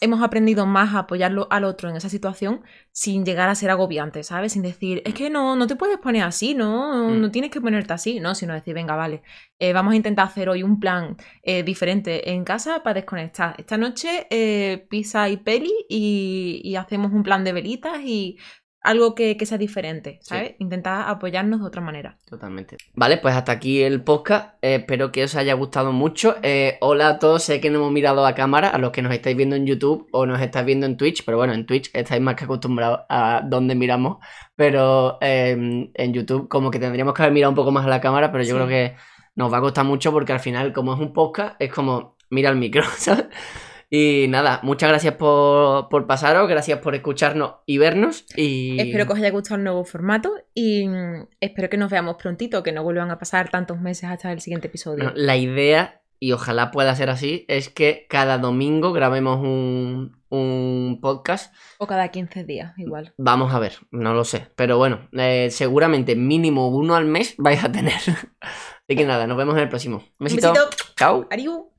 hemos 0.00 0.22
aprendido 0.22 0.66
más 0.66 0.94
a 0.94 1.00
apoyarlo 1.00 1.46
al 1.50 1.64
otro 1.64 1.88
en 1.90 1.96
esa 1.96 2.08
situación 2.08 2.62
sin 2.92 3.24
llegar 3.24 3.48
a 3.48 3.54
ser 3.54 3.70
agobiante, 3.70 4.22
¿sabes? 4.22 4.52
Sin 4.52 4.62
decir, 4.62 5.02
es 5.04 5.14
que 5.14 5.30
no, 5.30 5.56
no 5.56 5.66
te 5.66 5.76
puedes 5.76 5.98
poner 5.98 6.22
así, 6.22 6.54
¿no? 6.54 7.08
Mm. 7.08 7.20
No 7.20 7.30
tienes 7.30 7.50
que 7.50 7.60
ponerte 7.60 7.92
así, 7.92 8.20
¿no? 8.20 8.34
Sino 8.34 8.54
decir, 8.54 8.74
venga, 8.74 8.96
vale, 8.96 9.22
eh, 9.58 9.72
vamos 9.72 9.92
a 9.92 9.96
intentar 9.96 10.26
hacer 10.26 10.48
hoy 10.48 10.62
un 10.62 10.80
plan 10.80 11.16
eh, 11.42 11.62
diferente 11.62 12.30
en 12.30 12.44
casa 12.44 12.82
para 12.82 12.94
desconectar. 12.94 13.54
Esta 13.58 13.76
noche 13.76 14.26
eh, 14.30 14.86
pizza 14.88 15.28
y 15.28 15.36
peli 15.36 15.72
y, 15.88 16.60
y 16.64 16.76
hacemos 16.76 17.12
un 17.12 17.22
plan 17.22 17.44
de 17.44 17.52
velitas 17.52 18.00
y 18.04 18.38
algo 18.82 19.14
que, 19.14 19.36
que 19.36 19.44
sea 19.46 19.58
diferente, 19.58 20.18
¿sabes? 20.22 20.54
Intentar 20.58 21.08
apoyarnos 21.08 21.60
de 21.60 21.66
otra 21.66 21.82
manera. 21.82 22.16
Totalmente. 22.28 22.78
Vale, 22.94 23.18
pues 23.18 23.34
hasta 23.34 23.52
aquí 23.52 23.82
el 23.82 24.02
podcast. 24.02 24.54
Eh, 24.62 24.76
espero 24.76 25.12
que 25.12 25.24
os 25.24 25.34
haya 25.36 25.52
gustado 25.54 25.92
mucho. 25.92 26.36
Eh, 26.42 26.78
hola 26.80 27.08
a 27.08 27.18
todos, 27.18 27.42
sé 27.42 27.60
que 27.60 27.68
no 27.68 27.78
hemos 27.78 27.92
mirado 27.92 28.24
a 28.24 28.34
cámara, 28.34 28.68
a 28.70 28.78
los 28.78 28.90
que 28.90 29.02
nos 29.02 29.12
estáis 29.12 29.36
viendo 29.36 29.54
en 29.56 29.66
YouTube 29.66 30.08
o 30.12 30.24
nos 30.24 30.40
estáis 30.40 30.64
viendo 30.64 30.86
en 30.86 30.96
Twitch, 30.96 31.24
pero 31.26 31.36
bueno, 31.36 31.52
en 31.52 31.66
Twitch 31.66 31.90
estáis 31.92 32.22
más 32.22 32.36
que 32.36 32.44
acostumbrados 32.44 33.00
a 33.10 33.42
dónde 33.44 33.74
miramos, 33.74 34.16
pero 34.56 35.18
eh, 35.20 35.90
en 35.94 36.12
YouTube 36.14 36.48
como 36.48 36.70
que 36.70 36.78
tendríamos 36.78 37.12
que 37.14 37.22
haber 37.22 37.34
mirado 37.34 37.50
un 37.50 37.56
poco 37.56 37.70
más 37.72 37.84
a 37.84 37.88
la 37.90 38.00
cámara, 38.00 38.32
pero 38.32 38.44
yo 38.44 38.50
Sí. 38.50 38.54
creo 38.56 38.68
que 38.68 38.96
nos 39.36 39.52
va 39.52 39.58
a 39.58 39.60
costar 39.60 39.84
mucho 39.84 40.10
porque 40.10 40.32
al 40.32 40.40
final, 40.40 40.72
como 40.72 40.94
es 40.94 41.00
un 41.00 41.12
podcast, 41.12 41.54
es 41.60 41.70
como 41.72 42.16
mira 42.30 42.48
el 42.50 42.56
micro, 42.56 42.82
¿sabes? 42.96 43.26
Y 43.92 44.26
nada, 44.28 44.60
muchas 44.62 44.88
gracias 44.88 45.14
por, 45.14 45.88
por 45.88 46.06
pasaros, 46.06 46.48
gracias 46.48 46.78
por 46.78 46.94
escucharnos 46.94 47.54
y 47.66 47.78
vernos. 47.78 48.24
Y 48.36 48.80
Espero 48.80 49.04
que 49.06 49.12
os 49.14 49.18
haya 49.18 49.30
gustado 49.30 49.56
el 49.56 49.64
nuevo 49.64 49.84
formato 49.84 50.32
y 50.54 50.86
mm, 50.86 51.26
espero 51.40 51.68
que 51.68 51.76
nos 51.76 51.90
veamos 51.90 52.14
prontito, 52.14 52.62
que 52.62 52.70
no 52.70 52.84
vuelvan 52.84 53.10
a 53.10 53.18
pasar 53.18 53.50
tantos 53.50 53.80
meses 53.80 54.04
hasta 54.08 54.30
el 54.30 54.40
siguiente 54.40 54.68
episodio. 54.68 55.02
Bueno, 55.02 55.12
la 55.16 55.36
idea, 55.36 56.02
y 56.20 56.30
ojalá 56.30 56.70
pueda 56.70 56.94
ser 56.94 57.10
así, 57.10 57.44
es 57.48 57.68
que 57.68 58.06
cada 58.08 58.38
domingo 58.38 58.92
grabemos 58.92 59.40
un, 59.40 60.22
un 60.28 61.00
podcast. 61.02 61.52
O 61.78 61.88
cada 61.88 62.06
15 62.08 62.44
días, 62.44 62.74
igual. 62.78 63.12
Vamos 63.16 63.52
a 63.52 63.58
ver, 63.58 63.72
no 63.90 64.14
lo 64.14 64.24
sé. 64.24 64.46
Pero 64.54 64.78
bueno, 64.78 65.08
eh, 65.14 65.48
seguramente 65.50 66.14
mínimo 66.14 66.68
uno 66.68 66.94
al 66.94 67.06
mes 67.06 67.34
vais 67.38 67.64
a 67.64 67.72
tener. 67.72 67.94
Así 68.40 68.96
que 68.96 69.04
nada, 69.04 69.26
nos 69.26 69.36
vemos 69.36 69.56
en 69.56 69.62
el 69.62 69.68
próximo. 69.68 69.96
Un 69.96 70.04
Un 70.20 70.24
besito. 70.26 70.52
besito. 70.52 70.70
Chao. 70.96 71.26
Ariú. 71.28 71.69